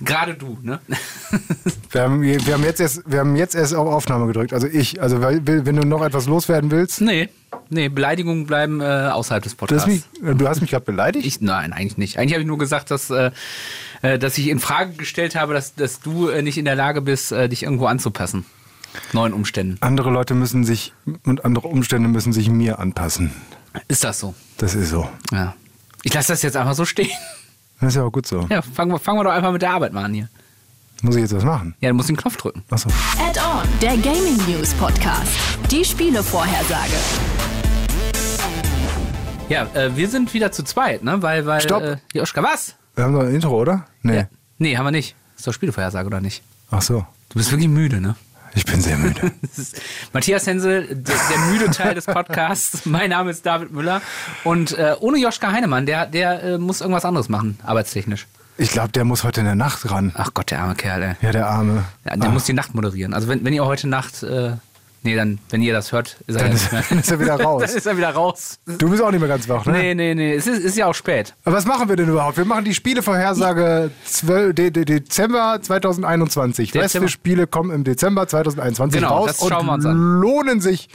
Gerade 0.00 0.34
du, 0.34 0.58
ne? 0.62 0.80
Wir 1.90 2.02
haben, 2.02 2.20
wir, 2.20 2.52
haben 2.52 2.64
jetzt 2.64 2.80
erst, 2.80 3.10
wir 3.10 3.20
haben 3.20 3.36
jetzt 3.36 3.54
erst 3.54 3.74
auf 3.74 3.88
Aufnahme 3.88 4.26
gedrückt. 4.26 4.52
Also 4.52 4.66
ich, 4.66 5.00
also 5.00 5.22
wenn 5.22 5.76
du 5.76 5.86
noch 5.86 6.04
etwas 6.04 6.26
loswerden 6.26 6.70
willst. 6.70 7.00
Nee, 7.00 7.30
nee, 7.70 7.88
Beleidigungen 7.88 8.44
bleiben 8.44 8.82
äh, 8.82 8.84
außerhalb 8.84 9.42
des 9.42 9.54
Podcasts. 9.54 9.86
mich, 9.86 10.02
du 10.20 10.46
hast 10.46 10.60
mich 10.60 10.70
gerade 10.70 10.84
beleidigt? 10.84 11.24
Ich, 11.24 11.40
nein, 11.40 11.72
eigentlich 11.72 11.96
nicht. 11.96 12.18
Eigentlich 12.18 12.34
habe 12.34 12.42
ich 12.42 12.46
nur 12.46 12.58
gesagt, 12.58 12.90
dass, 12.90 13.08
äh, 13.08 13.30
äh, 14.02 14.18
dass 14.18 14.36
ich 14.36 14.48
in 14.48 14.58
Frage 14.58 14.92
gestellt 14.92 15.36
habe, 15.36 15.54
dass, 15.54 15.74
dass 15.74 16.00
du 16.00 16.28
äh, 16.28 16.42
nicht 16.42 16.58
in 16.58 16.66
der 16.66 16.76
Lage 16.76 17.00
bist, 17.00 17.32
äh, 17.32 17.48
dich 17.48 17.62
irgendwo 17.62 17.86
anzupassen. 17.86 18.44
Neuen 19.12 19.32
Umständen. 19.32 19.76
andere 19.80 20.10
Leute 20.10 20.34
müssen 20.34 20.64
sich 20.64 20.92
und 21.24 21.44
andere 21.44 21.68
Umstände 21.68 22.08
müssen 22.08 22.32
sich 22.32 22.50
mir 22.50 22.78
anpassen. 22.78 23.30
Ist 23.88 24.04
das 24.04 24.20
so? 24.20 24.34
Das 24.58 24.74
ist 24.74 24.90
so. 24.90 25.08
Ja. 25.32 25.54
Ich 26.02 26.12
lasse 26.14 26.32
das 26.32 26.42
jetzt 26.42 26.56
einfach 26.56 26.74
so 26.74 26.84
stehen. 26.84 27.10
Das 27.80 27.88
ist 27.88 27.96
ja 27.96 28.04
auch 28.04 28.12
gut 28.12 28.26
so. 28.26 28.46
Ja, 28.48 28.62
fangen 28.62 28.90
wir, 28.92 28.98
fangen 28.98 29.18
wir 29.18 29.24
doch 29.24 29.32
einfach 29.32 29.52
mit 29.52 29.62
der 29.62 29.70
Arbeit 29.70 29.92
mal 29.92 30.04
an 30.04 30.14
hier. 30.14 30.28
Muss 31.02 31.14
ich 31.16 31.22
jetzt 31.22 31.34
was 31.34 31.44
machen? 31.44 31.74
Ja, 31.80 31.90
du 31.90 31.94
musst 31.94 32.08
den 32.08 32.16
Knopf 32.16 32.36
drücken. 32.36 32.62
Achso. 32.70 32.88
Add-on, 33.18 33.68
der 33.82 33.96
Gaming 33.98 34.38
News 34.48 34.72
Podcast. 34.74 35.30
Die 35.70 35.84
Spielevorhersage. 35.84 36.96
Ja, 39.50 39.66
äh, 39.74 39.94
wir 39.94 40.08
sind 40.08 40.32
wieder 40.32 40.50
zu 40.52 40.64
zweit, 40.64 41.04
ne? 41.04 41.22
Weil, 41.22 41.44
weil. 41.44 41.60
Stopp. 41.60 41.82
Äh, 41.82 41.96
Joschka, 42.14 42.42
was? 42.42 42.74
Wir 42.94 43.04
haben 43.04 43.12
noch 43.12 43.20
ein 43.20 43.34
Intro, 43.34 43.60
oder? 43.60 43.84
Nee. 44.02 44.16
Ja. 44.16 44.28
Nee, 44.58 44.76
haben 44.76 44.86
wir 44.86 44.90
nicht. 44.90 45.14
Ist 45.36 45.46
doch 45.46 45.52
Spielevorhersage, 45.52 46.06
oder 46.06 46.20
nicht? 46.20 46.42
Ach 46.70 46.80
so. 46.82 47.06
Du 47.28 47.34
bist 47.38 47.50
wirklich 47.50 47.68
müde, 47.68 48.00
ne? 48.00 48.16
Ich 48.56 48.64
bin 48.64 48.80
sehr 48.80 48.96
müde. 48.96 49.32
Matthias 50.14 50.46
Hensel, 50.46 50.86
der, 50.88 51.14
der 51.30 51.38
müde 51.52 51.70
Teil 51.70 51.94
des 51.94 52.06
Podcasts. 52.06 52.80
Mein 52.86 53.10
Name 53.10 53.30
ist 53.30 53.44
David 53.44 53.70
Müller. 53.70 54.00
Und 54.44 54.76
äh, 54.78 54.94
ohne 54.98 55.18
Joschka 55.18 55.52
Heinemann, 55.52 55.84
der, 55.84 56.06
der 56.06 56.42
äh, 56.42 56.58
muss 56.58 56.80
irgendwas 56.80 57.04
anderes 57.04 57.28
machen, 57.28 57.58
arbeitstechnisch. 57.62 58.26
Ich 58.56 58.70
glaube, 58.70 58.88
der 58.92 59.04
muss 59.04 59.24
heute 59.24 59.40
in 59.40 59.46
der 59.46 59.54
Nacht 59.56 59.90
ran. 59.90 60.12
Ach 60.16 60.30
Gott, 60.32 60.50
der 60.50 60.60
arme 60.60 60.74
Kerl, 60.74 61.02
ey. 61.02 61.14
Ja, 61.20 61.32
der 61.32 61.46
Arme. 61.48 61.84
Ja, 62.06 62.16
der 62.16 62.30
Ah. 62.30 62.32
muss 62.32 62.44
die 62.44 62.54
Nacht 62.54 62.74
moderieren. 62.74 63.12
Also 63.12 63.28
wenn, 63.28 63.44
wenn 63.44 63.52
ihr 63.52 63.66
heute 63.66 63.86
Nacht, 63.88 64.22
äh, 64.22 64.52
nee, 65.02 65.14
dann, 65.16 65.38
wenn 65.50 65.62
ihr 65.62 65.72
das 65.72 65.92
hört, 65.92 66.16
ist 66.26 66.36
er 66.36 66.42
Dann 66.44 66.52
ist, 66.52 66.72
dann 66.72 66.98
ist 66.98 67.10
er 67.10 67.20
wieder 67.20 67.34
raus. 67.40 67.62
Dann 67.66 67.76
ist 67.76 67.86
er 67.86 67.96
wieder 67.96 68.10
raus. 68.10 68.58
Du 68.78 68.90
bist 68.90 69.02
auch 69.02 69.10
nicht 69.10 69.20
mehr 69.20 69.28
ganz 69.28 69.48
wach, 69.48 69.64
ne? 69.66 69.72
Nee, 69.72 69.94
nee, 69.94 70.14
nee. 70.14 70.34
Es 70.34 70.46
ist, 70.46 70.62
ist 70.64 70.76
ja 70.76 70.86
auch 70.86 70.94
spät. 70.94 71.34
Aber 71.44 71.56
was 71.56 71.64
machen 71.66 71.88
wir 71.88 71.96
denn 71.96 72.08
überhaupt? 72.08 72.36
Wir 72.36 72.44
machen 72.44 72.64
die 72.64 72.74
Spielevorhersage 72.74 73.90
12, 74.04 74.54
De 74.54 74.70
De 74.70 74.84
Dezember 74.84 75.58
2021. 75.62 76.74
Was 76.74 76.82
Dezember. 76.82 77.06
für 77.08 77.12
Spiele 77.12 77.46
kommen 77.46 77.70
im 77.70 77.84
Dezember 77.84 78.26
2021 78.28 79.00
Genau, 79.00 79.14
raus 79.18 79.26
das 79.38 79.48
schauen 79.48 79.66
wir 79.66 79.72
und 79.72 79.78
uns 79.80 79.86
an. 79.86 79.96
lohnen 79.96 80.60
sich 80.60 80.88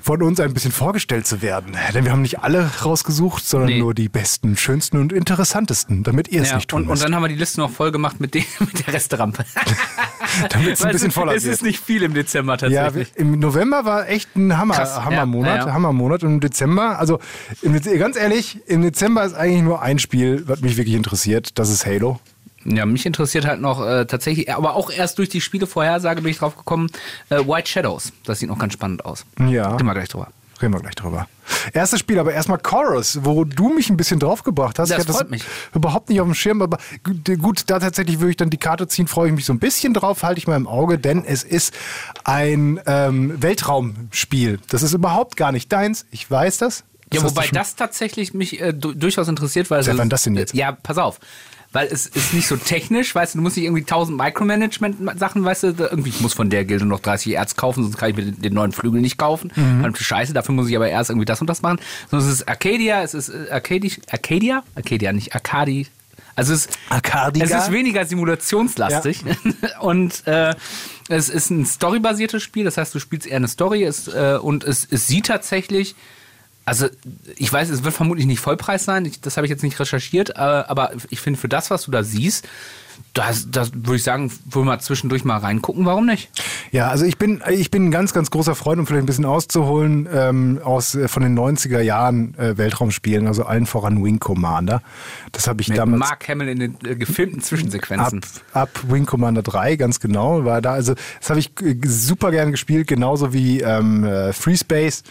von 0.00 0.22
uns 0.22 0.40
ein 0.40 0.54
bisschen 0.54 0.72
vorgestellt 0.72 1.26
zu 1.26 1.42
werden. 1.42 1.76
Denn 1.94 2.04
wir 2.04 2.12
haben 2.12 2.22
nicht 2.22 2.40
alle 2.40 2.70
rausgesucht, 2.84 3.44
sondern 3.44 3.68
Nee. 3.70 3.78
nur 3.80 3.94
die 3.94 4.08
besten, 4.08 4.56
schönsten 4.56 4.98
und 4.98 5.12
interessantesten, 5.12 6.02
damit 6.02 6.28
ihr 6.28 6.42
es 6.42 6.50
Ja, 6.50 6.56
nicht 6.56 6.68
tun 6.70 6.78
und, 6.78 6.82
und 6.84 6.90
müsst. 6.92 7.04
dann 7.04 7.14
haben 7.14 7.22
wir 7.22 7.28
die 7.28 7.34
Liste 7.34 7.60
noch 7.60 7.70
voll 7.70 7.90
gemacht 7.92 8.20
mit, 8.20 8.34
den, 8.34 8.44
mit 8.60 8.86
der 8.86 8.94
Resterampe. 8.94 9.44
Damit 10.50 10.72
es 10.74 10.82
ein 10.82 10.92
bisschen 10.92 11.10
voller 11.10 11.34
Es 11.34 11.44
wird. 11.44 11.54
ist 11.54 11.62
nicht 11.62 11.80
viel 11.80 12.02
im 12.02 12.12
Dezember 12.14 12.54
Ja, 12.68 12.84
tatsächlich. 12.84 13.16
im 13.16 13.38
November 13.38 13.84
war 13.84 14.08
echt 14.08 14.36
ein 14.36 14.56
Hammer, 14.58 14.74
Krass, 14.74 15.02
Hammermonat, 15.04 15.60
ja, 15.60 15.66
ja. 15.68 15.72
Hammermonat 15.72 16.22
und 16.22 16.34
im 16.34 16.40
Dezember, 16.40 16.98
also 16.98 17.18
im, 17.62 17.80
ganz 17.98 18.16
ehrlich, 18.16 18.60
im 18.66 18.82
Dezember 18.82 19.24
ist 19.24 19.34
eigentlich 19.34 19.62
nur 19.62 19.80
ein 19.82 19.98
Spiel, 19.98 20.42
was 20.46 20.60
mich 20.60 20.76
wirklich 20.76 20.96
interessiert, 20.96 21.58
das 21.58 21.70
ist 21.70 21.86
Halo. 21.86 22.20
Ja, 22.64 22.86
mich 22.86 23.06
interessiert 23.06 23.46
halt 23.46 23.60
noch 23.60 23.84
äh, 23.84 24.04
tatsächlich, 24.06 24.52
aber 24.52 24.74
auch 24.74 24.90
erst 24.90 25.18
durch 25.18 25.28
die 25.28 25.40
Spielevorhersage 25.40 26.22
bin 26.22 26.30
ich 26.30 26.38
drauf 26.38 26.56
gekommen, 26.56 26.90
äh, 27.30 27.38
White 27.38 27.68
Shadows. 27.68 28.12
Das 28.24 28.40
sieht 28.40 28.48
noch 28.48 28.58
ganz 28.58 28.72
spannend 28.72 29.04
aus. 29.04 29.24
Ja. 29.38 29.70
Reden 29.72 29.86
wir 29.86 29.94
gleich 29.94 30.08
drüber. 30.08 30.28
Reden 30.60 30.74
wir 30.74 30.80
gleich 30.80 30.96
drüber. 30.96 31.28
Erstes 31.72 32.00
Spiel, 32.00 32.18
aber 32.18 32.32
erstmal 32.32 32.58
Chorus, 32.58 33.20
wo 33.22 33.44
du 33.44 33.68
mich 33.68 33.90
ein 33.90 33.96
bisschen 33.96 34.18
draufgebracht 34.18 34.78
hast. 34.78 34.90
Das 34.90 35.04
ich 35.04 35.10
freut 35.10 35.30
mich. 35.30 35.44
überhaupt 35.72 36.08
nicht 36.08 36.20
auf 36.20 36.26
dem 36.26 36.34
Schirm, 36.34 36.62
aber 36.62 36.78
gut, 37.04 37.62
da 37.68 37.78
tatsächlich 37.78 38.18
würde 38.18 38.30
ich 38.30 38.36
dann 38.36 38.50
die 38.50 38.58
Karte 38.58 38.88
ziehen, 38.88 39.06
freue 39.06 39.28
ich 39.28 39.34
mich 39.34 39.44
so 39.44 39.52
ein 39.52 39.60
bisschen 39.60 39.94
drauf, 39.94 40.24
halte 40.24 40.38
ich 40.38 40.48
mal 40.48 40.56
im 40.56 40.66
Auge, 40.66 40.98
denn 40.98 41.24
es 41.24 41.44
ist 41.44 41.74
ein 42.24 42.80
ähm, 42.86 43.40
Weltraumspiel. 43.40 44.58
Das 44.68 44.82
ist 44.82 44.94
überhaupt 44.94 45.36
gar 45.36 45.52
nicht 45.52 45.72
deins, 45.72 46.06
ich 46.10 46.28
weiß 46.28 46.58
das. 46.58 46.84
Ja, 47.12 47.22
Das 47.22 47.32
du 47.32 47.36
wobei 47.36 47.48
das 47.52 47.76
tatsächlich 47.76 48.34
mich 48.34 48.60
äh, 48.60 48.74
du 48.74 48.92
durchaus 48.92 49.28
interessiert, 49.28 49.70
weil 49.70 49.82
Seit 49.82 49.96
wann 49.96 50.10
das 50.10 50.24
denn 50.24 50.36
jetzt? 50.36 50.54
Ja, 50.54 50.72
pass 50.72 50.98
auf. 50.98 51.20
Weil 51.70 51.88
es 51.88 52.06
ist 52.06 52.32
nicht 52.32 52.48
so 52.48 52.56
technisch, 52.56 53.14
weißt 53.14 53.34
du, 53.34 53.38
du 53.38 53.42
musst 53.42 53.56
nicht 53.56 53.66
irgendwie 53.66 53.84
tausend 53.84 54.16
Micromanagement-Sachen, 54.16 55.44
weißt 55.44 55.64
du, 55.64 55.66
irgendwie, 55.78 56.08
ich 56.08 56.20
muss 56.20 56.32
von 56.32 56.48
der 56.48 56.64
Gilde 56.64 56.86
noch 56.86 57.00
30 57.00 57.34
Erz 57.34 57.56
kaufen, 57.56 57.82
sonst 57.82 57.98
kann 57.98 58.10
ich 58.10 58.16
mir 58.16 58.24
den, 58.24 58.40
den 58.40 58.54
neuen 58.54 58.72
Flügel 58.72 59.02
nicht 59.02 59.18
kaufen. 59.18 59.52
Mhm. 59.54 59.80
Verdammte 59.80 60.02
Scheiße, 60.02 60.32
dafür 60.32 60.54
muss 60.54 60.68
ich 60.68 60.76
aber 60.76 60.88
erst 60.88 61.10
irgendwie 61.10 61.26
das 61.26 61.42
und 61.42 61.46
das 61.46 61.60
machen. 61.60 61.78
Sondern 62.10 62.26
es 62.26 62.34
ist 62.36 62.48
Arcadia, 62.48 63.02
es 63.02 63.12
ist 63.12 63.28
äh, 63.28 63.50
Arcadi, 63.50 63.92
Arcadia? 64.10 64.62
Arcadia, 64.74 65.12
nicht 65.12 65.34
Arcadi. 65.34 65.86
Also 66.36 66.54
es, 66.54 66.68
Arcadiga? 66.88 67.44
es 67.44 67.64
ist 67.64 67.72
weniger 67.72 68.04
simulationslastig 68.06 69.24
und 69.80 70.26
äh, 70.26 70.54
es 71.08 71.28
ist 71.28 71.50
ein 71.50 71.66
storybasiertes 71.66 72.42
Spiel, 72.42 72.64
das 72.64 72.76
heißt, 72.76 72.94
du 72.94 73.00
spielst 73.00 73.26
eher 73.26 73.36
eine 73.36 73.48
Story 73.48 73.82
es, 73.84 74.08
äh, 74.08 74.38
und 74.40 74.62
es, 74.64 74.86
es 74.90 75.06
sieht 75.06 75.26
tatsächlich, 75.26 75.96
also 76.68 76.86
ich 77.36 77.52
weiß, 77.52 77.70
es 77.70 77.84
wird 77.84 77.94
vermutlich 77.94 78.26
nicht 78.26 78.40
Vollpreis 78.40 78.84
sein, 78.84 79.04
ich, 79.04 79.20
das 79.20 79.36
habe 79.36 79.46
ich 79.46 79.50
jetzt 79.50 79.62
nicht 79.62 79.78
recherchiert, 79.80 80.30
äh, 80.30 80.34
aber 80.34 80.92
ich 81.10 81.20
finde 81.20 81.40
für 81.40 81.48
das, 81.48 81.70
was 81.70 81.84
du 81.84 81.90
da 81.90 82.02
siehst, 82.02 82.46
das, 83.14 83.50
das 83.50 83.72
würde 83.74 83.96
ich 83.96 84.02
sagen, 84.02 84.30
wollen 84.46 84.66
wir 84.66 84.78
zwischendurch 84.78 85.24
mal 85.24 85.38
reingucken, 85.38 85.86
warum 85.86 86.06
nicht? 86.06 86.30
Ja, 86.70 86.88
also 86.88 87.04
ich 87.04 87.16
bin, 87.16 87.42
ich 87.48 87.70
bin 87.70 87.86
ein 87.86 87.90
ganz, 87.90 88.12
ganz 88.12 88.30
großer 88.30 88.54
Freund, 88.54 88.80
um 88.80 88.86
vielleicht 88.86 89.04
ein 89.04 89.06
bisschen 89.06 89.24
auszuholen, 89.24 90.08
ähm, 90.12 90.60
aus, 90.62 90.94
äh, 90.94 91.08
von 91.08 91.22
den 91.22 91.38
90er 91.38 91.80
Jahren 91.80 92.36
äh, 92.38 92.56
Weltraumspielen, 92.58 93.26
also 93.26 93.44
allen 93.44 93.66
voran 93.66 94.04
Wing 94.04 94.18
Commander. 94.18 94.82
Das 95.32 95.48
habe 95.48 95.62
ich 95.62 95.68
Mit 95.68 95.78
damals. 95.78 96.00
Mark 96.00 96.28
Hamill 96.28 96.48
in 96.48 96.58
den 96.60 96.78
äh, 96.84 96.96
gefilmten 96.96 97.40
Zwischensequenzen. 97.40 98.20
Ab, 98.52 98.70
ab 98.70 98.70
Wing 98.88 99.06
Commander 99.06 99.42
3, 99.42 99.76
ganz 99.76 100.00
genau, 100.00 100.44
war 100.44 100.60
da. 100.60 100.72
Also, 100.72 100.94
das 101.20 101.30
habe 101.30 101.40
ich 101.40 101.50
äh, 101.62 101.76
super 101.84 102.30
gern 102.30 102.50
gespielt, 102.50 102.86
genauso 102.86 103.32
wie 103.32 103.60
ähm, 103.60 104.04
äh, 104.04 104.32
Free 104.32 104.56
Space. 104.56 105.02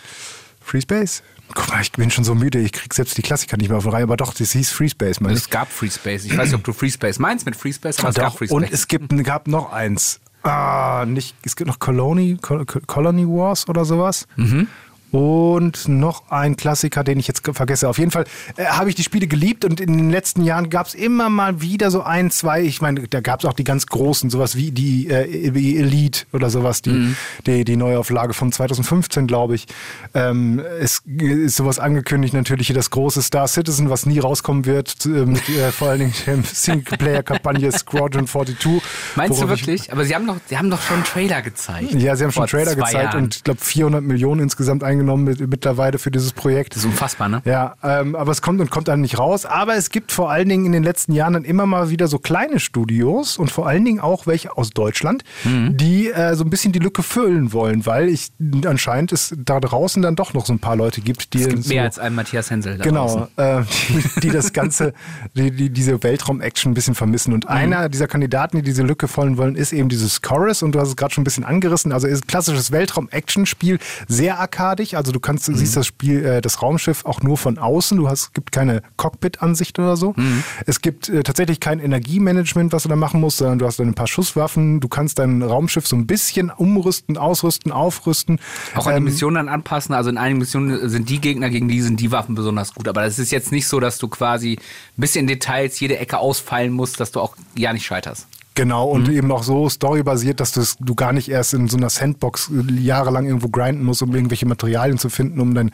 Free 0.61 0.81
Space? 0.81 1.23
Guck 1.53 1.69
mal, 1.69 1.81
ich 1.81 1.91
bin 1.91 2.11
schon 2.11 2.23
so 2.23 2.35
müde, 2.35 2.59
ich 2.59 2.71
krieg 2.71 2.93
selbst 2.93 3.17
die 3.17 3.21
Klassiker 3.21 3.57
nicht 3.57 3.69
mehr 3.69 3.77
auf 3.77 3.83
die 3.85 3.89
Reihe, 3.89 4.03
aber 4.03 4.17
doch, 4.17 4.33
das 4.33 4.51
hieß 4.51 4.71
Free 4.71 4.89
Space, 4.89 5.19
meine. 5.19 5.33
Es 5.35 5.49
gab 5.49 5.71
Free 5.71 5.89
Space. 5.89 6.25
Ich 6.25 6.37
weiß 6.37 6.47
nicht, 6.47 6.55
ob 6.55 6.63
du 6.63 6.73
Free 6.73 6.89
Space 6.89 7.19
meinst 7.19 7.45
mit 7.45 7.55
Free 7.55 7.73
Space, 7.73 7.99
aber 7.99 8.09
es 8.09 8.15
gab 8.15 8.31
Doch, 8.31 8.37
Free 8.37 8.47
Space. 8.47 8.55
und 8.55 8.63
es 8.71 8.87
gibt, 8.87 9.23
gab 9.23 9.47
noch 9.47 9.71
eins. 9.71 10.19
Ah, 10.43 11.05
nicht, 11.07 11.35
es 11.43 11.55
gibt 11.55 11.67
noch 11.67 11.79
Colony, 11.79 12.37
Col 12.41 12.65
Colony 12.65 13.27
Wars 13.27 13.67
oder 13.67 13.85
sowas. 13.85 14.27
Mhm. 14.35 14.67
Und 15.11 15.87
noch 15.87 16.29
ein 16.31 16.57
Klassiker, 16.57 17.03
den 17.03 17.17
ich 17.19 17.27
jetzt 17.27 17.41
vergesse. 17.53 17.87
Auf 17.87 17.97
jeden 17.97 18.11
Fall 18.11 18.25
äh, 18.57 18.65
habe 18.65 18.89
ich 18.89 18.95
die 18.95 19.03
Spiele 19.03 19.27
geliebt 19.27 19.63
und 19.63 19.79
in 19.79 19.95
den 19.97 20.09
letzten 20.09 20.43
Jahren 20.43 20.69
gab 20.69 20.87
es 20.87 20.93
immer 20.95 21.29
mal 21.29 21.61
wieder 21.61 21.91
so 21.91 22.01
ein, 22.03 22.29
zwei. 22.29 22.61
Ich 22.63 22.81
meine, 22.81 23.07
da 23.07 23.21
gab 23.21 23.39
es 23.39 23.45
auch 23.45 23.53
die 23.53 23.63
ganz 23.63 23.85
großen, 23.85 24.29
sowas 24.29 24.55
wie 24.57 24.71
die 24.71 25.07
äh, 25.09 25.47
Elite 25.47 26.25
oder 26.33 26.49
sowas, 26.49 26.81
die, 26.81 26.89
Mhm. 26.89 27.15
die, 27.45 27.63
die 27.63 27.75
Neuauflage 27.77 28.33
von 28.33 28.51
2015, 28.51 29.27
glaube 29.27 29.55
ich. 29.55 29.65
Ähm, 30.13 30.61
es 30.79 31.01
ist 31.05 31.55
sowas 31.55 31.79
angekündigt, 31.79 32.33
natürlich 32.33 32.67
hier 32.67 32.75
das 32.75 32.89
große 32.89 33.21
Star 33.21 33.47
Citizen, 33.47 33.89
was 33.89 34.05
nie 34.05 34.19
rauskommen 34.19 34.65
wird, 34.65 35.05
äh, 35.05 35.09
mit 35.09 35.47
äh, 35.49 35.71
vor 35.71 35.89
allen 35.89 35.99
Dingen 35.99 36.13
der 36.25 36.37
Singleplayer-Kampagne 36.43 37.71
Squadron 37.71 38.27
42. 38.27 38.81
Meinst 39.15 39.37
du 39.39 39.43
worauf 39.43 39.55
ich- 39.55 39.67
wirklich? 39.67 39.91
Aber 39.91 40.05
sie 40.05 40.15
haben 40.15 40.27
doch, 40.27 40.37
sie 40.47 40.57
haben 40.57 40.69
doch 40.69 40.81
schon 40.81 40.97
einen 40.97 41.05
Trailer 41.05 41.41
gezeigt. 41.41 41.93
ja, 41.93 42.15
sie 42.15 42.23
haben 42.23 42.31
schon 42.31 42.41
Vor 42.41 42.47
Trailer 42.47 42.75
gezeigt 42.75 42.93
Jahren. 43.13 43.23
und 43.23 43.35
ich 43.37 43.43
glaube 43.43 43.59
400 43.61 44.03
Millionen 44.03 44.41
insgesamt 44.41 44.83
eingenommen 44.97 45.23
mit, 45.23 45.47
mittlerweile 45.47 45.97
für 45.99 46.11
dieses 46.11 46.33
Projekt. 46.33 46.75
Das 46.75 46.83
ist 46.83 46.89
unfassbar, 46.89 47.29
ne? 47.29 47.41
Ja, 47.45 47.75
ähm, 47.83 48.15
aber 48.15 48.31
es 48.31 48.41
kommt 48.41 48.59
und 48.59 48.69
kommt 48.71 48.87
dann 48.87 49.01
nicht 49.01 49.19
raus. 49.19 49.45
Aber 49.45 49.75
es 49.75 49.89
gibt 49.89 50.11
vor 50.11 50.31
allen 50.31 50.49
Dingen 50.49 50.65
in 50.65 50.71
den 50.71 50.83
letzten 50.83 51.13
Jahren 51.13 51.33
dann 51.33 51.43
immer 51.43 51.65
mal 51.65 51.89
wieder 51.89 52.07
so 52.07 52.19
kleine 52.19 52.59
Studios 52.59 53.37
und 53.37 53.51
vor 53.51 53.67
allen 53.67 53.85
Dingen 53.85 53.99
auch 53.99 54.27
welche 54.27 54.57
aus 54.57 54.71
Deutschland, 54.71 55.23
Mhm. 55.43 55.77
die 55.77 56.09
äh, 56.09 56.35
so 56.35 56.43
ein 56.43 56.49
bisschen 56.49 56.71
die 56.71 56.79
Lücke 56.79 57.03
füllen 57.03 57.53
wollen, 57.53 57.85
weil 57.85 58.09
ich 58.09 58.29
anscheinend 58.65 59.11
es 59.11 59.35
da 59.37 59.59
draußen 59.59 60.01
dann 60.01 60.15
doch 60.15 60.33
noch 60.33 60.45
so 60.45 60.53
ein 60.53 60.59
paar 60.59 60.75
Leute 60.75 61.01
gibt, 61.01 61.33
die 61.33 61.41
Es 61.41 61.49
gibt 61.49 61.63
so, 61.63 61.73
mehr 61.73 61.83
als 61.83 61.99
einen 61.99 62.15
Matthias 62.15 62.49
Hensel 62.49 62.77
da. 62.77 62.83
Genau, 62.83 63.27
äh, 63.37 63.61
die, 63.89 64.21
die 64.21 64.29
das 64.29 64.53
Ganze, 64.53 64.93
die, 65.35 65.51
die 65.51 65.69
diese 65.69 66.01
Weltraum-Action 66.01 66.71
ein 66.71 66.75
bisschen 66.75 66.95
vermissen. 66.95 67.29
Mhm. 67.31 67.35
Und 67.35 67.47
einer 67.49 67.89
dieser 67.89 68.07
Kandidaten, 68.07 68.57
die 68.57 68.63
diese 68.63 68.83
Lücke 68.83 69.07
füllen 69.07 69.37
wollen, 69.37 69.55
ist 69.55 69.73
eben 69.73 69.89
dieses 69.89 70.21
Chorus. 70.21 70.63
Und 70.63 70.73
du 70.73 70.79
hast 70.79 70.89
es 70.89 70.95
gerade 70.95 71.13
schon 71.13 71.21
ein 71.21 71.25
bisschen 71.25 71.43
angerissen. 71.43 71.91
Also 71.91 72.07
ist 72.07 72.23
ein 72.23 72.27
klassisches 72.27 72.71
Weltraum-Action-Spiel, 72.71 73.79
sehr 74.07 74.39
arkadig. 74.39 74.86
Also 74.95 75.11
du 75.11 75.19
kannst, 75.19 75.47
du 75.47 75.51
Mhm. 75.51 75.57
siehst 75.57 75.75
das 75.75 75.87
Spiel, 75.87 76.23
äh, 76.25 76.41
das 76.41 76.61
Raumschiff 76.61 77.03
auch 77.05 77.21
nur 77.21 77.37
von 77.37 77.57
außen. 77.57 77.97
Du 77.97 78.07
hast, 78.07 78.21
es 78.21 78.33
gibt 78.33 78.51
keine 78.51 78.81
Cockpit-Ansicht 78.95 79.77
oder 79.79 79.97
so. 79.97 80.13
Mhm. 80.15 80.43
Es 80.65 80.81
gibt 80.81 81.09
äh, 81.09 81.23
tatsächlich 81.23 81.59
kein 81.59 81.79
Energiemanagement, 81.79 82.71
was 82.71 82.83
du 82.83 82.89
da 82.89 82.95
machen 82.95 83.19
musst, 83.19 83.37
sondern 83.39 83.59
du 83.59 83.65
hast 83.65 83.79
dann 83.79 83.87
ein 83.87 83.95
paar 83.95 84.07
Schusswaffen. 84.07 84.79
Du 84.79 84.87
kannst 84.87 85.19
dein 85.19 85.41
Raumschiff 85.41 85.87
so 85.87 85.95
ein 85.95 86.07
bisschen 86.07 86.49
umrüsten, 86.51 87.17
ausrüsten, 87.17 87.71
aufrüsten. 87.71 88.39
Auch 88.75 88.85
an 88.87 88.93
die 88.93 88.97
Ähm, 88.99 89.03
Missionen 89.05 89.35
dann 89.35 89.49
anpassen. 89.49 89.93
Also 89.95 90.09
in 90.09 90.17
einigen 90.17 90.39
Missionen 90.39 90.89
sind 90.89 91.09
die 91.09 91.19
Gegner, 91.19 91.49
gegen 91.49 91.67
die 91.67 91.81
sind 91.81 91.99
die 91.99 92.11
Waffen 92.11 92.35
besonders 92.35 92.73
gut. 92.73 92.87
Aber 92.87 93.01
das 93.01 93.19
ist 93.19 93.31
jetzt 93.31 93.51
nicht 93.51 93.67
so, 93.67 93.79
dass 93.79 93.97
du 93.97 94.07
quasi 94.07 94.53
ein 94.53 95.01
bisschen 95.01 95.21
in 95.21 95.27
Details 95.27 95.79
jede 95.79 95.97
Ecke 95.97 96.17
ausfallen 96.19 96.71
musst, 96.71 96.99
dass 96.99 97.11
du 97.11 97.19
auch 97.19 97.35
ja 97.57 97.73
nicht 97.73 97.85
scheiterst. 97.85 98.27
Genau, 98.57 98.89
und 98.89 99.07
eben 99.07 99.31
auch 99.31 99.43
so 99.43 99.69
storybasiert, 99.69 100.39
dass 100.39 100.77
du 100.79 100.95
gar 100.95 101.13
nicht 101.13 101.29
erst 101.29 101.53
in 101.53 101.67
so 101.67 101.77
einer 101.77 101.91
Sandbox 101.91 102.49
äh, 102.49 102.73
jahrelang 102.73 103.27
irgendwo 103.27 103.49
grinden 103.49 103.83
musst, 103.83 104.01
um 104.01 104.15
irgendwelche 104.15 104.47
Materialien 104.47 104.97
zu 104.97 105.09
finden, 105.09 105.39
um 105.39 105.53
dein 105.53 105.69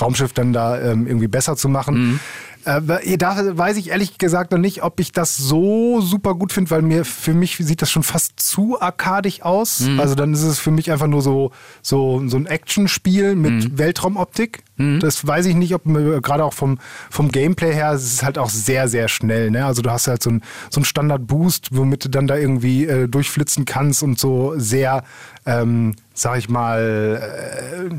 Raumschiff 0.00 0.34
dann 0.34 0.52
da 0.52 0.80
ähm, 0.80 1.08
irgendwie 1.08 1.26
besser 1.26 1.56
zu 1.56 1.68
machen. 1.68 2.20
Äh, 2.68 3.16
da 3.16 3.56
weiß 3.56 3.78
ich 3.78 3.90
ehrlich 3.90 4.18
gesagt 4.18 4.52
noch 4.52 4.58
nicht, 4.58 4.82
ob 4.82 5.00
ich 5.00 5.12
das 5.12 5.36
so 5.36 6.02
super 6.02 6.34
gut 6.34 6.52
finde, 6.52 6.70
weil 6.70 6.82
mir 6.82 7.06
für 7.06 7.32
mich 7.32 7.56
sieht 7.56 7.80
das 7.80 7.90
schon 7.90 8.02
fast 8.02 8.38
zu 8.38 8.78
arkadig 8.80 9.42
aus. 9.42 9.80
Mhm. 9.80 10.00
Also 10.00 10.14
dann 10.14 10.34
ist 10.34 10.42
es 10.42 10.58
für 10.58 10.70
mich 10.70 10.92
einfach 10.92 11.06
nur 11.06 11.22
so, 11.22 11.50
so, 11.80 12.22
so 12.26 12.36
ein 12.36 12.46
Actionspiel 12.46 13.36
mit 13.36 13.52
mhm. 13.52 13.78
Weltraumoptik. 13.78 14.64
Mhm. 14.76 15.00
Das 15.00 15.26
weiß 15.26 15.46
ich 15.46 15.54
nicht, 15.54 15.74
ob 15.74 15.84
gerade 15.84 16.44
auch 16.44 16.52
vom, 16.52 16.78
vom 17.10 17.30
Gameplay 17.30 17.72
her, 17.72 17.92
es 17.92 18.04
ist 18.04 18.22
halt 18.22 18.36
auch 18.36 18.50
sehr, 18.50 18.88
sehr 18.88 19.08
schnell. 19.08 19.50
Ne? 19.50 19.64
Also 19.64 19.80
du 19.80 19.90
hast 19.90 20.06
halt 20.06 20.22
so 20.22 20.30
einen 20.30 20.42
so 20.68 20.82
Standard-Boost, 20.82 21.68
womit 21.72 22.04
du 22.04 22.10
dann 22.10 22.26
da 22.26 22.36
irgendwie 22.36 22.84
äh, 22.84 23.08
durchflitzen 23.08 23.64
kannst 23.64 24.02
und 24.02 24.18
so 24.18 24.54
sehr, 24.58 25.04
ähm, 25.46 25.94
sag 26.12 26.38
ich 26.38 26.50
mal, 26.50 27.90
äh, 27.90 27.94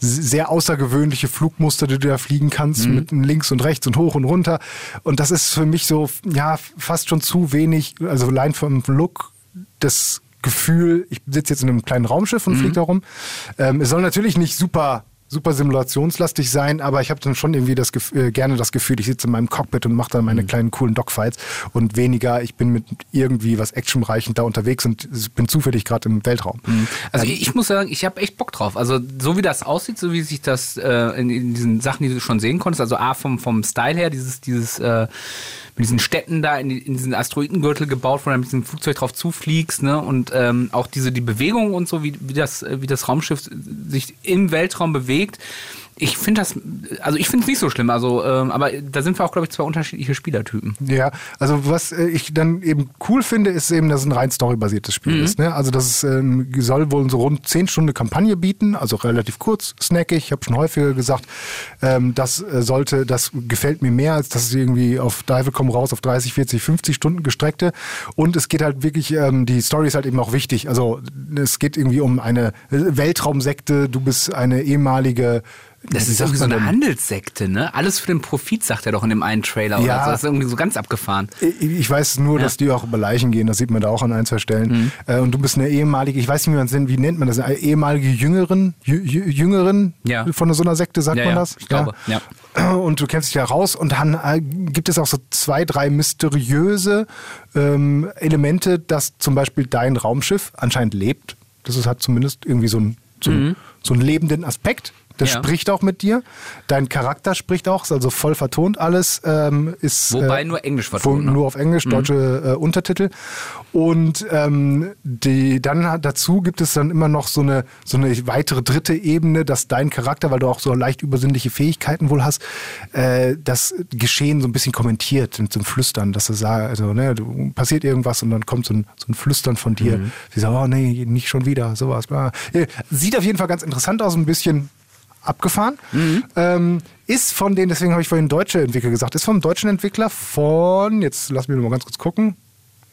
sehr 0.00 0.50
außergewöhnliche 0.50 1.28
Flugmuster, 1.28 1.86
die 1.86 1.98
du 1.98 2.08
da 2.08 2.18
fliegen 2.18 2.50
kannst, 2.50 2.86
mhm. 2.86 2.94
mit 2.94 3.10
links 3.12 3.52
und 3.52 3.62
rechts 3.64 3.86
und 3.86 3.96
hoch 3.96 4.14
und 4.14 4.24
runter. 4.24 4.58
Und 5.02 5.20
das 5.20 5.30
ist 5.30 5.50
für 5.50 5.66
mich 5.66 5.86
so, 5.86 6.08
ja, 6.24 6.58
fast 6.76 7.08
schon 7.08 7.20
zu 7.20 7.52
wenig, 7.52 7.94
also 8.00 8.28
allein 8.28 8.54
vom 8.54 8.82
Look 8.86 9.32
das 9.80 10.22
Gefühl, 10.42 11.06
ich 11.10 11.20
sitze 11.26 11.52
jetzt 11.52 11.62
in 11.62 11.68
einem 11.68 11.84
kleinen 11.84 12.04
Raumschiff 12.04 12.46
und 12.46 12.54
mhm. 12.54 12.58
fliege 12.58 12.74
da 12.74 12.82
rum. 12.82 13.02
Ähm, 13.58 13.80
es 13.80 13.90
soll 13.90 14.02
natürlich 14.02 14.38
nicht 14.38 14.56
super 14.56 15.04
super 15.28 15.52
simulationslastig 15.52 16.50
sein, 16.50 16.80
aber 16.80 17.00
ich 17.00 17.10
habe 17.10 17.20
dann 17.20 17.34
schon 17.34 17.54
irgendwie 17.54 17.74
das 17.74 17.92
äh, 18.14 18.30
gerne 18.30 18.56
das 18.56 18.72
Gefühl, 18.72 18.98
ich 18.98 19.06
sitze 19.06 19.26
in 19.26 19.32
meinem 19.32 19.50
Cockpit 19.50 19.86
und 19.86 19.94
mache 19.94 20.10
dann 20.10 20.24
meine 20.24 20.42
mhm. 20.42 20.46
kleinen 20.46 20.70
coolen 20.70 20.94
Dogfights 20.94 21.38
und 21.72 21.96
weniger, 21.96 22.42
ich 22.42 22.54
bin 22.54 22.70
mit 22.70 22.84
irgendwie 23.12 23.58
was 23.58 23.72
actionreichend 23.72 24.38
da 24.38 24.42
unterwegs 24.42 24.86
und 24.86 25.34
bin 25.34 25.48
zufällig 25.48 25.84
gerade 25.84 26.08
im 26.08 26.24
Weltraum. 26.24 26.60
Mhm. 26.66 26.88
Also 27.12 27.26
ähm, 27.26 27.32
ich 27.38 27.54
muss 27.54 27.66
sagen, 27.66 27.90
ich 27.90 28.04
habe 28.04 28.20
echt 28.20 28.36
Bock 28.38 28.52
drauf. 28.52 28.76
Also 28.76 28.98
so 29.20 29.36
wie 29.36 29.42
das 29.42 29.62
aussieht, 29.62 29.98
so 29.98 30.12
wie 30.12 30.22
sich 30.22 30.40
das 30.40 30.76
äh, 30.76 31.20
in, 31.20 31.30
in, 31.30 31.54
diesen 31.54 31.80
Sachen, 31.80 32.04
die 32.04 32.14
du 32.14 32.20
schon 32.20 32.40
sehen 32.40 32.58
konntest, 32.58 32.80
also 32.80 32.96
A 32.96 33.14
vom, 33.14 33.38
vom 33.38 33.62
Style 33.62 33.96
her, 33.96 34.10
dieses, 34.10 34.40
dieses 34.40 34.78
äh, 34.78 35.06
mit 35.78 35.84
diesen 35.84 36.00
Städten 36.00 36.42
da 36.42 36.58
in, 36.58 36.70
in 36.70 36.94
diesen 36.94 37.14
Asteroidengürtel 37.14 37.86
gebaut, 37.86 38.22
wo 38.24 38.30
du 38.30 38.36
mit 38.36 38.46
diesem 38.46 38.64
Flugzeug 38.64 38.96
drauf 38.96 39.14
zufliegst, 39.14 39.82
ne? 39.82 40.00
Und 40.00 40.32
ähm, 40.34 40.70
auch 40.72 40.88
diese 40.88 41.12
die 41.12 41.20
Bewegung 41.20 41.72
und 41.72 41.88
so, 41.88 42.02
wie, 42.02 42.14
wie 42.18 42.34
das, 42.34 42.64
wie 42.68 42.88
das 42.88 43.08
Raumschiff 43.08 43.48
sich 43.88 44.14
im 44.22 44.50
Weltraum 44.50 44.92
bewegt 44.92 45.38
ich 45.98 46.16
finde 46.16 46.40
das, 46.40 46.54
also 47.00 47.18
ich 47.18 47.28
finde 47.28 47.42
es 47.42 47.48
nicht 47.48 47.58
so 47.58 47.70
schlimm, 47.70 47.90
also, 47.90 48.24
ähm, 48.24 48.50
aber 48.50 48.70
da 48.70 49.02
sind 49.02 49.18
wir 49.18 49.24
auch, 49.24 49.32
glaube 49.32 49.46
ich, 49.46 49.50
zwei 49.50 49.64
unterschiedliche 49.64 50.14
Spielertypen. 50.14 50.76
Ja, 50.80 51.10
also 51.38 51.68
was 51.68 51.92
äh, 51.92 52.06
ich 52.08 52.32
dann 52.32 52.62
eben 52.62 52.90
cool 53.08 53.22
finde, 53.22 53.50
ist 53.50 53.70
eben, 53.70 53.88
dass 53.88 54.00
es 54.00 54.06
ein 54.06 54.12
rein 54.12 54.30
storybasiertes 54.30 54.94
Spiel 54.94 55.16
mhm. 55.16 55.24
ist. 55.24 55.38
Ne? 55.38 55.52
Also 55.52 55.70
das 55.70 56.04
ähm, 56.04 56.48
soll 56.58 56.90
wohl 56.92 57.10
so 57.10 57.18
rund 57.18 57.46
10 57.46 57.68
Stunden 57.68 57.94
Kampagne 57.94 58.36
bieten, 58.36 58.76
also 58.76 58.96
relativ 58.96 59.38
kurz, 59.38 59.74
snackig. 59.80 60.18
Ich 60.18 60.32
habe 60.32 60.44
schon 60.44 60.56
häufiger 60.56 60.92
gesagt, 60.92 61.24
ähm, 61.82 62.14
das 62.14 62.42
äh, 62.42 62.62
sollte, 62.62 63.04
das 63.04 63.30
gefällt 63.34 63.82
mir 63.82 63.90
mehr, 63.90 64.14
als 64.14 64.28
dass 64.28 64.44
es 64.44 64.54
irgendwie 64.54 64.98
auf 64.98 65.22
Dive 65.24 65.50
kommen 65.52 65.70
raus 65.70 65.92
auf 65.92 66.00
30, 66.00 66.32
40, 66.32 66.62
50 66.62 66.94
Stunden 66.94 67.22
gestreckte. 67.22 67.72
Und 68.14 68.36
es 68.36 68.48
geht 68.48 68.62
halt 68.62 68.82
wirklich, 68.82 69.12
ähm, 69.12 69.46
die 69.46 69.60
Story 69.60 69.88
ist 69.88 69.94
halt 69.94 70.06
eben 70.06 70.20
auch 70.20 70.32
wichtig. 70.32 70.68
Also 70.68 71.00
es 71.34 71.58
geht 71.58 71.76
irgendwie 71.76 72.00
um 72.00 72.20
eine 72.20 72.52
Weltraumsekte, 72.70 73.88
du 73.88 74.00
bist 74.00 74.32
eine 74.34 74.62
ehemalige 74.62 75.42
das 75.82 76.08
ist 76.08 76.20
irgendwie 76.20 76.38
so 76.38 76.44
eine 76.44 76.64
Handelssekte, 76.64 77.48
ne? 77.48 77.72
Alles 77.72 78.00
für 78.00 78.08
den 78.08 78.20
Profit, 78.20 78.64
sagt 78.64 78.86
er 78.86 78.92
doch 78.92 79.04
in 79.04 79.10
dem 79.10 79.22
einen 79.22 79.42
Trailer. 79.42 79.78
Ja. 79.78 79.82
Oder 79.82 80.04
so. 80.04 80.10
Das 80.10 80.20
ist 80.20 80.24
irgendwie 80.24 80.46
so 80.48 80.56
ganz 80.56 80.76
abgefahren. 80.76 81.28
Ich 81.60 81.88
weiß 81.88 82.18
nur, 82.18 82.38
ja. 82.38 82.44
dass 82.44 82.56
die 82.56 82.70
auch 82.70 82.82
über 82.82 82.98
Leichen 82.98 83.30
gehen. 83.30 83.46
Das 83.46 83.58
sieht 83.58 83.70
man 83.70 83.80
da 83.80 83.88
auch 83.88 84.02
an 84.02 84.12
ein, 84.12 84.26
zwei 84.26 84.38
Stellen. 84.38 84.70
Mhm. 84.70 84.92
Äh, 85.06 85.18
und 85.20 85.30
du 85.30 85.38
bist 85.38 85.56
eine 85.56 85.68
ehemalige, 85.68 86.18
ich 86.18 86.26
weiß 86.26 86.46
nicht, 86.46 86.54
wie 86.54 86.56
man 86.56 86.66
es 86.66 86.72
nennt, 86.72 86.88
wie 86.88 86.98
nennt 86.98 87.18
man 87.18 87.28
das? 87.28 87.38
Eine 87.38 87.54
ehemalige 87.54 88.08
Jüngerin, 88.08 88.74
Jüngerin 88.82 89.94
ja. 90.02 90.26
von 90.32 90.52
so 90.52 90.62
einer 90.62 90.74
Sekte, 90.74 91.00
sagt 91.00 91.24
man 91.24 91.34
das? 91.34 91.56
Ich 91.58 91.68
glaube, 91.68 91.94
ja. 92.06 92.20
Und 92.72 93.00
du 93.00 93.06
kennst 93.06 93.28
dich 93.28 93.34
ja 93.34 93.44
raus 93.44 93.76
und 93.76 93.92
dann 93.92 94.14
äh, 94.14 94.40
gibt 94.40 94.88
es 94.88 94.98
auch 94.98 95.06
so 95.06 95.18
zwei, 95.30 95.64
drei 95.64 95.90
mysteriöse 95.90 97.06
ähm, 97.54 98.10
Elemente, 98.16 98.80
dass 98.80 99.16
zum 99.18 99.36
Beispiel 99.36 99.66
dein 99.66 99.96
Raumschiff 99.96 100.52
anscheinend 100.56 100.94
lebt. 100.94 101.36
Das 101.62 101.76
ist, 101.76 101.86
hat 101.86 102.02
zumindest 102.02 102.46
irgendwie 102.46 102.68
so, 102.68 102.80
ein, 102.80 102.96
so, 103.22 103.30
mhm. 103.30 103.56
so 103.82 103.94
einen 103.94 104.02
lebenden 104.02 104.44
Aspekt. 104.44 104.92
Das 105.18 105.34
ja. 105.34 105.38
spricht 105.38 105.68
auch 105.68 105.82
mit 105.82 106.02
dir. 106.02 106.22
Dein 106.66 106.88
Charakter 106.88 107.34
spricht 107.34 107.68
auch, 107.68 107.84
ist 107.84 107.92
also 107.92 108.10
voll 108.10 108.34
vertont 108.34 108.78
alles. 108.78 109.20
Ähm, 109.24 109.74
ist, 109.80 110.12
Wobei 110.12 110.42
äh, 110.42 110.44
nur 110.44 110.64
Englisch 110.64 110.88
vertont. 110.88 111.26
Ne? 111.26 111.32
Nur 111.32 111.46
auf 111.46 111.56
Englisch, 111.56 111.84
mhm. 111.84 111.90
deutsche 111.90 112.42
äh, 112.44 112.54
Untertitel. 112.54 113.10
Und 113.72 114.26
ähm, 114.30 114.92
die, 115.02 115.60
dann 115.60 116.00
dazu 116.00 116.40
gibt 116.40 116.60
es 116.60 116.72
dann 116.72 116.90
immer 116.90 117.08
noch 117.08 117.28
so 117.28 117.42
eine, 117.42 117.64
so 117.84 117.98
eine 117.98 118.26
weitere 118.26 118.62
dritte 118.62 118.94
Ebene, 118.94 119.44
dass 119.44 119.68
dein 119.68 119.90
Charakter, 119.90 120.30
weil 120.30 120.38
du 120.38 120.48
auch 120.48 120.60
so 120.60 120.72
leicht 120.72 121.02
übersinnliche 121.02 121.50
Fähigkeiten 121.50 122.08
wohl 122.10 122.24
hast, 122.24 122.42
äh, 122.92 123.36
das 123.42 123.74
Geschehen 123.90 124.40
so 124.40 124.48
ein 124.48 124.52
bisschen 124.52 124.72
kommentiert 124.72 125.38
mit 125.38 125.52
so 125.52 125.60
einem 125.60 125.64
Flüstern, 125.64 126.12
dass 126.12 126.26
du 126.28 126.32
sagst, 126.32 126.68
also 126.70 126.94
ne, 126.94 127.14
du, 127.14 127.52
passiert 127.54 127.84
irgendwas 127.84 128.22
und 128.22 128.30
dann 128.30 128.46
kommt 128.46 128.66
so 128.66 128.74
ein, 128.74 128.86
so 128.96 129.10
ein 129.10 129.14
Flüstern 129.14 129.56
von 129.56 129.74
dir. 129.74 129.98
Mhm. 129.98 130.12
Sie 130.32 130.40
sagen, 130.40 130.56
oh 130.56 130.66
nee, 130.66 131.04
nicht 131.04 131.28
schon 131.28 131.44
wieder, 131.44 131.76
sowas. 131.76 132.06
Sieht 132.90 133.16
auf 133.16 133.24
jeden 133.24 133.38
Fall 133.38 133.48
ganz 133.48 133.62
interessant 133.62 134.00
aus, 134.00 134.14
ein 134.14 134.24
bisschen 134.24 134.70
abgefahren. 135.22 135.78
Mhm. 135.92 136.24
Ähm, 136.36 136.78
ist 137.06 137.32
von 137.32 137.54
den, 137.56 137.68
deswegen 137.68 137.92
habe 137.92 138.02
ich 138.02 138.08
vorhin 138.08 138.28
deutsche 138.28 138.60
Entwickler 138.60 138.90
gesagt, 138.90 139.14
ist 139.14 139.24
vom 139.24 139.40
deutschen 139.40 139.70
Entwickler 139.70 140.10
von, 140.10 141.02
jetzt 141.02 141.30
lass 141.30 141.48
mich 141.48 141.56
mal 141.58 141.70
ganz 141.70 141.84
kurz 141.84 141.98
gucken, 141.98 142.36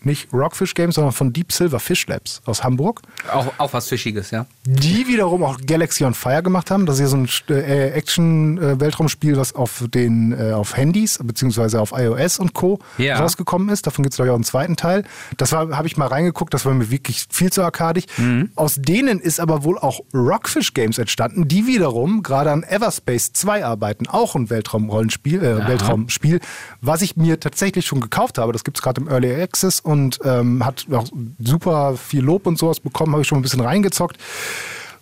nicht 0.06 0.32
Rockfish 0.34 0.74
Games, 0.74 0.96
sondern 0.96 1.14
von 1.14 1.34
Deep 1.34 1.52
Silver 1.52 1.80
Fish 1.80 2.08
Labs 2.08 2.42
aus 2.46 2.64
Hamburg. 2.64 3.02
Auch, 3.32 3.48
auch 3.58 3.74
was 3.74 3.88
Fischiges, 3.88 4.32
ja. 4.32 4.46
Die 4.66 5.08
wiederum 5.08 5.44
auch 5.44 5.58
Galaxy 5.66 6.06
on 6.06 6.14
Fire 6.14 6.44
gemacht 6.44 6.72
haben. 6.72 6.86
Das 6.86 6.96
ist 6.96 7.02
ja 7.02 7.08
so 7.08 7.18
ein 7.18 7.30
äh, 7.50 7.90
Action-Weltraumspiel, 7.92 9.38
was 9.38 9.56
auf 9.56 9.84
den 9.88 10.32
äh, 10.34 10.54
auf 10.54 10.78
Handys 10.78 11.20
beziehungsweise 11.24 11.82
auf 11.82 11.92
iOS 11.92 12.40
und 12.40 12.54
Co. 12.54 12.80
Ja. 12.98 13.20
rausgekommen 13.20 13.70
ist. 13.70 13.88
Davon 13.88 14.04
gibt 14.04 14.14
es, 14.14 14.18
glaube 14.18 14.28
ich, 14.28 14.32
auch 14.32 14.36
einen 14.36 14.44
zweiten 14.44 14.76
Teil. 14.76 15.04
Das 15.38 15.52
habe 15.52 15.88
ich 15.88 15.98
mal 15.98 16.08
reingeguckt, 16.08 16.54
das 16.54 16.66
war 16.66 16.74
mir 16.74 16.90
wirklich 16.92 17.26
viel 17.30 17.52
zu 17.52 17.64
arkadig. 17.64 18.06
Mhm. 18.18 18.52
Aus 18.56 18.76
denen 18.78 19.20
ist 19.20 19.40
aber 19.40 19.64
wohl 19.64 19.78
auch 19.78 20.02
Rockfish 20.14 20.74
Games 20.74 20.98
entstanden, 20.98 21.48
die 21.48 21.68
wiederum 21.68 22.24
gerade 22.24 22.52
an 22.52 22.64
Everspace 22.64 23.34
2 23.34 23.66
arbeiten. 23.66 24.08
Auch 24.08 24.36
ein 24.36 24.50
Weltraumrollenspiel, 24.50 25.44
äh, 25.44 25.68
Weltraumspiel, 25.68 26.40
was 26.82 27.02
ich 27.02 27.16
mir 27.16 27.40
tatsächlich 27.40 27.86
schon 27.86 28.02
gekauft 28.02 28.38
habe. 28.38 28.54
Das 28.54 28.64
gibt 28.64 28.78
es 28.78 28.82
gerade 28.82 29.02
im 29.02 29.08
Early 29.08 29.34
Access 29.42 29.80
und 29.80 29.95
und 29.96 30.20
ähm, 30.26 30.64
hat 30.66 30.86
auch 30.92 31.08
super 31.40 31.96
viel 31.96 32.22
Lob 32.22 32.46
und 32.48 32.60
sowas 32.60 32.82
bekommen, 32.82 33.14
habe 33.14 33.22
ich 33.22 33.28
schon 33.28 33.40
ein 33.40 33.42
bisschen 33.42 33.62
reingezockt. 33.62 34.18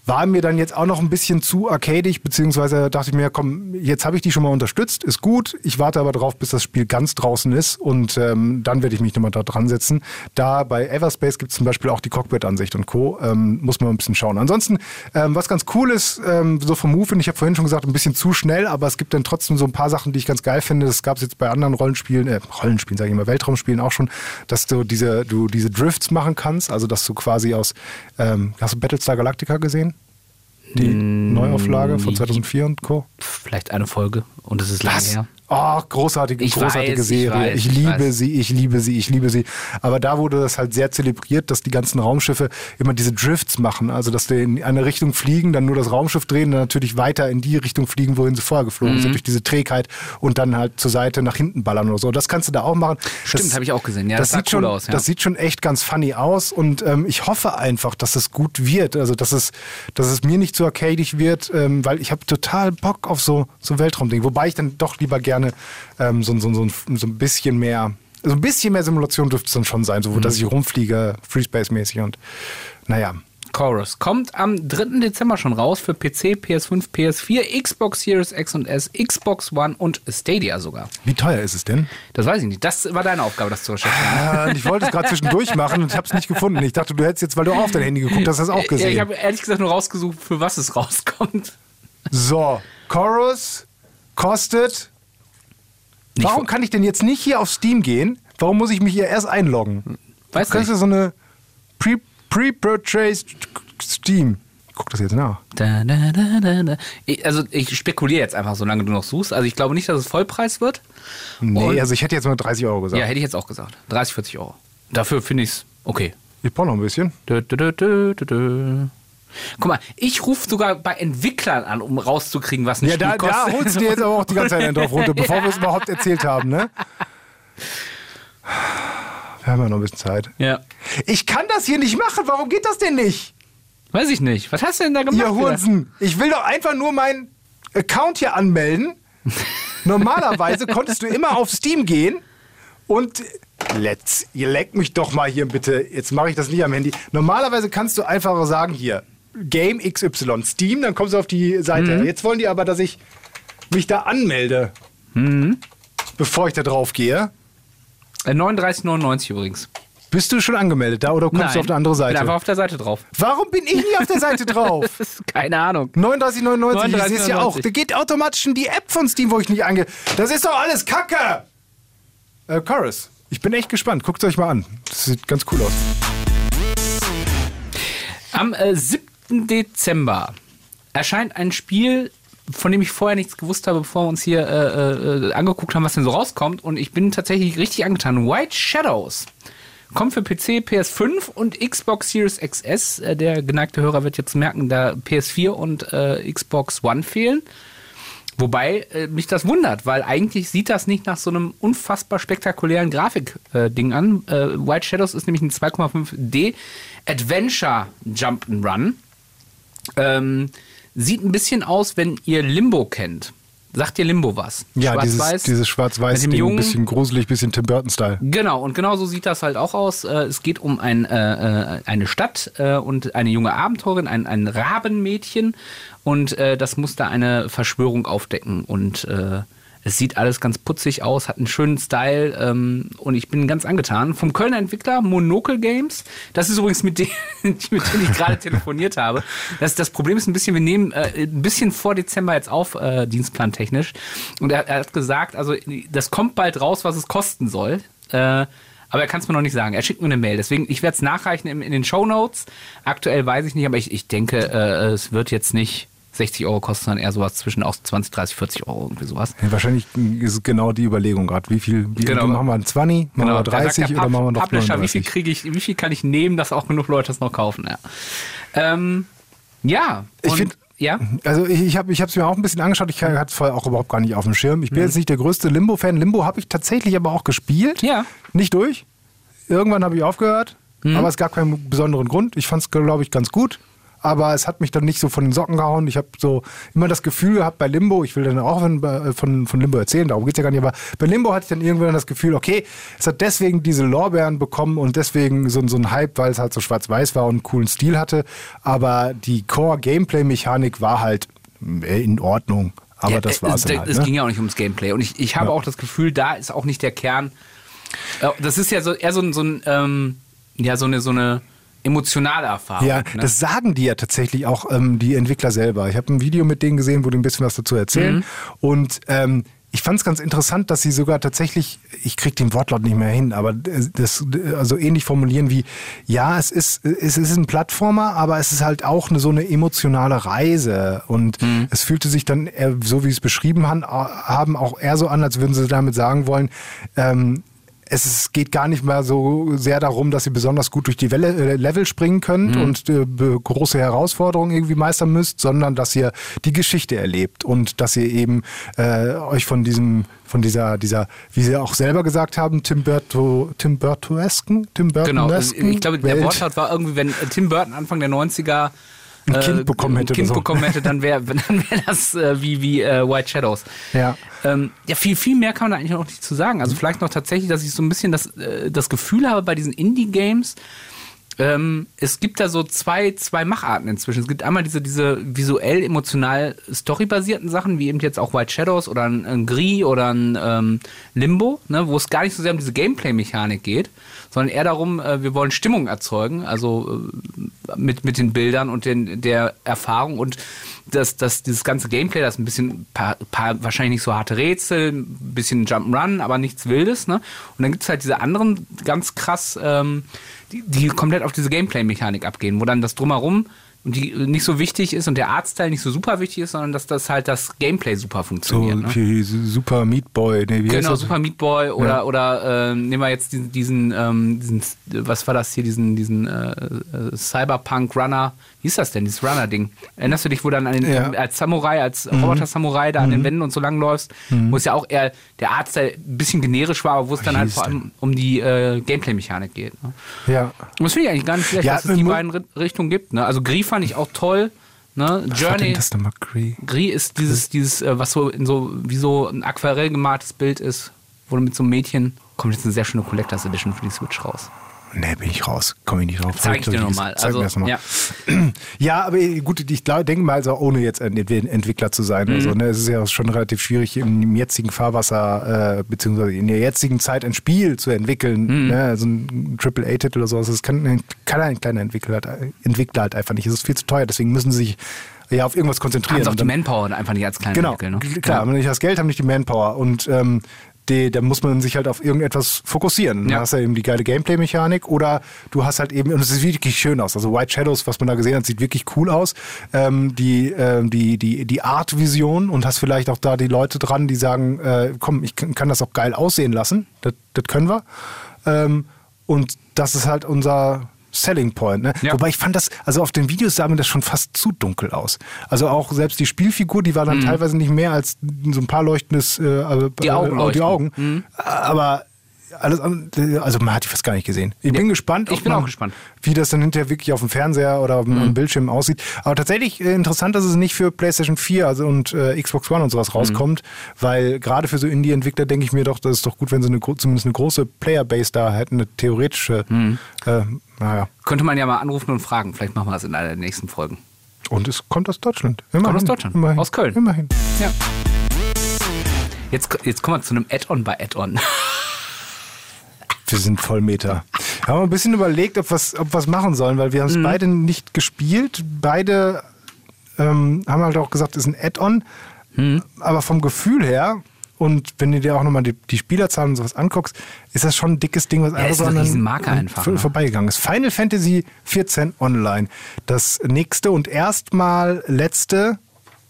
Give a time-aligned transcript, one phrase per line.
[0.05, 3.73] War mir dann jetzt auch noch ein bisschen zu arcadig, beziehungsweise dachte ich mir, komm,
[3.73, 5.57] jetzt habe ich die schon mal unterstützt, ist gut.
[5.63, 9.01] Ich warte aber drauf, bis das Spiel ganz draußen ist und ähm, dann werde ich
[9.01, 10.03] mich nochmal da dran setzen.
[10.35, 13.17] Da bei Everspace gibt es zum Beispiel auch die Cockpit-Ansicht und Co.
[13.21, 14.37] Ähm, muss man ein bisschen schauen.
[14.37, 14.79] Ansonsten,
[15.15, 17.93] ähm, was ganz cool ist, ähm, so vom Move, ich habe vorhin schon gesagt, ein
[17.93, 20.43] bisschen zu schnell, aber es gibt dann trotzdem so ein paar Sachen, die ich ganz
[20.43, 20.85] geil finde.
[20.85, 24.09] Das gab es jetzt bei anderen Rollenspielen, äh, Rollenspielen, sage ich mal, Weltraumspielen auch schon,
[24.47, 27.73] dass du diese, du diese Drifts machen kannst, also dass du quasi aus,
[28.19, 29.93] ähm, hast du Battlestar Galactica gesehen?
[30.75, 33.05] Die Neuauflage von 2004 und Co.
[33.19, 35.27] Vielleicht eine Folge und es ist lange her.
[35.53, 37.53] Oh, großartige, ich großartige weiß, Serie.
[37.53, 38.17] Ich, weiß, ich liebe weiß.
[38.17, 39.45] sie, ich liebe sie, ich liebe sie.
[39.81, 43.89] Aber da wurde das halt sehr zelebriert, dass die ganzen Raumschiffe immer diese Drifts machen.
[43.89, 47.29] Also, dass die in eine Richtung fliegen, dann nur das Raumschiff drehen, dann natürlich weiter
[47.29, 49.01] in die Richtung fliegen, wohin sie vorher geflogen mhm.
[49.01, 49.87] sind, durch diese Trägheit
[50.19, 52.11] und dann halt zur Seite nach hinten ballern oder so.
[52.11, 52.97] Das kannst du da auch machen.
[53.23, 54.09] Stimmt, habe ich auch gesehen.
[54.09, 54.87] Ja, das, das sieht cool schon, aus.
[54.87, 54.93] Ja.
[54.93, 58.65] Das sieht schon echt ganz funny aus und ähm, ich hoffe einfach, dass es gut
[58.65, 58.95] wird.
[58.95, 59.51] Also, dass es,
[59.93, 63.47] dass es mir nicht zu arcadig wird, ähm, weil ich habe total Bock auf so,
[63.59, 64.23] so Weltraumding.
[64.23, 65.53] Wobei ich dann doch lieber gerne gerne
[65.99, 69.53] ähm, so, so, so, so ein bisschen mehr, so ein bisschen mehr Simulation dürfte es
[69.53, 70.21] dann schon sein, so mhm.
[70.21, 72.17] dass ich rumfliege, Freespace-mäßig und
[72.87, 73.15] naja.
[73.51, 74.99] Chorus kommt am 3.
[74.99, 80.01] Dezember schon raus für PC, PS5, PS4, Xbox Series X und S, Xbox One und
[80.07, 80.89] Stadia sogar.
[81.05, 81.87] Wie teuer ist es denn?
[82.13, 82.63] Das weiß ich nicht.
[82.63, 84.07] Das war deine Aufgabe, das zu recherchieren.
[84.17, 86.63] Ah, ich wollte es gerade zwischendurch machen und ich habe es nicht gefunden.
[86.63, 88.65] Ich dachte, du hättest jetzt, weil du auch auf dein Handy geguckt hast, das auch
[88.65, 88.87] gesehen.
[88.87, 91.53] Ja, ich habe ehrlich gesagt nur rausgesucht, für was es rauskommt.
[92.09, 93.67] So, Chorus
[94.15, 94.89] kostet
[96.15, 98.19] Warum kann ich denn jetzt nicht hier auf Steam gehen?
[98.39, 99.97] Warum muss ich mich hier erst einloggen?
[100.31, 100.75] Weiß Du ja nicht.
[100.75, 101.13] so eine
[101.79, 103.27] Pre- Pre-Purchased
[103.81, 104.37] Steam.
[104.75, 105.39] Guck das jetzt nach.
[105.55, 106.77] Da, da, da, da, da.
[107.05, 109.31] Ich, also ich spekuliere jetzt einfach, solange du noch suchst.
[109.31, 110.81] Also ich glaube nicht, dass es Vollpreis wird.
[111.41, 112.99] Nee, Und- also ich hätte jetzt mal 30 Euro gesagt.
[112.99, 113.77] Ja, hätte ich jetzt auch gesagt.
[113.89, 114.55] 30, 40 Euro.
[114.91, 116.13] Dafür finde ich es okay.
[116.41, 117.13] Ich brauche noch ein bisschen.
[117.29, 118.85] Dö, dö, dö, dö, dö, dö.
[119.59, 123.11] Guck mal, ich rufe sogar bei Entwicklern an, um rauszukriegen, was ein Ja, Spiel da,
[123.11, 123.53] da kostet.
[123.53, 125.57] holst du dir jetzt aber auch die ganze Zeit einen drauf runter, bevor wir es
[125.57, 126.69] überhaupt erzählt haben, ne?
[129.43, 130.29] Wir haben ja noch ein bisschen Zeit.
[130.37, 130.59] ja.
[131.05, 132.23] Ich kann das hier nicht machen.
[132.27, 133.33] Warum geht das denn nicht?
[133.91, 134.51] Weiß ich nicht.
[134.51, 135.17] Was hast du denn da gemacht?
[135.17, 135.33] Ihr?
[135.33, 135.91] Hurzen.
[135.99, 137.33] Ich will doch einfach nur meinen
[137.73, 138.95] Account hier anmelden.
[139.85, 142.19] Normalerweise konntest du immer auf Steam gehen
[142.87, 143.23] und
[143.77, 145.81] let's, ihr leckt mich doch mal hier bitte.
[145.91, 146.91] Jetzt mache ich das nicht am Handy.
[147.11, 149.03] Normalerweise kannst du einfach sagen hier
[149.35, 152.03] Game XY Steam, dann kommst du auf die Seite.
[152.05, 152.99] Jetzt wollen die aber, dass ich
[153.73, 154.71] mich da anmelde,
[156.17, 157.31] bevor ich da drauf gehe.
[158.25, 159.69] Äh, 39,99 übrigens.
[160.11, 162.33] Bist du schon angemeldet da oder kommst Nein, du auf eine andere Bin einfach Seite?
[162.33, 162.99] auf der Seite drauf.
[163.17, 164.85] Warum bin ich nie auf der Seite drauf?
[165.33, 165.89] Keine Ahnung.
[165.95, 167.57] 39,99, ich sehe es ja auch.
[167.57, 167.61] 39,99.
[167.63, 169.87] Da geht automatisch in die App von Steam, wo ich nicht ange...
[170.15, 171.45] Das ist doch alles Kacke!
[172.47, 173.09] Äh, Chorus.
[173.31, 174.03] Ich bin echt gespannt.
[174.03, 174.65] Guckt euch mal an.
[174.87, 175.71] Das sieht ganz cool aus.
[178.33, 179.03] Am äh, 7.
[179.47, 180.33] Dezember
[180.93, 182.11] erscheint ein Spiel,
[182.51, 185.83] von dem ich vorher nichts gewusst habe, bevor wir uns hier äh, äh, angeguckt haben,
[185.83, 186.63] was denn so rauskommt.
[186.63, 188.27] Und ich bin tatsächlich richtig angetan.
[188.27, 189.25] White Shadows.
[189.93, 192.99] Kommt für PC, PS5 und Xbox Series XS.
[192.99, 197.43] Äh, der geneigte Hörer wird jetzt merken, da PS4 und äh, Xbox One fehlen.
[198.37, 202.89] Wobei äh, mich das wundert, weil eigentlich sieht das nicht nach so einem unfassbar spektakulären
[202.89, 204.23] Grafik-Ding an.
[204.27, 206.55] Äh, White Shadows ist nämlich ein 2,5D
[207.05, 208.93] Adventure Jump'n'Run.
[209.97, 210.49] Ähm,
[210.95, 213.33] sieht ein bisschen aus, wenn ihr Limbo kennt.
[213.75, 214.67] Sagt ihr Limbo was?
[214.75, 215.43] Ja, dieses, Schwarz-Weiß.
[215.43, 218.19] dieses schwarz-weiß Mit dem Ding, Jungen- bisschen gruselig, bisschen Tim Burton-Style.
[218.21, 220.03] Genau, und genau so sieht das halt auch aus.
[220.03, 224.27] Äh, Es geht um ein, äh, äh, eine Stadt äh, und eine junge Abenteurerin, ein,
[224.27, 225.55] ein Rabenmädchen.
[226.03, 228.63] Und äh, das muss da eine Verschwörung aufdecken.
[228.63, 229.41] Und äh,
[229.83, 232.37] es sieht alles ganz putzig aus, hat einen schönen Style.
[232.39, 234.13] Ähm, und ich bin ganz angetan.
[234.13, 236.03] Vom Kölner Entwickler Monocle Games.
[236.33, 237.11] Das ist übrigens mit denen,
[237.43, 239.23] mit denen ich gerade telefoniert habe.
[239.59, 242.75] Das, das Problem ist ein bisschen, wir nehmen äh, ein bisschen vor Dezember jetzt auf,
[242.75, 243.93] äh, dienstplantechnisch.
[244.39, 245.55] Und er, er hat gesagt, also
[245.91, 247.81] das kommt bald raus, was es kosten soll.
[248.09, 248.45] Äh,
[248.93, 249.73] aber er kann es mir noch nicht sagen.
[249.73, 250.37] Er schickt mir eine Mail.
[250.37, 252.45] Deswegen, ich werde es nachreichen in, in den Show Notes.
[252.83, 256.59] Aktuell weiß ich nicht, aber ich, ich denke, äh, es wird jetzt nicht 60 Euro
[256.59, 259.35] kosten, sondern eher sowas zwischen auch 20, 30, 40 Euro, irgendwie sowas.
[259.41, 259.85] Ja, wahrscheinlich
[260.19, 261.49] ist es genau die Überlegung gerade.
[261.49, 262.27] Wie viel, wie Genau.
[262.27, 264.41] machen wir ein 20, machen wir Da sagt 30 der oder Pub- machen wir noch
[264.43, 265.05] Publisher, wie viel 39?
[265.05, 267.65] kriege ich, wie viel kann ich nehmen, dass auch genug Leute es noch kaufen?
[267.67, 267.77] Ja,
[268.53, 269.05] ähm,
[269.63, 270.05] ja.
[270.21, 270.99] Ich und- find- ja.
[271.23, 272.89] Also ich, ich habe es mir auch ein bisschen angeschaut.
[272.89, 274.63] Ich hatte es vorher auch überhaupt gar nicht auf dem Schirm.
[274.63, 275.95] Ich bin jetzt nicht der größte Limbo-Fan.
[275.97, 277.81] Limbo habe ich tatsächlich aber auch gespielt.
[277.83, 278.05] Ja.
[278.33, 278.85] Nicht durch.
[279.47, 280.57] Irgendwann habe ich aufgehört.
[280.83, 282.35] Aber es gab keinen besonderen Grund.
[282.35, 283.59] Ich fand es, glaube ich, ganz gut.
[284.03, 285.87] Aber es hat mich dann nicht so von den Socken gehauen.
[285.87, 286.43] Ich habe so
[286.75, 290.07] immer das Gefühl gehabt bei Limbo, ich will dann auch von, von, von Limbo erzählen,
[290.07, 292.35] darum geht es ja gar nicht, aber bei Limbo hatte ich dann irgendwann das Gefühl,
[292.35, 292.65] okay,
[292.99, 296.53] es hat deswegen diese Lorbeeren bekommen und deswegen so, so ein Hype, weil es halt
[296.53, 298.25] so schwarz-weiß war und einen coolen Stil hatte.
[298.61, 301.27] Aber die Core-Gameplay-Mechanik war halt
[301.81, 302.73] äh, in Ordnung.
[302.97, 303.87] Aber ja, das äh, war es halt.
[303.87, 304.03] es ne?
[304.05, 304.91] ging ja auch nicht ums Gameplay.
[304.91, 305.51] Und ich, ich habe Ja.
[305.53, 307.31] auch das Gefühl, da ist auch nicht der Kern.
[308.21, 310.17] Äh, Das ist ja so eher so ein, so ein ähm,
[310.55, 311.41] ja, so eine, so eine
[311.83, 312.87] emotionale Erfahrung.
[312.87, 313.03] Ja, ne?
[313.19, 315.89] das sagen die ja tatsächlich auch, ähm, die Entwickler selber.
[315.89, 318.17] Ich habe ein Video mit denen gesehen, wo die ein bisschen was dazu erzählen.
[318.17, 318.23] Mhm.
[318.61, 319.43] Und ähm,
[319.75, 323.09] ich fand es ganz interessant, dass sie sogar tatsächlich, ich kriege den Wortlaut nicht mehr
[323.09, 324.23] hin, aber das
[324.55, 325.65] also ähnlich formulieren wie,
[326.05, 329.49] ja, es ist, es ist ein Plattformer, aber es ist halt auch eine, so eine
[329.49, 331.01] emotionale Reise.
[331.07, 331.69] Und Mhm.
[331.71, 332.51] es fühlte sich dann,
[332.83, 335.95] so wie sie es beschrieben haben, haben, auch eher so an, als würden sie damit
[335.95, 336.51] sagen wollen,
[336.95, 337.41] ähm,
[337.93, 341.11] es ist, geht gar nicht mehr so sehr darum, dass ihr besonders gut durch die
[341.11, 343.05] Welle, äh, Level springen könnt und äh,
[343.43, 346.11] große Herausforderungen irgendwie meistern müsst, sondern dass ihr
[346.43, 348.41] die Geschichte erlebt und dass ihr eben
[348.77, 353.51] äh, euch von diesem, von dieser, dieser, wie sie auch selber gesagt haben, Tim Burto,
[353.59, 356.23] Tim Burtoesken, Tim Genau, also ich glaube, der Welt.
[356.23, 358.71] Wortlaut war irgendwie, wenn Tim Burton Anfang der 90er
[359.27, 360.33] Ein Kind bekommen hätte Kind so.
[360.33, 363.63] bekommen hätte, dann wäre dann wär das äh, wie, wie äh, White Shadows.
[363.93, 364.17] Ja.
[364.43, 366.61] Ähm, ja, viel, viel mehr kann man da eigentlich noch nicht zu sagen.
[366.61, 369.55] Also vielleicht noch tatsächlich, dass ich so ein bisschen das, äh, das Gefühl habe bei
[369.55, 370.55] diesen Indie-Games,
[371.39, 374.21] ähm, es gibt da so zwei, zwei Macharten inzwischen.
[374.21, 378.87] Es gibt einmal diese, diese visuell, emotional, storybasierten Sachen, wie eben jetzt auch White Shadows
[378.87, 380.79] oder ein, ein Gris oder ein ähm,
[381.15, 383.89] Limbo, ne, wo es gar nicht so sehr um diese Gameplay-Mechanik geht,
[384.33, 386.43] sondern eher darum, äh, wir wollen Stimmung erzeugen.
[386.43, 387.07] Also
[387.67, 390.37] äh, mit, mit den Bildern und den, der Erfahrung und
[390.87, 394.35] das, das, dieses ganze Gameplay, das ist ein bisschen, paar, paar, wahrscheinlich nicht so harte
[394.35, 397.07] Rätsel, ein bisschen Jump'n'Run, aber nichts Wildes.
[397.07, 397.15] Ne?
[397.15, 400.03] Und dann gibt es halt diese anderen ganz krass, ähm,
[400.51, 403.45] die, die komplett auf diese Gameplay-Mechanik abgehen, wo dann das Drumherum
[403.85, 406.71] und die nicht so wichtig ist und der Artstyle nicht so super wichtig ist, sondern
[406.71, 408.93] dass das halt das Gameplay super funktioniert.
[408.93, 409.23] So ne?
[409.23, 410.45] Super Meat Boy.
[410.49, 410.95] Nee, wie Genau?
[410.95, 412.03] Super Meat Boy oder, Ja.
[412.03, 416.27] oder äh, nehmen wir jetzt diesen, diesen, ähm, diesen, was war das hier, diesen, diesen
[416.27, 418.33] äh, äh, Cyberpunk Runner,
[418.63, 419.69] wie ist das denn, dieses Runner-Ding?
[419.97, 421.09] Erinnerst du dich, wo dann an den, Ja.
[421.09, 421.15] Mhm.
[421.15, 424.73] als Samurai, als Roboter-Samurai da an den Wänden und so lang läufst, wo es ja
[424.73, 427.65] auch eher der Artstyle ein bisschen generisch war, aber wo es dann halt hieß vor
[427.65, 429.73] allem um die äh, Gameplay-Mechanik geht.
[429.83, 429.93] Ne?
[430.25, 430.43] Ja.
[430.79, 432.89] Und das finde ich eigentlich gar nicht schlecht, Ja, dass es die beiden Ri- Richtungen
[432.89, 433.13] gibt.
[433.13, 433.23] Ne?
[433.23, 434.49] Also Gris fand ich auch toll.
[434.95, 435.05] Ne?
[435.05, 436.11] Was war denn Journey, das nochmal?
[436.19, 436.53] Cree?
[436.65, 440.59] Gris ist dieses, dieses, äh, was so in so, wie so ein Aquarell gemaltes Bild
[440.59, 440.91] ist,
[441.29, 443.91] wo du mit so einem Mädchen, kommt jetzt eine sehr schöne Collectors Edition für die
[443.91, 444.49] Switch raus.
[444.95, 445.75] Nee, bin ich raus.
[445.85, 446.35] Komme ich nicht drauf.
[446.39, 447.15] Zeig ich dir nochmal.
[447.15, 447.69] Zeig Also, mir das nochmal.
[447.71, 447.79] ja.
[448.79, 452.27] Ja, aber gut, ich glaub, denke mal, also ohne jetzt ein Ent- Entwickler zu sein.
[452.27, 452.33] Mhm.
[452.35, 456.59] Also, ne, es ist ja schon relativ schwierig, im jetzigen Fahrwasser, äh, beziehungsweise in der
[456.59, 458.41] jetzigen Zeit ein Spiel zu entwickeln.
[458.45, 458.67] Mhm.
[458.67, 460.47] Ne, also ein AAA-Titel oder sowas.
[460.47, 463.47] Das kann, kann ein kleiner Entwickler halt, Entwickler halt einfach nicht.
[463.47, 464.77] Es ist viel zu teuer, deswegen müssen sie sich
[465.29, 466.17] ja auf irgendwas konzentrieren.
[466.17, 467.93] Haben sie auch Und die Manpower einfach nicht als kleiner Genau, entwickeln.
[468.15, 468.21] Ne?
[468.21, 470.41] klar, haben nicht das Geld, haben nicht die Manpower und ähm,
[470.89, 473.29] die, da muss man sich halt auf irgendetwas fokussieren.
[473.29, 473.37] Ja.
[473.37, 475.21] Du hast ja eben die geile Gameplay-Mechanik oder
[475.51, 477.15] du hast halt eben, und es sieht wirklich schön aus.
[477.15, 479.33] Also White Shadows, was man da gesehen hat, sieht wirklich cool aus.
[479.71, 484.07] Ähm, die, ähm, die, die, die Art-Vision und hast vielleicht auch da die Leute dran,
[484.07, 486.87] die sagen, äh, komm, ich kann kann das auch geil aussehen lassen.
[486.99, 487.83] Das, das können wir.
[488.45, 488.83] Ähm,
[489.25, 491.83] und das ist halt unser Selling Point.
[491.83, 491.93] Ne?
[492.01, 492.13] Ja.
[492.13, 494.91] Wobei ich fand das, also auf den Videos sah mir das schon fast zu dunkel
[494.91, 495.19] aus.
[495.47, 498.17] Also auch selbst die Spielfigur, die war dann teilweise nicht mehr als
[498.51, 501.23] so ein paar leuchtendes äh, äh, Die Augen äh, die Augen.
[501.37, 502.05] Aber
[502.59, 504.53] alles, also man hat die fast gar nicht gesehen.
[504.61, 505.93] Ich bin gespannt, ich bin man, auch gespannt.
[506.21, 509.01] wie das dann hinterher wirklich auf dem Fernseher oder auf dem am Bildschirm aussieht.
[509.23, 512.83] Aber tatsächlich äh, interessant, dass es nicht für PlayStation 4 also und äh, Xbox One
[512.83, 513.61] und sowas rauskommt,
[513.99, 516.69] weil gerade für so Indie-Entwickler denke ich mir doch, das ist doch gut, wenn sie
[516.69, 519.65] eine, zumindest eine große Playerbase da hätten, eine theoretische.
[520.25, 520.41] Äh,
[520.79, 521.07] naja.
[521.25, 522.53] Könnte man ja mal anrufen und fragen.
[522.53, 523.97] Vielleicht machen wir das in einer der nächsten Folgen.
[524.49, 525.63] Und es kommt aus Deutschland.
[525.71, 525.95] Immerhin.
[525.95, 526.35] aus Deutschland.
[526.35, 526.59] Immerhin.
[526.59, 526.93] Aus Köln.
[526.93, 527.29] Immerhin.
[527.59, 527.71] Ja.
[529.51, 531.39] Jetzt, jetzt kommen wir zu einem Add-on bei Add-on.
[533.27, 534.23] Wir sind Vollmeter.
[534.65, 537.09] Wir haben ein bisschen überlegt, ob wir es ob wir's machen sollen, weil wir haben
[537.09, 537.23] es Mhm.
[537.23, 538.63] beide nicht gespielt.
[538.81, 539.43] Beide
[540.17, 542.03] ähm, haben halt auch gesagt, es ist ein Add-on.
[542.55, 542.83] Mhm.
[542.99, 544.21] Aber vom Gefühl her,
[544.59, 547.15] und wenn du dir auch nochmal die, die Spielerzahlen und sowas anguckst,
[547.53, 549.97] ist das schon ein dickes Ding, was einfach ist so ein einfach, ne?
[549.97, 550.57] vorbeigegangen ist.
[550.57, 552.67] Final Fantasy 14 Online.
[553.07, 555.79] Das nächste und erstmal letzte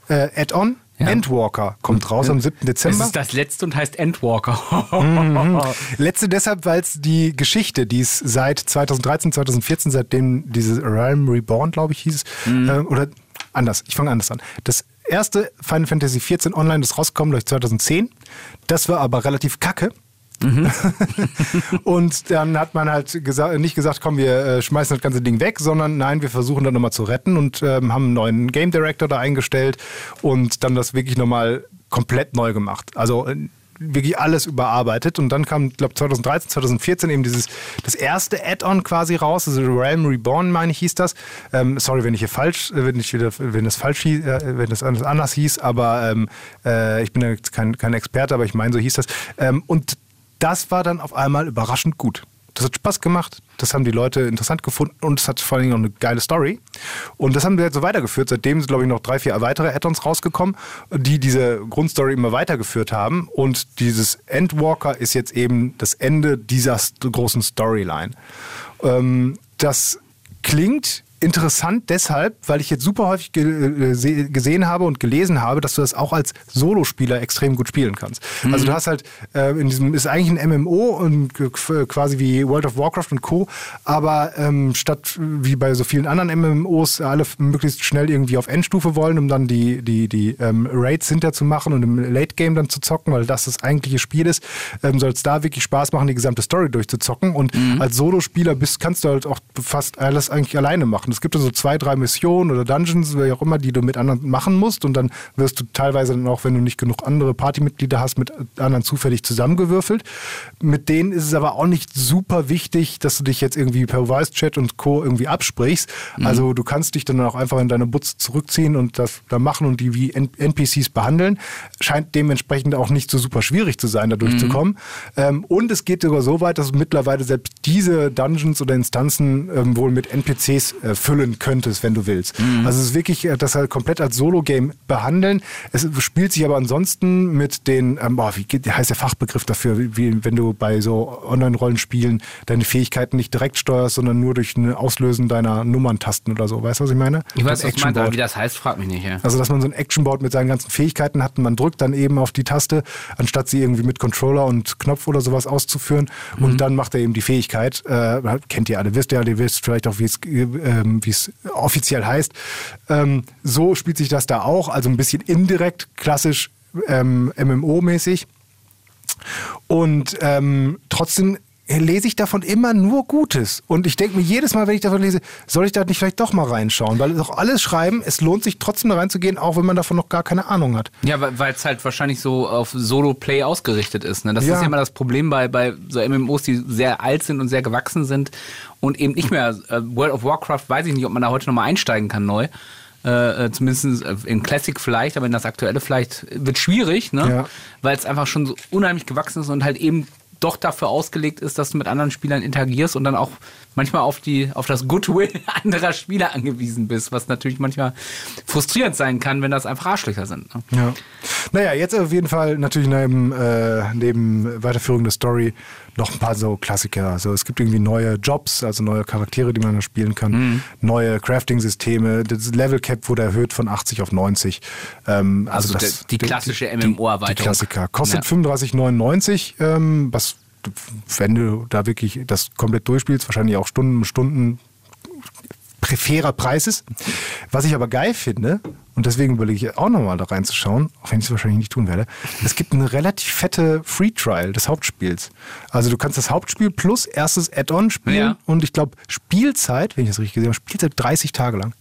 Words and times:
äh, 0.08 0.30
Add-on. 0.36 0.78
Ja. 1.00 1.08
Endwalker 1.10 1.78
kommt 1.82 2.10
raus 2.12 2.30
am 2.30 2.40
7. 2.40 2.56
Es 2.60 2.66
Dezember. 2.66 3.06
ist 3.06 3.16
das 3.16 3.34
letzte 3.34 3.66
und 3.66 3.76
heißt 3.76 3.98
Endwalker. 3.98 4.60
Letzte 5.98 6.30
deshalb, 6.30 6.66
weil 6.66 6.82
es 6.82 7.02
die 7.02 7.36
Geschichte, 7.36 7.86
die 7.88 8.02
es 8.02 8.20
seit 8.20 8.60
2013, 8.60 9.32
2014, 9.32 9.92
seitdem 9.92 10.52
diese 10.52 10.82
Realm 10.84 11.28
Reborn, 11.28 11.72
glaube 11.72 11.94
ich, 11.94 12.00
hieß, 12.00 12.24
Mhm. 12.46 12.70
äh, 12.70 12.80
oder 12.80 13.08
anders, 13.54 13.84
ich 13.88 13.96
fange 13.96 14.12
anders 14.12 14.30
an. 14.32 14.42
Das 14.64 14.86
erste 15.08 15.52
Final 15.62 15.88
Fantasy 15.88 16.20
14 16.20 16.54
Online, 16.54 16.82
das 16.82 16.98
rauskommt, 16.98 17.36
ich, 17.36 17.46
2010. 17.46 18.10
Das 18.68 18.88
war 18.88 19.00
aber 19.00 19.26
relativ 19.26 19.60
kacke. 19.60 19.92
Mhm. 20.42 20.72
und 21.84 22.30
dann 22.32 22.58
hat 22.58 22.74
man 22.74 22.90
halt 22.90 23.24
gesa 23.24 23.58
nicht 23.58 23.76
gesagt, 23.76 24.02
komm, 24.02 24.18
wir 24.18 24.46
äh, 24.46 24.62
schmeißen 24.62 24.96
das 24.98 25.02
ganze 25.02 25.22
Ding 25.22 25.40
weg, 25.40 25.60
sondern 25.60 25.98
nein, 25.98 26.22
wir 26.22 26.30
versuchen 26.30 26.64
das 26.64 26.74
nochmal 26.74 26.92
zu 26.92 27.04
retten 27.04 27.38
und 27.38 27.62
ähm, 27.64 27.94
haben 27.94 28.06
einen 28.06 28.14
neuen 28.14 28.52
Game 28.52 28.72
Director 28.72 29.08
da 29.08 29.20
eingestellt 29.20 29.78
und 30.22 30.64
dann 30.64 30.76
das 30.76 30.94
wirklich 30.94 31.18
nochmal 31.18 31.66
komplett 31.90 32.36
neu 32.36 32.54
gemacht. 32.54 32.92
Also 32.96 33.28
äh, 33.28 33.36
wirklich 33.80 34.18
alles 34.18 34.46
überarbeitet 34.46 35.20
und 35.20 35.30
dann 35.30 35.46
kam, 35.46 35.70
glaube 35.70 35.94
2013, 35.94 36.50
2014 36.50 37.10
eben 37.10 37.24
dieses 37.24 37.48
das 37.84 37.96
erste 37.96 38.46
Add-on 38.46 38.84
quasi 38.84 39.16
raus, 39.16 39.48
also 39.48 39.62
Realm 39.62 40.06
Reborn, 40.06 40.52
meine 40.52 40.72
ich, 40.72 40.80
hieß 40.80 40.96
das. 40.96 41.16
Ähm, 41.52 41.80
sorry, 41.80 42.04
wenn 42.04 42.14
ich 42.14 42.20
hier 42.20 42.30
falsch, 42.30 42.72
äh, 42.72 42.86
wenn 42.86 43.00
ich 43.00 43.14
wieder, 43.14 43.32
wenn 43.38 43.66
das 43.66 43.76
falsch 43.76 44.02
hieß, 44.02 44.26
äh, 44.26 44.58
wenn 44.58 44.70
das 44.70 44.84
anders, 44.84 45.34
hieß, 45.34 45.60
aber 45.60 46.12
ähm, 46.12 46.30
äh, 46.66 47.04
ich 47.04 47.14
bin 47.14 47.22
ja 47.22 47.36
kein, 47.52 47.78
kein 47.78 47.94
Experte, 47.94 48.34
aber 48.34 48.46
ich 48.46 48.54
meine, 48.54 48.74
so 48.74 48.80
hieß 48.80 48.94
das. 48.94 49.06
Ähm, 49.38 49.64
und 49.68 49.98
das 50.44 50.72
war 50.72 50.84
dann 50.84 51.00
auf 51.00 51.14
einmal 51.14 51.48
überraschend 51.48 51.98
gut. 51.98 52.24
Das 52.54 52.66
hat 52.66 52.76
Spaß 52.76 53.00
gemacht, 53.00 53.42
das 53.58 53.74
haben 53.74 53.84
die 53.86 53.92
Leute 53.92 54.22
interessant 54.22 54.62
gefunden 54.62 54.94
und 55.02 55.20
es 55.20 55.28
hat 55.28 55.40
vor 55.40 55.60
Dingen 55.60 55.74
auch 55.74 55.78
eine 55.78 55.90
geile 55.90 56.20
Story. 56.20 56.60
Und 57.18 57.36
das 57.36 57.46
haben 57.46 57.58
wir 57.58 57.66
jetzt 57.66 57.74
so 57.74 57.82
weitergeführt. 57.82 58.30
Seitdem 58.30 58.60
sind, 58.60 58.68
glaube 58.68 58.84
ich, 58.84 58.90
noch 58.90 59.00
drei, 59.00 59.18
vier 59.18 59.40
weitere 59.42 59.70
Add-ons 59.70 60.06
rausgekommen, 60.06 60.56
die 60.92 61.18
diese 61.18 61.62
Grundstory 61.68 62.14
immer 62.14 62.32
weitergeführt 62.32 62.92
haben. 62.92 63.28
Und 63.34 63.80
dieses 63.80 64.16
Endwalker 64.28 64.96
ist 64.96 65.14
jetzt 65.16 65.32
eben 65.32 65.76
das 65.78 65.96
Ende 65.96 66.38
dieser 66.38 66.78
großen 67.00 67.42
Storyline. 67.42 68.12
Ähm, 68.84 69.40
das 69.58 69.98
klingt 70.44 71.04
interessant 71.24 71.90
deshalb, 71.90 72.36
weil 72.48 72.62
ich 72.62 72.70
jetzt 72.70 72.84
super 72.84 73.08
häufig 73.08 73.32
ge 73.32 73.44
äh, 73.92 73.94
se- 73.96 74.30
gesehen 74.30 74.68
habe 74.68 74.84
und 74.84 75.00
gelesen 75.00 75.42
habe, 75.42 75.62
dass 75.62 75.76
du 75.76 75.82
das 75.82 75.94
auch 75.94 76.14
als 76.14 76.34
Solospieler 76.52 77.22
extrem 77.22 77.56
gut 77.56 77.68
spielen 77.68 77.96
kannst. 77.96 78.22
Also 78.52 78.66
du 78.66 78.74
hast 78.74 78.88
halt 78.88 79.04
äh, 79.34 79.52
in 79.60 79.70
diesem 79.70 79.94
ist 79.94 80.06
eigentlich 80.08 80.40
ein 80.40 80.50
MMO 80.62 80.90
und 80.98 81.34
qu- 81.34 81.86
quasi 81.86 82.20
wie 82.20 82.48
World 82.48 82.66
of 82.66 82.78
Warcraft 82.78 83.08
und 83.12 83.22
Co. 83.22 83.48
Aber 83.84 84.34
ähm, 84.38 84.76
statt 84.76 85.18
wie 85.20 85.56
bei 85.56 85.74
so 85.74 85.84
vielen 85.84 86.08
anderen 86.08 86.40
MMOs 86.40 87.02
alle 87.02 87.24
möglichst 87.38 87.84
schnell 87.84 88.10
irgendwie 88.10 88.38
auf 88.38 88.48
Endstufe 88.48 88.96
wollen, 88.96 89.18
um 89.18 89.28
dann 89.28 89.48
die 89.48 89.82
die 89.82 90.08
die 90.08 90.32
ähm, 90.40 90.68
Raids 90.72 91.10
hinterzumachen 91.10 91.74
und 91.74 91.84
im 91.84 92.14
Late 92.14 92.36
Game 92.36 92.56
dann 92.56 92.70
zu 92.70 92.80
zocken, 92.82 93.14
weil 93.14 93.26
das 93.26 93.46
das 93.46 93.64
eigentliche 93.64 94.00
Spiel 94.00 94.28
ist, 94.28 94.44
ähm, 94.84 95.00
soll 95.00 95.12
es 95.12 95.24
da 95.24 95.44
wirklich 95.44 95.64
Spaß 95.64 95.92
machen, 95.94 96.08
die 96.08 96.16
gesamte 96.16 96.42
Story 96.42 96.70
durchzuzocken. 96.70 97.36
Und 97.36 97.52
als 97.80 97.96
Solospieler 97.96 98.56
bist 98.56 98.80
kannst 98.80 99.04
du 99.04 99.10
halt 99.10 99.26
auch 99.26 99.40
fast 99.62 100.00
alles 100.00 100.30
eigentlich 100.30 100.58
alleine 100.58 100.86
machen. 100.86 101.13
Es 101.14 101.22
gibt 101.22 101.36
so 101.36 101.50
zwei, 101.52 101.78
drei 101.78 101.96
Missionen 101.96 102.52
oder 102.52 102.66
Dungeons, 102.66 103.18
wie 103.18 103.32
auch 103.32 103.42
immer, 103.42 103.58
die 103.58 103.72
du 103.72 103.82
mit 103.82 103.98
anderen 103.98 104.28
machen 104.30 104.56
musst. 104.56 104.86
Und 104.86 104.94
dann 104.94 105.12
wirst 105.36 105.60
du 105.60 105.66
teilweise 105.74 106.14
dann 106.14 106.28
auch, 106.28 106.44
wenn 106.44 106.54
du 106.54 106.60
nicht 106.60 106.78
genug 106.78 107.06
andere 107.06 107.34
Partymitglieder 107.34 108.00
hast, 108.00 108.18
mit 108.18 108.32
anderen 108.58 108.84
zufällig 108.84 109.24
zusammengewürfelt. 109.24 110.04
Mit 110.62 110.90
denen 110.90 111.12
ist 111.12 111.26
es 111.26 111.34
aber 111.34 111.56
auch 111.56 111.68
nicht 111.68 111.94
super 111.94 112.50
wichtig, 112.50 113.00
dass 113.00 113.18
du 113.18 113.24
dich 113.24 113.42
jetzt 113.42 113.56
irgendwie 113.56 113.86
per 113.86 114.08
Voice-Chat 114.08 114.58
und 114.58 114.78
Co. 114.78 115.04
irgendwie 115.04 115.28
absprichst. 115.28 115.90
Also 116.24 116.54
du 116.54 116.64
kannst 116.64 116.96
dich 116.96 117.06
dann 117.06 117.20
auch 117.22 117.36
einfach 117.36 117.60
in 117.60 117.68
deine 117.68 117.88
Butze 117.88 118.18
zurückziehen 118.18 118.76
und 118.76 119.00
das 119.00 119.22
da 119.30 119.40
machen 119.40 119.68
und 119.68 119.80
die 119.80 119.94
wie 119.94 120.12
NPCs 120.12 120.90
behandeln. 120.90 121.40
Scheint 121.80 122.16
dementsprechend 122.16 122.76
auch 122.76 122.90
nicht 122.90 123.10
so 123.12 123.18
super 123.18 123.42
schwierig 123.42 123.78
zu 123.78 123.88
sein, 123.88 124.10
da 124.10 124.16
durchzukommen. 124.16 124.78
Ähm, 125.16 125.46
und 125.46 125.72
es 125.72 125.86
geht 125.86 126.02
sogar 126.02 126.22
so 126.22 126.42
weit, 126.42 126.58
dass 126.58 126.72
mittlerweile 126.72 127.24
selbst 127.24 127.54
diese 127.66 128.12
Dungeons 128.12 128.62
oder 128.62 128.76
Instanzen 128.76 129.50
ähm, 129.54 129.78
wohl 129.78 129.92
mit 129.92 130.12
NPCs 130.12 130.76
äh, 130.84 130.96
ausfüllen 131.04 131.40
könntest, 131.40 131.84
wenn 131.84 131.94
du 131.94 132.06
willst. 132.08 132.36
Also 132.66 132.80
es 132.80 132.88
ist 132.88 132.94
wirklich 132.94 133.26
äh, 133.26 133.38
das 133.38 133.56
halt 133.56 133.70
komplett 133.70 134.00
als 134.02 134.16
Solo-Game 134.16 134.74
behandeln. 134.88 135.42
Es 135.72 135.88
spielt 136.00 136.32
sich 136.32 136.46
aber 136.46 136.56
ansonsten 136.56 137.34
mit 137.34 137.68
den, 137.68 138.00
ähm, 138.02 138.16
boah, 138.16 138.34
wie 138.36 138.44
geht- 138.46 138.66
heißt 138.70 138.90
der 138.90 138.98
Fachbegriff 138.98 139.44
dafür, 139.46 139.78
wie, 139.98 140.24
wenn 140.24 140.36
du 140.36 140.54
bei 140.54 140.80
so 140.82 141.22
Online-Rollenspielen 141.26 142.22
deine 142.46 142.64
Fähigkeiten 142.64 143.18
nicht 143.18 143.34
direkt 143.34 143.58
steuerst, 143.58 143.96
sondern 143.96 144.20
nur 144.20 144.34
durch 144.34 144.56
ein 144.56 144.74
Auslösen 144.74 145.28
deiner 145.28 145.64
Nummerntasten 145.64 146.34
oder 146.34 146.48
so. 146.48 146.64
Weißt 146.64 146.80
du, 146.80 146.86
was 146.86 146.92
ich 146.92 146.98
meine? 146.98 147.24
Ich 147.36 147.44
weiß, 147.44 147.66
ein 147.66 147.74
was 147.76 147.84
aber 147.84 148.12
wie 148.14 148.18
das 148.18 148.36
heißt, 148.36 148.58
frag 148.58 148.80
mich 148.80 148.88
nicht. 148.88 149.06
Ja. 149.06 149.20
Also, 149.24 149.38
dass 149.38 149.50
man 149.50 149.62
so 149.62 149.68
ein 149.68 149.74
Actionboard 149.74 150.22
mit 150.22 150.32
seinen 150.32 150.48
ganzen 150.48 150.70
Fähigkeiten 150.70 151.22
hat 151.24 151.38
und 151.38 151.44
man 151.44 151.56
drückt 151.56 151.82
dann 151.82 151.94
eben 151.94 152.18
auf 152.18 152.32
die 152.32 152.44
Taste, 152.44 152.84
anstatt 153.18 153.50
sie 153.50 153.62
irgendwie 153.62 153.84
mit 153.84 154.00
Controller 154.00 154.46
und 154.46 154.80
Knopf 154.80 155.08
oder 155.08 155.22
sowas 155.22 155.48
auszuführen. 155.48 156.10
Und 156.40 156.62
dann 156.62 156.76
macht 156.76 156.94
er 156.96 157.02
eben 157.02 157.14
die 157.14 157.22
Fähigkeit. 157.22 157.84
Äh, 157.86 158.22
kennt 158.50 158.70
ihr 158.70 158.80
alle, 158.80 158.96
wisst 158.96 159.12
ihr 159.12 159.20
alle, 159.20 159.32
ihr 159.32 159.38
wisst 159.38 159.64
vielleicht 159.66 159.88
auch, 159.88 160.00
wie 160.00 160.06
es 160.06 160.18
äh, 160.26 160.84
ähm, 160.94 161.06
wie 161.06 161.10
es 161.10 161.32
offiziell 161.54 162.06
heißt. 162.06 162.34
Ähm, 162.90 163.24
so 163.44 163.76
spielt 163.76 163.98
sich 163.98 164.10
das 164.10 164.26
da 164.26 164.42
auch, 164.42 164.70
also 164.70 164.90
ein 164.90 164.98
bisschen 164.98 165.22
indirekt, 165.22 165.88
klassisch 165.96 166.50
ähm, 166.88 167.34
MMO-mäßig. 167.38 168.26
Und 169.68 170.18
ähm, 170.22 170.80
trotzdem 170.90 171.38
lese 171.68 172.08
ich 172.08 172.16
davon 172.16 172.42
immer 172.42 172.74
nur 172.74 173.06
Gutes. 173.06 173.64
Und 173.68 173.88
ich 173.88 173.96
denke 173.96 174.18
mir 174.18 174.24
jedes 174.24 174.54
Mal, 174.54 174.68
wenn 174.68 174.76
ich 174.76 174.82
davon 174.82 175.02
lese, 175.02 175.22
soll 175.48 175.66
ich 175.66 175.72
da 175.72 175.84
nicht 175.86 175.98
vielleicht 175.98 176.20
doch 176.20 176.34
mal 176.34 176.46
reinschauen? 176.46 177.00
Weil 177.00 177.14
doch 177.14 177.30
alles 177.38 177.62
schreiben, 177.62 178.02
es 178.06 178.20
lohnt 178.22 178.44
sich 178.44 178.60
trotzdem 178.60 178.90
da 178.90 178.98
reinzugehen, 178.98 179.38
auch 179.38 179.56
wenn 179.56 179.66
man 179.66 179.76
davon 179.76 179.96
noch 179.98 180.10
gar 180.10 180.24
keine 180.24 180.48
Ahnung 180.48 180.76
hat. 180.78 180.92
Ja, 181.04 181.20
weil 181.20 181.54
es 181.54 181.64
halt 181.64 181.84
wahrscheinlich 181.86 182.20
so 182.20 182.48
auf 182.50 182.72
Solo-Play 182.74 183.44
ausgerichtet 183.44 184.04
ist. 184.04 184.26
Ne? 184.26 184.34
Das 184.34 184.46
Ja. 184.46 184.56
ist 184.56 184.62
ja 184.62 184.68
immer 184.68 184.78
das 184.78 184.92
Problem 184.92 185.30
bei, 185.30 185.48
bei 185.48 185.74
so 185.90 186.00
MMOs, 186.02 186.44
die 186.44 186.62
sehr 186.68 187.02
alt 187.02 187.24
sind 187.24 187.40
und 187.40 187.48
sehr 187.48 187.62
gewachsen 187.62 188.04
sind 188.06 188.32
und 188.82 189.00
eben 189.00 189.14
nicht 189.14 189.32
mehr. 189.32 189.50
Äh, 189.70 189.80
World 189.84 190.14
of 190.14 190.24
Warcraft 190.24 190.64
weiß 190.68 190.86
ich 190.88 190.94
nicht, 190.94 191.06
ob 191.06 191.14
man 191.14 191.22
da 191.22 191.30
heute 191.30 191.46
nochmal 191.48 191.68
einsteigen 191.70 192.10
kann 192.10 192.26
neu. 192.26 192.48
Äh, 193.06 193.46
äh, 193.46 193.52
zumindest 193.52 194.02
äh, 194.04 194.16
in 194.26 194.44
Classic 194.44 194.80
vielleicht, 194.80 195.18
aber 195.18 195.26
in 195.26 195.32
das 195.34 195.46
aktuelle 195.46 195.82
vielleicht 195.82 196.26
wird 196.32 196.58
schwierig, 196.58 197.12
ne? 197.12 197.30
Ja. 197.30 197.46
weil 197.82 197.98
es 197.98 198.06
einfach 198.06 198.28
schon 198.28 198.46
so 198.46 198.56
unheimlich 198.72 199.06
gewachsen 199.06 199.42
ist 199.42 199.50
und 199.50 199.64
halt 199.66 199.76
eben 199.78 200.08
doch 200.44 200.58
dafür 200.58 200.90
ausgelegt 200.90 201.40
ist, 201.40 201.58
dass 201.58 201.72
du 201.72 201.78
mit 201.78 201.88
anderen 201.88 202.12
Spielern 202.12 202.42
interagierst 202.42 202.96
und 202.96 203.04
dann 203.04 203.16
auch 203.16 203.32
manchmal 203.76 204.02
auf 204.02 204.20
die 204.20 204.50
auf 204.54 204.68
das 204.68 204.88
Goodwill 204.88 205.30
anderer 205.64 205.94
Spieler 205.94 206.34
angewiesen 206.34 206.88
bist, 206.88 207.12
was 207.12 207.28
natürlich 207.28 207.60
manchmal 207.60 207.94
frustrierend 208.46 208.96
sein 208.96 209.20
kann, 209.20 209.42
wenn 209.42 209.52
das 209.52 209.66
einfach 209.66 209.88
Arschlöcher 209.88 210.26
sind. 210.26 210.54
Ne? 210.54 210.64
Ja. 210.72 210.94
Naja, 211.52 211.74
jetzt 211.74 211.96
auf 211.98 212.12
jeden 212.12 212.28
Fall 212.28 212.58
natürlich 212.58 212.88
neben, 212.88 213.32
äh, 213.32 213.94
neben 213.94 214.64
Weiterführung 214.64 215.04
der 215.04 215.12
Story 215.12 215.54
noch 215.98 216.12
ein 216.12 216.20
paar 216.20 216.36
so 216.36 216.58
Klassiker. 216.58 217.10
Also 217.10 217.34
es 217.34 217.46
gibt 217.46 217.60
irgendwie 217.60 217.80
neue 217.80 218.16
Jobs, 218.16 218.64
also 218.64 218.84
neue 218.84 219.04
Charaktere, 219.04 219.54
die 219.54 219.62
man 219.62 219.76
da 219.76 219.82
spielen 219.82 220.16
kann, 220.16 220.62
neue 220.82 221.20
Crafting-Systeme, 221.20 222.24
das 222.24 222.54
Level 222.56 222.80
Cap 222.80 223.08
wurde 223.10 223.24
erhöht 223.24 223.54
von 223.54 223.68
80 223.68 224.02
auf 224.02 224.12
90. 224.12 224.62
Ähm, 225.08 225.48
Also 225.52 225.74
das, 225.74 226.00
der- 226.00 226.08
die 226.10 226.18
klassische 226.18 226.66
die- 226.66 226.78
MMO-Erweiterung. 226.88 227.36
Die 227.36 227.42
Klassiker. 227.44 227.88
Kostet 227.90 228.24
Ja. 228.24 228.28
35,99, 228.28 229.56
ähm, 229.60 230.10
was 230.12 230.36
wenn 231.18 231.36
du 231.36 231.66
da 231.70 231.86
wirklich 231.86 232.22
das 232.26 232.50
komplett 232.56 232.88
durchspielst, 232.88 233.28
wahrscheinlich 233.28 233.58
auch 233.58 233.68
Stunden, 233.68 234.06
Stunden 234.06 234.60
fairer 235.86 236.34
Preis 236.34 236.68
ist. 236.68 236.86
Was 237.52 237.66
ich 237.66 237.76
aber 237.76 237.88
geil 237.88 238.14
finde, 238.14 238.60
und 238.96 239.06
deswegen 239.06 239.34
überlege 239.36 239.68
ich 239.70 239.78
auch 239.78 239.90
nochmal 239.90 240.18
da 240.18 240.26
reinzuschauen, 240.26 240.90
auch 241.02 241.12
wenn 241.12 241.20
ich 241.20 241.26
es 241.26 241.32
wahrscheinlich 241.32 241.58
nicht 241.58 241.72
tun 241.72 241.88
werde, 241.88 242.06
es 242.46 242.56
gibt 242.56 242.74
eine 242.74 242.92
relativ 242.94 243.32
fette 243.34 243.82
Free 243.84 244.12
Trial 244.12 244.54
des 244.54 244.68
Hauptspiels. 244.68 245.30
Also 245.72 245.90
du 245.90 245.98
kannst 245.98 246.18
das 246.18 246.30
Hauptspiel 246.30 246.70
plus 246.72 247.06
erstes 247.06 247.52
Add-on 247.52 247.90
spielen 247.90 248.16
Ja. 248.18 248.38
und 248.46 248.64
ich 248.64 248.72
glaube 248.74 248.96
Spielzeit, 249.08 249.98
wenn 249.98 250.04
ich 250.04 250.10
das 250.12 250.20
richtig 250.20 250.34
gesehen 250.36 250.50
habe, 250.50 250.56
Spielzeit 250.56 250.94
30 250.96 251.32
Tage 251.32 251.58
lang. 251.58 251.74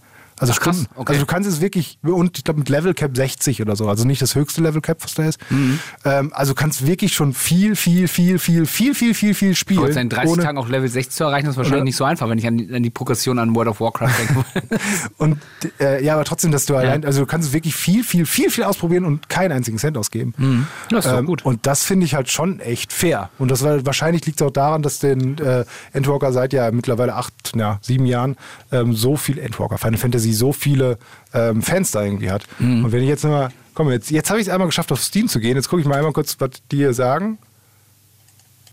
Also, 0.43 0.55
Ach, 0.57 0.61
krass, 0.61 0.85
okay. 0.97 1.13
also 1.13 1.21
du 1.21 1.27
kannst 1.27 1.49
es 1.49 1.61
wirklich, 1.61 1.99
und 2.03 2.37
ich 2.37 2.45
glaube 2.45 2.59
mit 2.59 2.69
Level 2.69 2.95
Cap 2.95 3.17
60 3.17 3.63
oder 3.63 3.77
so, 3.77 3.89
also 3.89 4.05
nicht 4.05 4.21
das 4.21 4.35
höchste 4.35 4.61
Level 4.61 4.81
Cap, 4.81 4.99
was 5.03 5.15
da 5.15 5.25
ist. 5.25 5.39
Mhm. 5.51 5.79
Ähm, 6.05 6.33
also 6.35 6.53
du 6.53 6.61
kannst 6.61 6.85
wirklich 6.87 7.13
schon 7.15 7.33
viel, 7.33 7.77
viel, 7.77 8.09
viel, 8.09 8.39
viel, 8.39 8.67
viel, 8.67 8.95
viel, 8.95 9.15
viel, 9.15 9.35
viel 9.35 9.55
spielen. 9.55 9.79
Und 9.85 9.97
in 9.97 10.09
30 10.09 10.31
ohne- 10.31 10.43
Tagen 10.43 10.59
auch 10.59 10.69
Level 10.69 10.89
60 10.89 11.15
zu 11.15 11.25
erreichen, 11.25 11.47
ist 11.49 11.57
wahrscheinlich 11.57 11.77
Oder- 11.79 11.85
nicht 11.85 11.97
so 11.97 12.05
einfach, 12.05 12.29
wenn 12.29 12.39
ich 12.39 12.47
an 12.47 12.59
die, 12.59 12.75
an 12.75 12.83
die 12.83 12.91
Progression 12.91 13.39
an 13.39 13.55
World 13.55 13.69
of 13.69 13.81
Warcraft 13.81 14.11
denke. 14.19 14.45
Und 15.19 15.39
äh, 15.81 16.05
ja, 16.05 16.15
aber 16.15 16.25
trotzdem, 16.25 16.51
dass 16.53 16.67
du 16.67 16.77
allein, 16.77 17.05
also 17.05 17.21
du 17.21 17.27
kannst 17.27 17.53
wirklich 17.53 17.75
viel, 17.75 18.03
viel, 18.05 18.27
viel, 18.27 18.51
viel 18.51 18.65
ausprobieren 18.65 19.05
und 19.05 19.29
keinen 19.29 19.53
einzigen 19.53 19.79
Cent 19.79 19.97
ausgeben. 19.97 20.35
Ähm, 20.39 20.53
Mhm. 20.53 20.67
Das 20.91 21.07
ist 21.07 21.13
doch 21.13 21.25
gut. 21.25 21.45
Und 21.45 21.67
das 21.67 21.85
finde 21.85 22.05
ich 22.05 22.15
halt 22.15 22.31
schon 22.31 22.61
echt 22.61 22.93
fair. 22.93 23.31
Und 23.39 23.51
das 23.51 23.63
war 23.63 23.85
wahrscheinlich 23.87 24.27
liegt 24.27 24.41
es 24.41 24.47
auch 24.47 24.51
daran, 24.51 24.83
dass 24.83 24.99
den 24.99 25.39
äh, 25.39 25.65
Endwalker 25.93 26.33
seit 26.33 26.53
ja 26.53 26.71
mittlerweile 26.73 27.15
acht, 27.15 27.33
ja, 27.55 27.79
sieben 27.81 28.07
Jahren 28.07 28.37
ähm, 28.73 28.95
so 28.95 29.17
viel 29.17 29.39
Endwalker, 29.39 29.79
Final 29.79 29.99
Fantasy 29.99 30.32
so 30.33 30.53
viele 30.53 30.99
ähm, 31.35 31.63
Fans 31.63 31.91
da 31.91 32.03
irgendwie 32.03 32.31
hat. 32.31 32.45
Mhm. 32.59 32.85
Und 32.85 32.93
wenn 32.93 33.03
ich 33.03 33.09
jetzt 33.09 33.25
nochmal, 33.25 33.51
komm, 33.75 33.91
jetzt, 33.91 34.11
jetzt 34.11 34.31
habe 34.31 34.41
ich 34.41 34.47
es 34.47 34.53
einmal 34.53 34.69
geschafft, 34.69 34.93
auf 34.93 35.03
Steam 35.03 35.29
zu 35.29 35.41
gehen. 35.41 35.57
Jetzt 35.57 35.69
gucke 35.69 35.81
ich 35.81 35.89
mal 35.89 35.97
einmal 35.97 36.13
kurz, 36.13 36.37
was 36.39 36.51
die 36.71 36.77
hier 36.77 36.95
sagen. 36.95 37.39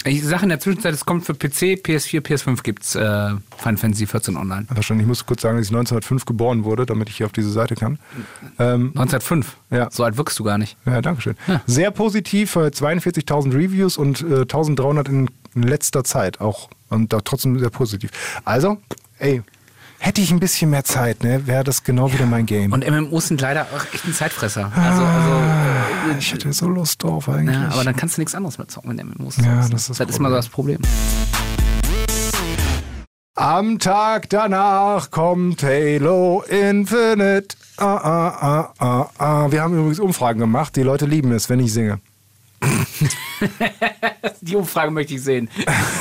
ich 0.05 0.23
sage 0.23 0.43
in 0.43 0.49
der 0.49 0.59
Zwischenzeit, 0.59 0.93
es 0.93 1.05
kommt 1.05 1.25
für 1.25 1.33
PC, 1.33 1.81
PS4, 1.85 2.21
PS5 2.21 2.63
gibt 2.63 2.83
es 2.83 2.95
äh, 2.95 2.99
Final 3.57 3.77
Fantasy 3.77 4.07
14 4.07 4.37
online. 4.37 4.65
Wahrscheinlich, 4.69 5.03
ich 5.03 5.07
muss 5.07 5.25
kurz 5.25 5.41
sagen, 5.41 5.57
dass 5.57 5.67
ich 5.67 5.71
1905 5.71 6.25
geboren 6.25 6.63
wurde, 6.63 6.85
damit 6.85 7.09
ich 7.09 7.17
hier 7.17 7.25
auf 7.25 7.33
diese 7.33 7.51
Seite 7.51 7.75
kann. 7.75 7.99
Ähm, 8.57 8.91
1905. 8.95 9.57
Ja. 9.71 9.89
So 9.91 10.03
alt 10.03 10.17
wirkst 10.17 10.39
du 10.39 10.43
gar 10.43 10.57
nicht. 10.57 10.77
Ja, 10.85 11.01
danke 11.01 11.21
schön. 11.21 11.35
Sehr 11.65 11.91
positiv, 11.91 12.55
äh, 12.55 12.67
42.000 12.67 13.53
Reviews 13.53 13.97
und 13.97 14.21
äh, 14.21 14.41
1.300 14.43 15.09
in, 15.09 15.29
in 15.55 15.63
letzter 15.63 16.03
Zeit 16.03 16.41
auch. 16.41 16.69
Und 16.89 17.13
da 17.13 17.19
trotzdem 17.21 17.59
sehr 17.59 17.69
positiv. 17.69 18.11
Also, 18.45 18.77
ey, 19.19 19.43
hätte 19.99 20.21
ich 20.21 20.31
ein 20.31 20.39
bisschen 20.39 20.69
mehr 20.71 20.83
Zeit, 20.83 21.23
ne, 21.23 21.45
wäre 21.47 21.63
das 21.63 21.83
genau 21.83 22.11
wieder 22.11 22.25
mein 22.25 22.45
Game. 22.45 22.71
Und 22.71 22.89
MMOs 22.89 23.27
sind 23.27 23.41
leider 23.41 23.63
auch 23.63 23.85
echt 23.93 24.05
ein 24.05 24.13
Zeitfresser. 24.13 24.71
Also, 24.75 25.03
also 25.03 25.29
äh, 26.11 26.17
ich 26.17 26.33
hätte 26.33 26.51
so 26.53 26.67
Lust 26.67 27.03
drauf 27.03 27.29
eigentlich. 27.29 27.55
ja, 27.55 27.69
aber 27.71 27.83
dann 27.83 27.95
kannst 27.95 28.17
du 28.17 28.21
nichts 28.21 28.33
anderes 28.35 28.57
mehr 28.57 28.67
zocken, 28.67 28.97
wenn 28.97 29.07
MMOs 29.07 29.37
Ja, 29.37 29.61
zockst. 29.61 29.73
das 29.73 29.81
ist 29.81 29.89
das 29.91 29.97
das 29.99 30.09
ist 30.09 30.17
immer 30.19 30.29
so 30.29 30.35
das 30.35 30.49
Problem. 30.49 30.81
Am 33.35 33.79
Tag 33.79 34.29
danach 34.29 35.11
kommt 35.11 35.63
Halo 35.63 36.43
Infinite. 36.49 37.55
Ah, 37.77 37.95
ah, 37.95 38.37
ah, 38.41 38.73
ah, 38.79 39.09
ah. 39.17 39.47
Wir 39.51 39.61
haben 39.61 39.75
übrigens 39.75 39.99
Umfragen 39.99 40.39
gemacht. 40.41 40.75
Die 40.75 40.81
Leute 40.83 41.05
lieben 41.05 41.31
es, 41.31 41.47
wenn 41.49 41.61
ich 41.61 41.71
singe. 41.71 41.99
Die 44.41 44.55
Umfrage 44.55 44.91
möchte 44.91 45.13
ich 45.13 45.21
sehen. 45.23 45.49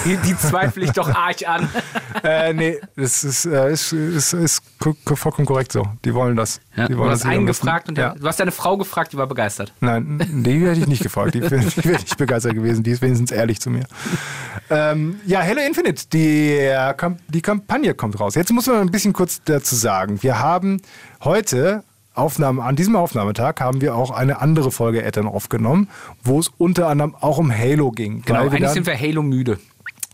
Die, 0.05 0.17
die 0.17 0.37
zweifle 0.37 0.85
ich 0.85 0.93
doch 0.93 1.09
arg 1.09 1.47
an. 1.49 1.69
äh, 2.23 2.53
nee, 2.53 2.81
das 2.97 3.25
ist, 3.25 3.47
äh, 3.47 3.73
ist, 3.73 3.93
ist, 3.93 4.33
ist 4.33 4.63
ko- 4.79 4.97
ko- 5.05 5.17
vollkommen 5.17 5.47
korrekt 5.47 5.73
so. 5.73 5.87
Die 6.05 6.15
wollen 6.15 6.37
das. 6.37 6.61
Ja, 6.77 6.87
die 6.87 6.93
du 6.95 6.99
wollen 6.99 7.11
hast 7.11 7.25
das 7.25 7.31
einen 7.31 7.47
gefragt 7.47 7.89
und 7.89 7.99
ja. 7.99 8.15
du 8.15 8.27
hast 8.27 8.41
deine 8.41 8.53
Frau 8.53 8.77
gefragt, 8.77 9.13
die 9.13 9.17
war 9.17 9.27
begeistert. 9.27 9.73
Nein, 9.81 10.19
die 10.45 10.67
hätte 10.67 10.81
ich 10.81 10.87
nicht 10.87 11.03
gefragt. 11.03 11.35
Die 11.35 11.41
wäre 11.43 11.59
die 11.61 11.85
wär 11.85 11.99
nicht 11.99 12.17
begeistert 12.17 12.55
gewesen. 12.55 12.83
Die 12.83 12.91
ist 12.91 13.03
wenigstens 13.03 13.31
ehrlich 13.31 13.61
zu 13.61 13.71
mir. 13.71 13.85
Ähm, 14.71 15.21
ja, 15.27 15.41
Halo 15.43 15.61
Infinite, 15.61 16.07
die, 16.13 16.57
äh, 16.57 16.95
die 17.29 17.41
Kampagne 17.43 17.95
kommt 17.95 18.19
raus. 18.21 18.35
Jetzt 18.35 18.53
muss 18.53 18.67
man 18.67 18.81
ein 18.81 18.91
bisschen 18.91 19.13
kurz 19.13 19.41
dazu 19.45 19.75
sagen. 19.75 20.23
Wir 20.23 20.39
haben 20.41 20.81
heute, 21.23 21.85
Aufnahmen, 22.19 22.61
an 22.61 22.77
diesem 22.77 22.97
Aufnahmetag, 22.97 23.55
haben 23.61 23.81
wir 23.81 23.95
auch 23.95 24.11
eine 24.11 24.41
andere 24.41 24.71
Folge 24.71 25.07
Addon 25.07 25.27
aufgenommen, 25.27 25.89
wo 26.23 26.39
es 26.41 26.51
unter 26.59 26.89
anderem 26.89 27.15
auch 27.15 27.39
um 27.39 27.51
Halo 27.57 27.91
ging. 27.91 28.23
Genau, 28.27 28.41
Weil 28.41 28.47
eigentlich 28.49 28.63
dann- 28.63 28.75
sind 28.75 28.87
wir 28.87 28.99
Halo 29.01 29.23
müde. 29.23 29.59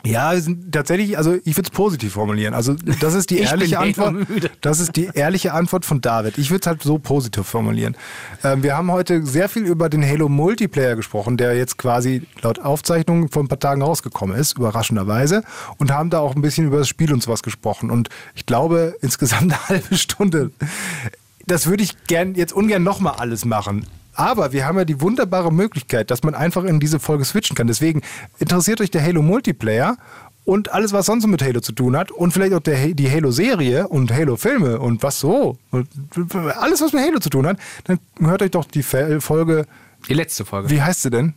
ja, 0.07 0.35
tatsächlich, 0.71 1.17
also 1.17 1.37
ich 1.47 1.57
würde 1.57 1.69
es 1.69 1.71
positiv 1.71 2.13
formulieren. 2.13 2.53
Also 2.53 2.75
das 3.01 3.15
ist 3.15 3.31
die 3.31 3.39
Ich 3.41 3.51
ehrliche 3.51 3.79
Antwort. 3.79 4.15
Das 4.61 4.79
ist 4.79 4.97
die 4.97 5.09
ehrliche 5.15 5.55
Antwort 5.55 5.87
von 5.87 6.03
David. 6.03 6.37
Ich 6.37 6.51
würde 6.51 6.61
es 6.61 6.67
halt 6.67 6.83
so 6.83 6.99
positiv 6.99 7.47
formulieren. 7.47 7.97
Ähm, 8.43 8.63
wir 8.63 8.77
haben 8.77 8.93
heute 8.93 9.25
sehr 9.25 9.49
viel 9.49 9.63
über 9.65 9.89
den 9.89 10.05
Halo 10.07 10.29
Multiplayer 10.29 10.95
gesprochen, 10.95 11.39
der 11.39 11.57
jetzt 11.57 11.79
quasi 11.79 12.23
laut 12.43 12.59
Aufzeichnung 12.59 13.31
vor 13.31 13.43
ein 13.43 13.49
paar 13.49 13.59
Tagen 13.59 13.81
rausgekommen 13.81 14.37
ist, 14.37 14.59
überraschenderweise, 14.59 15.43
und 15.79 15.91
haben 15.91 16.11
da 16.11 16.19
auch 16.19 16.37
ein 16.37 16.43
bisschen 16.43 16.67
über 16.67 16.79
das 16.79 16.89
Spiel 16.89 17.11
und 17.11 17.23
sowas 17.23 17.43
gesprochen. 17.43 17.91
Und 17.91 18.11
ich 18.35 18.45
glaube 18.45 18.97
insgesamt 19.01 19.43
eine 19.53 19.69
halbe 19.71 19.97
Stunde. 19.97 20.51
Das 21.47 21.67
würde 21.67 21.83
ich 21.83 22.07
gern 22.07 22.35
jetzt 22.35 22.53
ungern 22.53 22.83
nochmal 22.83 23.15
alles 23.19 23.45
machen. 23.45 23.87
Aber 24.15 24.53
wir 24.53 24.65
haben 24.67 24.79
ja 24.79 24.85
die 24.85 25.01
wunderbare 25.01 25.53
Möglichkeit, 25.53 26.11
dass 26.11 26.23
man 26.23 26.35
einfach 26.35 26.65
in 26.65 26.79
diese 26.81 27.01
Folge 27.01 27.25
switchen 27.25 27.57
kann. 27.57 27.67
Deswegen 27.67 28.03
interessiert 28.39 28.81
euch 28.81 28.91
der 28.91 29.03
Halo 29.03 29.23
Multiplayer 29.23 29.97
und 30.45 30.73
alles, 30.73 30.93
was 30.93 31.07
sonst 31.07 31.27
mit 31.27 31.43
Halo 31.43 31.61
zu 31.61 31.73
tun 31.73 31.97
hat 31.97 32.11
und 32.13 32.33
vielleicht 32.33 32.53
auch 32.55 32.61
der, 32.61 32.95
die 32.95 33.11
Halo-Serie 33.11 33.89
und 33.89 34.13
Halo-Filme 34.13 34.79
und 34.79 35.03
was 35.03 35.19
so. 35.19 35.59
Und 35.73 35.89
alles, 36.35 36.81
was 36.81 36.93
mit 36.93 37.03
Halo 37.03 37.19
zu 37.19 37.29
tun 37.31 37.47
hat, 37.47 37.59
dann 37.85 37.99
hört 38.21 38.43
euch 38.43 38.53
doch 38.53 38.67
die 38.67 38.83
Fe- 38.85 39.21
Folge, 39.21 39.67
Die 40.09 40.15
letzte 40.15 40.45
Folge. 40.45 40.71
wie 40.71 40.81
heißt 40.83 41.03
sie 41.03 41.11
denn? 41.11 41.35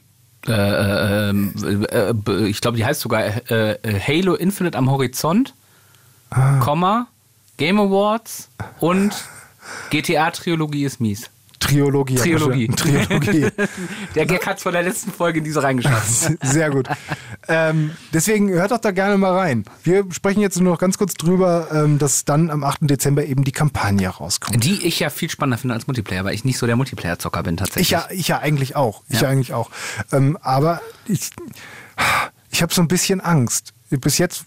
Äh, 0.47 0.51
äh, 0.51 1.29
ähm, 1.29 1.53
äh, 1.89 2.11
äh, 2.31 2.47
ich 2.47 2.61
glaube, 2.61 2.77
die 2.77 2.85
heißt 2.85 3.01
sogar 3.01 3.23
äh, 3.49 3.71
äh, 3.71 3.99
Halo 3.99 4.35
Infinite 4.35 4.77
am 4.77 4.89
Horizont, 4.91 5.53
Ah. 6.29 6.59
Komma, 6.59 7.07
Game 7.57 7.79
Awards 7.79 8.49
und 8.81 9.13
GTA-Trilogie 9.89 10.85
ist 10.85 10.99
mies. 10.99 11.29
Triologie. 11.59 12.15
Triologie. 12.15 12.67
Triologie. 12.67 13.47
Der 14.15 14.25
Gag 14.25 14.45
hat 14.45 14.61
von 14.61 14.73
der 14.73 14.83
letzten 14.83 15.11
Folge 15.11 15.39
in 15.39 15.43
diese 15.43 15.63
reingeschafft. 15.63 16.31
Sehr 16.43 16.69
gut. 16.69 16.87
Ähm, 17.47 17.91
deswegen 18.13 18.49
hört 18.49 18.71
doch 18.71 18.77
da 18.77 18.91
gerne 18.91 19.17
mal 19.17 19.35
rein. 19.35 19.65
Wir 19.83 20.05
sprechen 20.11 20.39
jetzt 20.39 20.59
nur 20.59 20.73
noch 20.73 20.79
ganz 20.79 20.97
kurz 20.97 21.15
drüber, 21.15 21.67
ähm, 21.71 21.97
dass 21.97 22.25
dann 22.25 22.51
am 22.51 22.63
8. 22.63 22.81
Dezember 22.81 23.25
eben 23.25 23.43
die 23.43 23.51
Kampagne 23.51 24.07
rauskommt. 24.07 24.63
Die 24.63 24.85
ich 24.85 24.99
ja 24.99 25.09
viel 25.09 25.29
spannender 25.29 25.57
finde 25.57 25.73
als 25.73 25.87
Multiplayer, 25.87 26.23
weil 26.23 26.35
ich 26.35 26.45
nicht 26.45 26.59
so 26.59 26.67
der 26.67 26.75
Multiplayer-Zocker 26.75 27.41
bin 27.43 27.57
tatsächlich. 27.57 27.87
Ich 27.87 27.91
ja, 27.91 28.07
ich 28.11 28.27
ja 28.27 28.39
eigentlich 28.39 28.75
auch. 28.75 29.01
Ich 29.09 29.15
Ja. 29.15 29.23
ja 29.23 29.29
eigentlich 29.29 29.53
auch. 29.53 29.71
Ähm, 30.11 30.37
aber 30.41 30.81
ich, 31.07 31.31
ich 32.51 32.61
habe 32.61 32.73
so 32.73 32.81
ein 32.81 32.87
bisschen 32.87 33.19
Angst. 33.19 33.73
Bis 33.89 34.19
jetzt, 34.19 34.45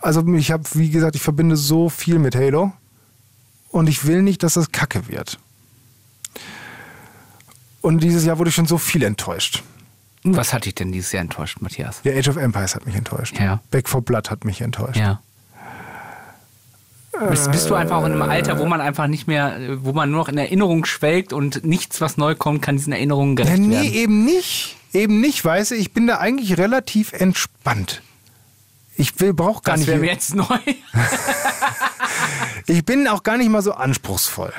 also 0.00 0.26
ich 0.34 0.52
habe, 0.52 0.64
wie 0.72 0.88
gesagt, 0.88 1.16
ich 1.16 1.22
verbinde 1.22 1.56
so 1.56 1.90
viel 1.90 2.18
mit 2.18 2.34
Halo 2.34 2.72
und 3.78 3.88
ich 3.88 4.06
will 4.06 4.22
nicht, 4.22 4.42
dass 4.42 4.54
das 4.54 4.72
Kacke 4.72 5.08
wird. 5.08 5.38
Und 7.80 8.02
dieses 8.02 8.24
Jahr 8.24 8.38
wurde 8.38 8.50
ich 8.50 8.54
schon 8.56 8.66
so 8.66 8.78
viel 8.78 9.02
enttäuscht. 9.02 9.62
Was 10.24 10.52
hat 10.52 10.64
dich 10.66 10.74
denn 10.74 10.90
dieses 10.92 11.12
Jahr 11.12 11.22
enttäuscht, 11.22 11.58
Matthias? 11.60 12.00
Ja, 12.02 12.12
Age 12.12 12.28
of 12.28 12.36
Empires 12.36 12.74
hat 12.74 12.84
mich 12.86 12.96
enttäuscht. 12.96 13.38
Ja. 13.38 13.60
Back 13.70 13.88
for 13.88 14.02
Blood 14.02 14.30
hat 14.30 14.44
mich 14.44 14.60
enttäuscht. 14.60 14.96
Ja. 14.98 15.22
Bist, 17.30 17.50
bist 17.50 17.68
du 17.68 17.74
einfach 17.74 17.96
auch 17.96 18.04
in 18.06 18.12
einem 18.12 18.22
Alter, 18.22 18.58
wo 18.58 18.66
man 18.66 18.80
einfach 18.80 19.08
nicht 19.08 19.26
mehr, 19.26 19.56
äh, 19.58 19.84
wo 19.84 19.92
man 19.92 20.10
nur 20.10 20.20
noch 20.20 20.28
in 20.28 20.38
Erinnerung 20.38 20.84
schwelgt 20.84 21.32
und 21.32 21.64
nichts, 21.64 22.00
was 22.00 22.16
neu 22.16 22.34
kommt, 22.36 22.62
kann 22.62 22.76
diesen 22.76 22.92
Erinnerungen 22.92 23.36
Ja, 23.36 23.44
gerecht 23.44 23.60
nee, 23.62 23.74
werden? 23.74 23.92
eben 23.92 24.24
nicht. 24.24 24.76
Eben 24.92 25.20
nicht, 25.20 25.44
weißt 25.44 25.72
du, 25.72 25.74
ich 25.74 25.92
bin 25.92 26.06
da 26.06 26.18
eigentlich 26.18 26.58
relativ 26.58 27.12
entspannt. 27.12 28.02
Ich 28.98 29.18
will, 29.20 29.32
brauch 29.32 29.62
gar 29.62 29.74
Das 29.74 29.80
nicht. 29.80 29.88
wäre 29.88 29.98
mir 29.98 30.10
jetzt 30.12 30.34
neu. 30.34 30.44
Ich 32.66 32.84
bin 32.84 33.08
auch 33.08 33.22
gar 33.22 33.38
nicht 33.38 33.48
mal 33.48 33.62
so 33.62 33.72
anspruchsvoll. 33.72 34.52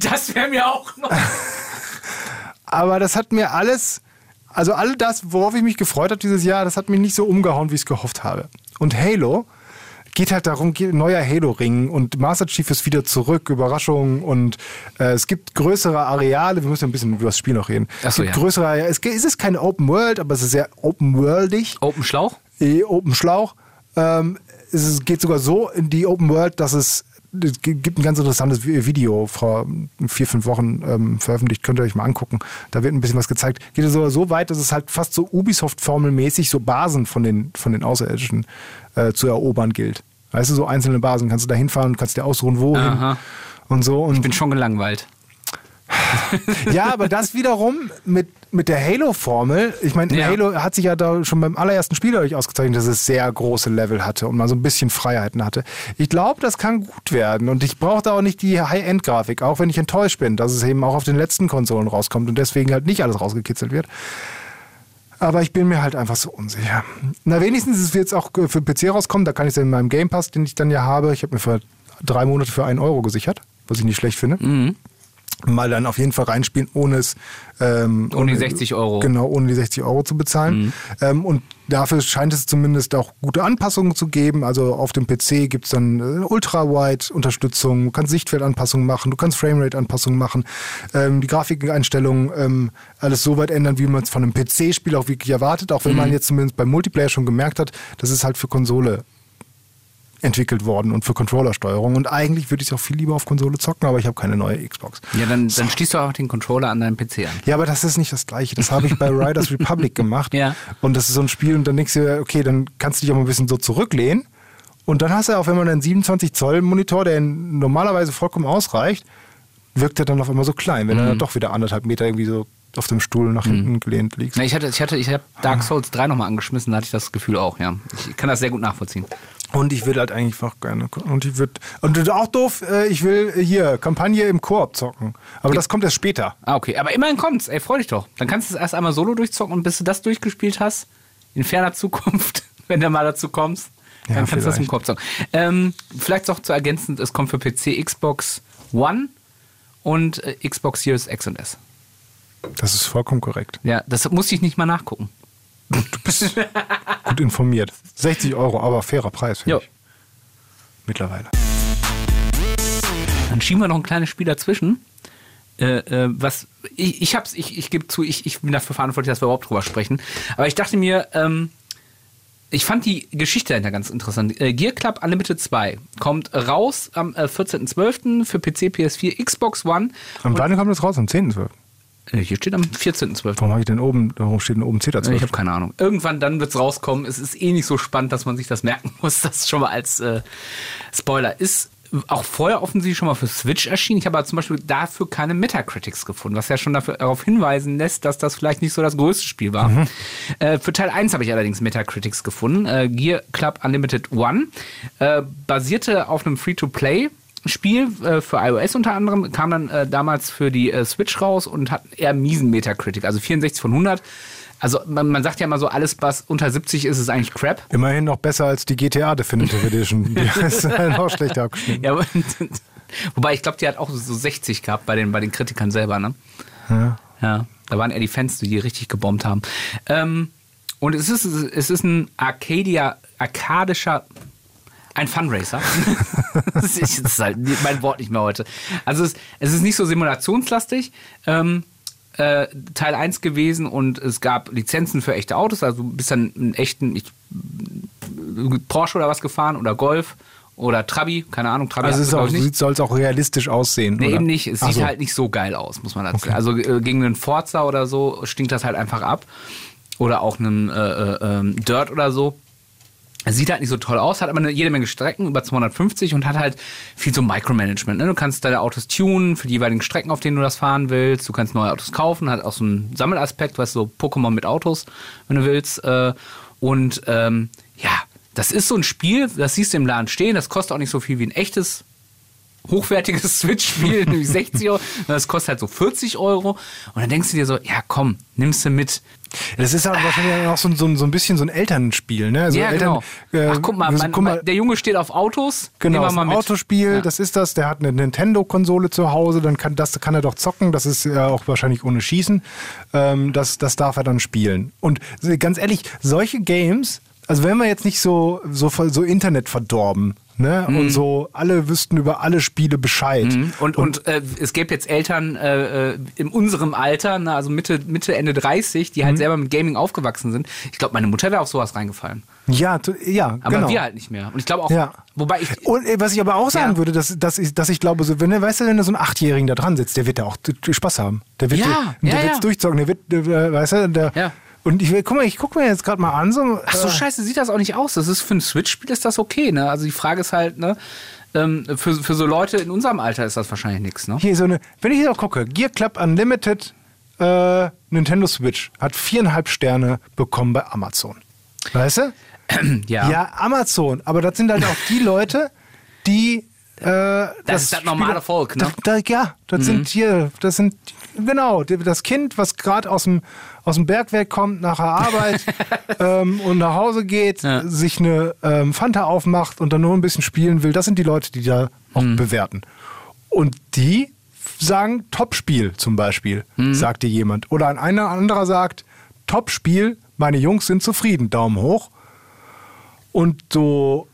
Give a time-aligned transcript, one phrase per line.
[0.00, 1.08] Das wäre mir auch neu.
[2.64, 4.00] Aber das hat mir alles,
[4.48, 7.24] also all das, worauf ich mich gefreut habe dieses Jahr, das hat mich nicht so
[7.26, 8.48] umgehauen, wie ich es gehofft habe.
[8.80, 9.46] Und Halo
[10.14, 14.56] geht halt darum, neuer Halo-Ring und Master Chief ist wieder zurück, Überraschung und
[14.98, 17.86] äh, es gibt größere Areale, wir müssen ein bisschen über das Spiel noch reden.
[18.02, 18.34] Ach es gibt ja.
[18.34, 21.76] größere Areale, es, es ist keine Open World, aber es ist sehr open-worldig.
[21.80, 22.36] Open Schlauch?
[22.84, 23.54] Open Schlauch.
[23.96, 24.38] Ähm,
[24.72, 27.04] es geht sogar so in die Open World, dass es,
[27.42, 29.66] es gi- gibt ein ganz interessantes Vi- Video vor
[30.06, 32.38] vier, fünf Wochen ähm, veröffentlicht, könnt ihr euch mal angucken.
[32.70, 33.58] Da wird ein bisschen was gezeigt.
[33.74, 37.50] Geht es sogar so weit, dass es halt fast so Ubisoft-Formelmäßig so Basen von den,
[37.56, 38.46] von den Außerirdischen
[38.94, 40.04] äh, zu erobern gilt.
[40.32, 43.16] Weißt du, so einzelne Basen kannst du da hinfahren, kannst dir ausruhen, wohin Aha.
[43.68, 44.04] und so.
[44.04, 45.08] Und Ich bin schon gelangweilt.
[46.72, 50.26] ja, aber das wiederum mit, mit der Halo-Formel, ich meine, Ja.
[50.26, 53.70] Halo hat sich ja da schon beim allerersten Spiel dadurch ausgezeichnet, dass es sehr große
[53.70, 55.64] Level hatte und mal so ein bisschen Freiheiten hatte.
[55.96, 59.58] Ich glaube, das kann gut werden und ich brauche da auch nicht die High-End-Grafik, auch
[59.58, 62.72] wenn ich enttäuscht bin, dass es eben auch auf den letzten Konsolen rauskommt und deswegen
[62.72, 63.86] halt nicht alles rausgekitzelt wird.
[65.18, 66.82] Aber ich bin mir halt einfach so unsicher.
[67.24, 69.90] Na, wenigstens ist es jetzt auch für PC rauskommen, da kann ich es in meinem
[69.90, 71.60] Game Pass, den ich dann ja habe, ich habe mir für
[72.02, 74.38] drei Monate für einen Euro gesichert, was ich nicht schlecht finde
[75.46, 77.16] mal dann auf jeden Fall reinspielen, ohne es
[77.60, 79.00] ähm, Ohne die 60 Euro.
[79.00, 80.72] Genau, ohne die 60 Euro zu bezahlen.
[81.00, 84.44] Ähm, und dafür scheint es zumindest auch gute Anpassungen zu geben.
[84.44, 89.36] Also auf dem PC gibt es dann äh, Ultra-Wide-Unterstützung, du kannst Sichtfeldanpassungen machen, du kannst
[89.38, 90.44] Framerate-Anpassungen machen,
[90.94, 95.08] ähm, die Grafikeinstellungen, ähm, alles so weit ändern, wie man es von einem PC-Spiel auch
[95.08, 98.38] wirklich erwartet, auch wenn man jetzt zumindest beim Multiplayer schon gemerkt hat, das ist halt
[98.38, 99.04] für Konsole
[100.22, 101.96] entwickelt worden und für Controllersteuerung.
[101.96, 104.36] Und eigentlich würde ich es auch viel lieber auf Konsole zocken, aber ich habe keine
[104.36, 105.00] neue Xbox.
[105.14, 107.40] Ja, dann, dann schließt du auch den Controller an deinem PC an.
[107.46, 108.54] Ja, aber das ist nicht das Gleiche.
[108.54, 110.34] Das habe ich bei Riders Republic gemacht.
[110.34, 110.54] Ja.
[110.80, 113.06] Und das ist so ein Spiel und dann denkst du, dir, okay, dann kannst du
[113.06, 114.26] dich auch mal ein bisschen so zurücklehnen.
[114.84, 119.04] Und dann hast du auch, wenn man einen 27 Zoll Monitor, der normalerweise vollkommen ausreicht,
[119.74, 122.24] wirkt er dann auf einmal so klein, wenn er dann doch wieder anderthalb Meter irgendwie
[122.24, 124.36] so auf dem Stuhl nach hinten gelehnt liegt.
[124.36, 126.90] Na, ich hatte, ich hatte, ich habe Dark Souls 3 nochmal angeschmissen, da hatte ich
[126.90, 127.76] das Gefühl auch, ja.
[128.08, 129.04] Ich kann das sehr gut nachvollziehen.
[129.52, 130.88] Und ich würde halt eigentlich auch gerne.
[131.04, 131.54] Und ich würde.
[131.80, 135.14] Und auch doof, äh, ich will hier Kampagne im Koop zocken.
[135.42, 136.36] Aber das kommt erst später.
[136.42, 136.76] Ah, okay.
[136.76, 137.48] Aber immerhin kommt's.
[137.48, 138.06] Ey, freu dich doch.
[138.18, 140.86] Dann kannst du es erst einmal solo durchzocken und bis du das durchgespielt hast,
[141.34, 143.70] in ferner Zukunft, wenn du mal dazu kommst,
[144.06, 144.70] dann Ja, kannst du das im vielleicht.
[144.70, 145.02] Korb zocken.
[145.32, 149.08] Ähm, vielleicht noch zu ergänzend, es kommt für PC, Xbox One
[149.82, 151.56] und äh, Xbox Series X und S.
[152.56, 153.60] Das ist vollkommen korrekt.
[153.64, 155.10] Ja, das musste ich nicht mal nachgucken.
[157.04, 157.72] Gut informiert.
[157.94, 159.70] 60 Euro, aber fairer Preis, finde ich.
[160.86, 161.26] Mittlerweile.
[163.30, 164.84] Dann schieben wir noch ein kleines Spiel dazwischen.
[165.58, 169.12] Äh, äh, was ich, ich hab's, ich, ich gebe zu, ich, ich bin dafür verantwortlich,
[169.12, 170.00] dass wir überhaupt drüber sprechen.
[170.36, 171.50] Aber ich dachte mir, ähm,
[172.50, 174.40] ich fand die Geschichte dahinter ganz interessant.
[174.40, 178.24] Äh, Gear Club Unlimited 2 kommt raus am äh, 14.12.
[178.24, 179.90] für PC, PS4, Xbox One.
[180.22, 180.98] Am wann kommt das raus?
[180.98, 181.48] Am 10.12.
[182.12, 183.22] Äh, hier steht am 14.12.
[183.24, 185.22] Warum habe ich denn oben, warum steht denn oben Zeta Ich 12?
[185.22, 185.74] habe keine Ahnung.
[185.78, 187.04] Irgendwann dann wird's rauskommen.
[187.06, 189.20] Es ist eh nicht so spannend, dass man sich das merken muss.
[189.30, 190.22] Das schon mal als äh,
[190.92, 191.70] Spoiler ist.
[192.06, 193.98] Auch vorher offensichtlich schon mal für Switch erschienen.
[193.98, 197.78] Ich habe aber zum Beispiel dafür keine Metacritics gefunden, was ja schon dafür, darauf hinweisen
[197.78, 199.88] lässt, dass das vielleicht nicht so das größte Spiel war.
[200.38, 202.66] Äh, für Teil 1 habe ich allerdings Metacritics gefunden.
[202.66, 204.46] Äh, Gear Club Unlimited One.
[205.00, 207.10] Äh, basierte auf einem Free-to-Play.
[207.46, 211.46] Spiel äh, für iOS unter anderem, kam dann äh, damals für die äh, Switch raus
[211.46, 214.02] und hat eher miesen Metacritic, also 64 von 100.
[214.58, 217.62] Also man, man sagt ja immer so, alles was unter 70 ist, ist eigentlich Crap.
[217.72, 220.04] Immerhin noch besser als die GTA Definitive Edition.
[220.14, 221.82] Die ist halt noch schlechter abgeschnitten.
[221.82, 222.04] Ja, aber-
[223.14, 225.98] wobei ich glaube, die hat auch so 60 gehabt bei den, bei den Kritikern selber,
[225.98, 226.14] ne?
[226.68, 226.98] Ja.
[227.22, 229.42] Ja, da waren eher die Fans, die die richtig gebombt haben.
[229.86, 230.30] Ähm,
[230.78, 234.04] und es ist, es ist ein Arcadia, arkadischer,
[234.94, 235.60] Ein Funracer.
[236.54, 238.44] das, ist, halt mein Wort nicht mehr heute.
[238.84, 240.92] Also es, es ist nicht so simulationslastig.
[241.26, 241.64] Ähm,
[242.14, 245.62] äh, Teil 1 gewesen und es gab Lizenzen für echte Autos.
[245.62, 247.04] Also du bist dann einen echten ich,
[248.68, 250.16] Porsche oder was gefahren oder Golf
[250.56, 252.04] oder Trabi, keine Ahnung, Trabi Also
[252.52, 253.96] soll es auch realistisch aussehen.
[253.96, 254.16] Nee, oder?
[254.16, 254.46] eben nicht.
[254.46, 254.84] Es Ach sieht so.
[254.84, 256.34] halt nicht so geil aus, muss man dazu sagen.
[256.34, 259.24] Also äh, gegen einen Forza oder so stinkt das halt einfach ab.
[259.98, 262.38] Oder auch einen äh, äh, ähm, Dirt oder so.
[263.26, 266.24] Sieht halt nicht so toll aus, hat aber eine, jede Menge Strecken, über 250 und
[266.24, 266.56] hat halt
[266.96, 267.98] viel so Micromanagement.
[267.98, 268.06] Ne?
[268.06, 271.28] Du kannst deine Autos tunen für die jeweiligen Strecken, auf denen du das fahren willst.
[271.28, 274.46] Du kannst neue Autos kaufen, hat auch so einen Sammelaspekt, weißt du, so Pokémon mit
[274.46, 274.86] Autos,
[275.28, 275.84] wenn du willst.
[275.84, 276.14] Äh,
[276.60, 277.90] und ähm, ja,
[278.34, 280.90] das ist so ein Spiel, das siehst du im Laden stehen, das kostet auch nicht
[280.90, 281.84] so viel wie ein echtes
[282.68, 284.80] hochwertiges Switch-Spiel, nämlich 60 Euro.
[285.06, 286.58] Das kostet halt so 40 Euro.
[286.94, 289.02] Und dann denkst du dir so, ja komm, nimmst du mit.
[289.56, 292.44] Das ist halt wahrscheinlich auch so, ein- so, so ein bisschen so ein Elternspiel, ne?
[292.44, 293.00] Also ja, Eltern,
[293.32, 293.44] genau.
[293.44, 295.70] äh, Ach, guck mal, mein, guck mal der Junge steht auf Autos.
[295.78, 296.30] Genau, wir ist ein.
[296.30, 297.00] Autospiel, Ja.
[297.00, 297.54] das ist das.
[297.54, 300.72] Der hat eine Nintendo-Konsole zu Hause, dann kann, das kann er doch zocken.
[300.72, 302.42] Das ist ja auch wahrscheinlich ohne Schießen.
[302.92, 304.72] Ähm, das, das darf er dann spielen.
[304.80, 305.00] Und
[305.38, 310.66] ganz ehrlich, solche Games, also wenn wir jetzt nicht so, so, so Internet verdorben, ne?
[310.68, 310.76] Mhm.
[310.76, 313.26] Und so alle wüssten über alle Spiele Bescheid.
[313.60, 317.80] Und, und äh, es gäbe jetzt Eltern äh, äh, in unserem Alter, na, also Mitte,
[317.86, 320.48] Mitte, Ende 30, die halt selber mit Gaming aufgewachsen sind.
[320.72, 322.22] Ich glaube, meine Mutter wäre auf sowas reingefallen.
[322.46, 323.68] Ja, ja, Aber genau.
[323.68, 324.30] wir halt nicht mehr.
[324.32, 324.92] Und ich glaube auch, Ja.
[325.14, 325.66] wobei ich.
[325.66, 326.76] Und äh, was ich aber auch sagen Ja.
[326.78, 328.88] würde, dass, dass, ich, dass ich glaube, so, wenn, du- weißt du, wenn du so
[328.90, 330.36] einen Achtjährigen da dran sitzt, der wird da auch
[330.68, 331.22] Spaß haben.
[331.38, 331.66] Der wird, Ja,
[332.02, 332.40] der, ja, der wird's ja.
[332.40, 334.32] durchzocken, der wird, der, weißt du, der, Ja.
[334.62, 336.60] Und ich will, guck mal, ich guck mir jetzt gerade mal an, so.
[336.64, 337.94] Ach so, äh, scheiße, sieht das auch nicht aus.
[337.94, 339.70] Das ist für ein Switch-Spiel ist das okay, ne?
[339.70, 340.76] Also die Frage ist halt, ne?
[341.32, 344.18] Ähm, für, für so Leute in unserem Alter ist das wahrscheinlich nichts, ne?
[344.18, 346.74] Hier so eine, wenn ich hier auch gucke, Gear Club Unlimited
[347.20, 351.20] äh, Nintendo Switch hat viereinhalb Sterne bekommen bei Amazon.
[351.72, 352.12] Weißt du?
[352.88, 354.02] Ja, Amazon.
[354.04, 355.52] Aber das sind halt auch die Leute,
[356.06, 356.48] die.
[356.78, 358.64] Äh, das, ist das normale Volk, ne?
[358.64, 360.74] Das, da, ja, das sind hier, das sind
[361.14, 363.22] genau das Kind, was gerade aus dem
[363.64, 365.44] aus dem Bergwerk kommt nach der Arbeit
[366.00, 367.62] ähm, und nach Hause geht, Ja.
[367.66, 370.72] sich eine ähm, Fanta aufmacht und dann nur ein bisschen spielen will.
[370.72, 372.16] Das sind die Leute, die da auch Mhm.
[372.16, 372.60] bewerten.
[373.28, 374.12] Und die
[374.58, 376.74] sagen Top-Spiel zum Beispiel, Mhm.
[376.74, 377.50] sagt dir jemand.
[377.52, 378.84] Oder ein einer- anderer sagt
[379.26, 381.90] Top-Spiel, meine Jungs sind zufrieden, Daumen hoch.
[383.12, 384.06] Und so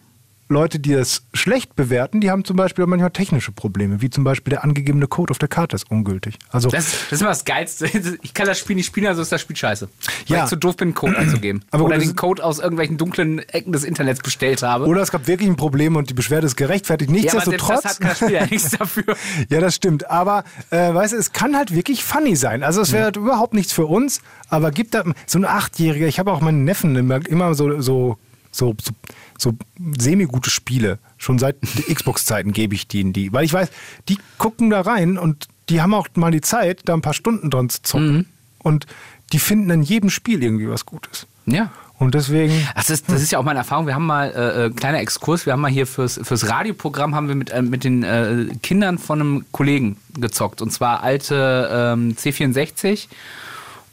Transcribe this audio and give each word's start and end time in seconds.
Leute, 0.48 0.78
die 0.78 0.92
es 0.92 1.26
schlecht 1.35 1.74
bewerten, 1.74 2.20
die 2.20 2.30
haben 2.30 2.44
zum 2.44 2.56
Beispiel 2.56 2.85
auch 2.85 2.88
manchmal 2.88 3.11
technische 3.11 3.50
Probleme, 3.50 4.00
wie 4.00 4.11
zum 4.11 4.22
Beispiel 4.24 4.50
der 4.52 4.62
angegebene 4.62 5.06
Code 5.09 5.32
auf 5.32 5.38
der 5.38 5.48
Karte 5.48 5.74
ist 5.74 5.90
ungültig. 5.90 6.38
Also 6.50 6.68
Das, 6.68 6.92
das 6.92 7.12
ist 7.12 7.20
immer 7.20 7.30
das 7.30 7.44
Geilste. 7.44 7.87
Ich 8.22 8.32
kann 8.35 8.46
das 8.46 8.59
Spiel 8.59 8.76
nicht 8.76 8.87
spielen, 8.87 9.06
also 9.09 9.22
ist 9.22 9.32
das 9.32 9.40
Spiel 9.40 9.56
scheiße. 9.56 9.88
Weil 10.28 10.37
Ja. 10.37 10.44
ich 10.44 10.48
zu 10.50 10.56
doof 10.56 10.76
bin, 10.76 10.88
einen 10.88 10.94
Code 10.94 11.16
einzugeben. 11.18 11.64
Aber 11.70 11.85
Oder 11.85 11.98
den 11.98 12.09
das- 12.11 12.16
Code 12.16 12.44
aus 12.44 12.59
irgendwelchen 12.61 12.96
dunklen 12.96 13.38
Ecken 13.40 13.72
des 13.72 13.82
Internets 13.85 14.20
bestellt 14.20 14.62
habe. 14.62 14.87
oder 14.87 15.00
es 15.02 15.11
gab 15.11 15.26
wirklich 15.26 15.48
ein 15.48 15.56
Problem 15.56 15.96
und 15.96 16.11
die 16.11 16.14
Beschwerde 16.14 16.46
ist 16.46 16.56
gerechtfertigt. 16.56 17.11
ja, 17.11 17.16
Nichtsdestotrotz. 17.16 17.82
das 17.82 17.98
hat 18.00 18.04
das 18.04 18.16
Spiel 18.18 18.30
ja 18.32 18.46
nichts 18.46 18.70
dafür. 18.70 19.16
Ja, 19.48 19.61
das 19.61 19.74
stimmt. 19.74 20.09
Aber 20.11 20.44
äh, 20.70 20.94
weißt 20.94 21.12
du, 21.12 21.16
es 21.16 21.32
kann 21.32 21.56
halt 21.56 21.74
wirklich 21.74 22.04
funny 22.04 22.37
sein. 22.37 22.62
Also 22.62 22.80
es 22.82 22.92
wäre 22.92 23.04
halt 23.04 23.16
überhaupt 23.16 23.54
nichts 23.54 23.72
für 23.72 23.87
uns, 23.87 24.20
aber 24.48 24.70
gibt 24.70 24.94
da 24.94 25.02
so 25.26 25.38
ein 25.38 25.44
Achtjähriger, 25.44 26.06
ich 26.06 26.18
habe 26.18 26.32
auch 26.32 26.40
meinen 26.40 26.64
Neffen 26.64 26.94
immer, 26.96 27.24
immer 27.26 27.54
so, 27.54 27.80
so, 27.80 28.16
so, 28.52 28.74
so, 28.80 28.92
so 29.38 29.55
semi-gute 29.99 30.51
Spiele. 30.51 30.99
Schon 31.16 31.38
seit 31.38 31.57
Xbox-Zeiten 31.92 32.53
gebe 32.53 32.75
ich 32.75 32.88
denen 32.88 33.12
die. 33.12 33.33
Weil 33.33 33.44
ich 33.44 33.53
weiß, 33.53 33.68
die 34.09 34.18
gucken 34.38 34.70
da 34.70 34.81
rein 34.83 35.18
und 35.18 35.49
die 35.68 35.83
haben 35.83 35.94
auch 35.94 36.09
mal 36.14 36.31
die 36.31 36.40
Zeit, 36.40 36.83
da 36.85 36.94
ein 36.94 37.03
paar 37.03 37.14
Stunden 37.14 37.51
dran 37.51 37.68
zu 37.68 37.83
zocken. 37.83 38.27
Und 38.59 38.87
die 39.33 39.38
finden 39.38 39.70
in 39.70 39.83
jedem 39.83 40.11
Spiel 40.11 40.42
irgendwie 40.42 40.68
was 40.68 40.87
Gutes. 40.87 41.27
Ja. 41.46 41.70
Und 41.99 42.14
deswegen. 42.14 42.53
Das 42.75 42.90
ist, 42.90 43.11
das 43.11 43.22
ist 43.22 43.33
ja 43.33 43.38
auch 43.38 43.42
meine 43.42 43.61
Erfahrung. 43.61 43.87
Wir 43.87 43.94
haben 43.94 44.07
mal, 44.07 44.31
äh, 44.31 44.66
äh, 44.66 44.70
kleiner 44.70 45.01
Exkurs, 45.01 45.46
wir 45.46 45.55
haben 45.55 45.62
mal 45.62 45.70
hier 45.70 45.87
fürs, 45.87 46.20
fürs 46.22 46.49
Radioprogramm 46.49 47.14
haben 47.14 47.29
wir 47.29 47.35
mit, 47.35 47.51
äh, 47.51 47.62
mit 47.62 47.85
den 47.85 48.03
äh, 48.03 48.49
Kindern 48.62 48.99
von 48.99 49.20
einem 49.20 49.44
Kollegen 49.51 49.96
gezockt. 50.14 50.61
Und 50.61 50.72
zwar 50.72 51.03
alte 51.03 51.68
ähm, 51.72 52.14
C64 52.14 53.09